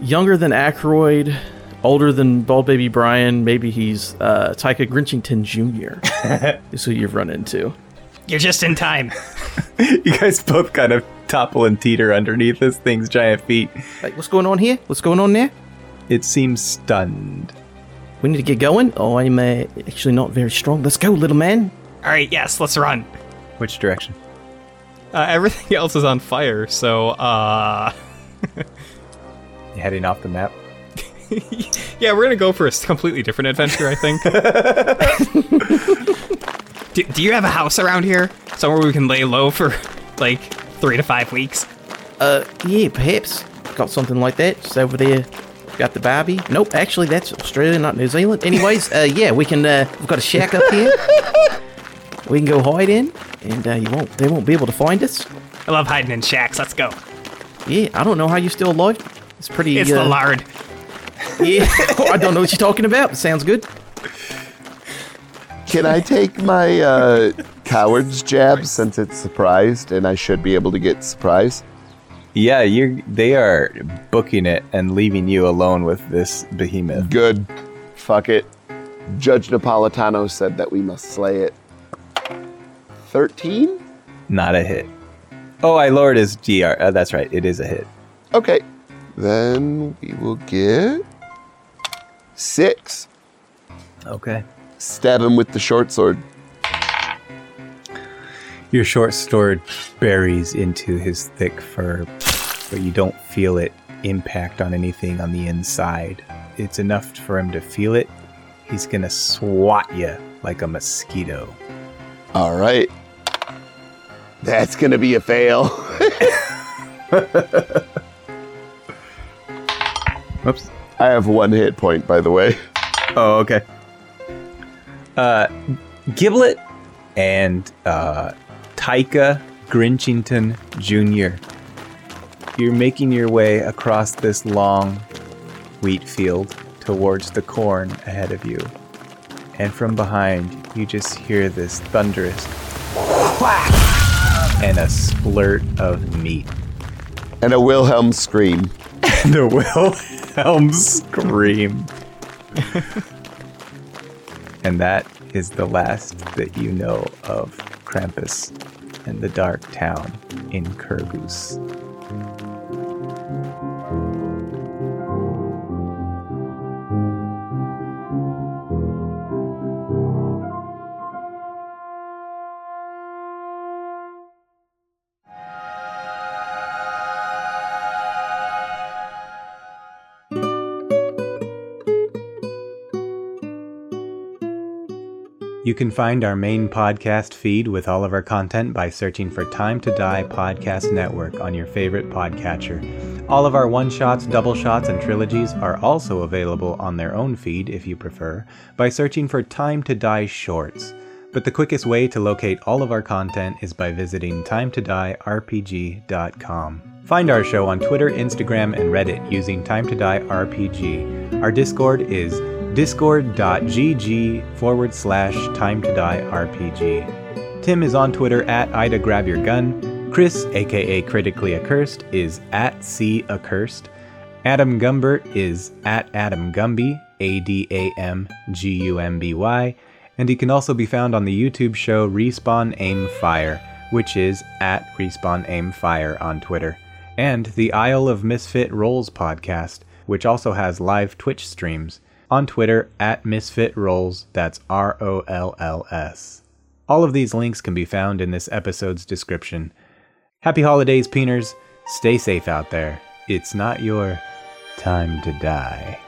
[0.00, 1.36] younger than Ackroyd,
[1.82, 3.44] older than Bald Baby Brian.
[3.44, 6.00] Maybe he's uh, Tyka Grinchington Jr.
[6.72, 7.72] is who you've run into.
[8.30, 9.10] You're just in time.
[9.80, 13.68] you guys both kind of topple and teeter underneath this thing's giant feet.
[14.04, 14.78] Like, what's going on here?
[14.86, 15.50] What's going on there?
[16.08, 17.52] It seems stunned.
[18.22, 18.92] We need to get going.
[18.96, 20.84] Oh, I'm uh, actually not very strong.
[20.84, 21.72] Let's go, little man.
[22.04, 23.02] All right, yes, let's run.
[23.58, 24.14] Which direction?
[25.12, 27.92] Uh, everything else is on fire, so uh,
[29.74, 30.52] You heading off the map?
[31.98, 33.88] yeah, we're gonna go for a completely different adventure.
[33.88, 34.20] I think.
[36.94, 39.74] Do, do you have a house around here, somewhere we can lay low for
[40.18, 40.40] like
[40.80, 41.66] three to five weeks?
[42.20, 43.44] Uh, yeah, perhaps.
[43.76, 44.60] Got something like that.
[44.62, 45.24] Just over there.
[45.78, 46.40] Got the Barbie.
[46.50, 48.44] Nope, actually, that's Australia, not New Zealand.
[48.44, 49.64] Anyways, uh, yeah, we can.
[49.64, 50.92] Uh, we've got a shack up here.
[52.28, 53.12] We can go hide in,
[53.42, 54.10] and uh, you won't.
[54.18, 55.26] They won't be able to find us.
[55.66, 56.58] I love hiding in shacks.
[56.58, 56.90] Let's go.
[57.66, 58.98] Yeah, I don't know how you're still alive.
[59.38, 59.78] It's pretty.
[59.78, 60.44] It's uh, the lard.
[61.40, 61.66] Yeah,
[62.10, 63.16] I don't know what you're talking about.
[63.16, 63.64] Sounds good.
[65.70, 67.32] Can I take my uh,
[67.64, 71.62] coward's jab since it's surprised and I should be able to get surprise?
[72.34, 73.04] Yeah, you.
[73.06, 73.72] They are
[74.10, 77.08] booking it and leaving you alone with this behemoth.
[77.08, 77.46] Good.
[77.94, 78.46] Fuck it.
[79.18, 81.54] Judge Napolitano said that we must slay it.
[83.10, 83.80] 13?
[84.28, 84.86] Not a hit.
[85.62, 86.80] Oh, I lowered his GR.
[86.80, 87.32] Uh, that's right.
[87.32, 87.86] It is a hit.
[88.34, 88.58] Okay.
[89.16, 91.02] Then we will get
[92.34, 93.06] six.
[94.04, 94.42] Okay.
[94.80, 96.16] Stab him with the short sword.
[98.70, 99.60] Your short sword
[99.98, 102.06] buries into his thick fur,
[102.70, 103.74] but you don't feel it
[104.04, 106.24] impact on anything on the inside.
[106.56, 108.08] It's enough for him to feel it.
[108.70, 111.54] He's gonna swat you like a mosquito.
[112.34, 112.88] All right.
[114.42, 115.64] That's going to be a fail.
[120.42, 120.70] Whoops.
[120.98, 122.56] I have one hit point, by the way.
[123.16, 123.60] Oh, okay.
[125.20, 125.52] Uh,
[126.14, 126.56] Giblet
[127.14, 128.32] and uh,
[128.76, 131.36] Tyka Grinchington Jr.
[132.56, 134.96] You're making your way across this long
[135.82, 138.60] wheat field towards the corn ahead of you.
[139.58, 142.46] And from behind, you just hear this thunderous
[143.42, 143.70] whack
[144.62, 146.46] and a splurt of meat.
[147.42, 148.62] And a Wilhelm scream.
[149.26, 151.84] the Wilhelm scream.
[154.64, 158.50] and that is the last that you know of Krampus
[159.06, 160.12] and the dark town
[160.50, 161.58] in Kergüs.
[185.70, 189.48] You can find our main podcast feed with all of our content by searching for
[189.52, 192.82] Time to Die Podcast Network on your favorite podcatcher.
[193.28, 197.36] All of our one shots, double shots, and trilogies are also available on their own
[197.36, 198.44] feed if you prefer
[198.76, 200.92] by searching for Time to Die Shorts.
[201.32, 206.82] But the quickest way to locate all of our content is by visiting timetodierpg.com.
[207.04, 211.40] Find our show on Twitter, Instagram, and Reddit using Time to Die RPG.
[211.40, 212.40] Our Discord is
[212.74, 217.62] discord.gg forward slash time to die RPG.
[217.62, 220.10] Tim is on Twitter at Ida Grab Your Gun.
[220.12, 223.88] Chris, aka Critically Accursed, is at C Accursed.
[224.44, 229.76] Adam Gumbert is at Adam Gumby, A D A M G U M B Y
[230.20, 233.58] and he can also be found on the YouTube show Respawn Aim Fire,
[233.90, 236.76] which is at Respawn Aim Fire on Twitter,
[237.16, 242.90] and the Isle of Misfit Rolls podcast, which also has live Twitch streams on Twitter
[243.00, 246.42] at Misfit Rolls, that's R O L L S.
[246.88, 249.72] All of these links can be found in this episode's description.
[250.40, 251.54] Happy holidays, Peeners.
[251.86, 253.00] Stay safe out there.
[253.28, 254.20] It's not your
[254.76, 255.98] time to die.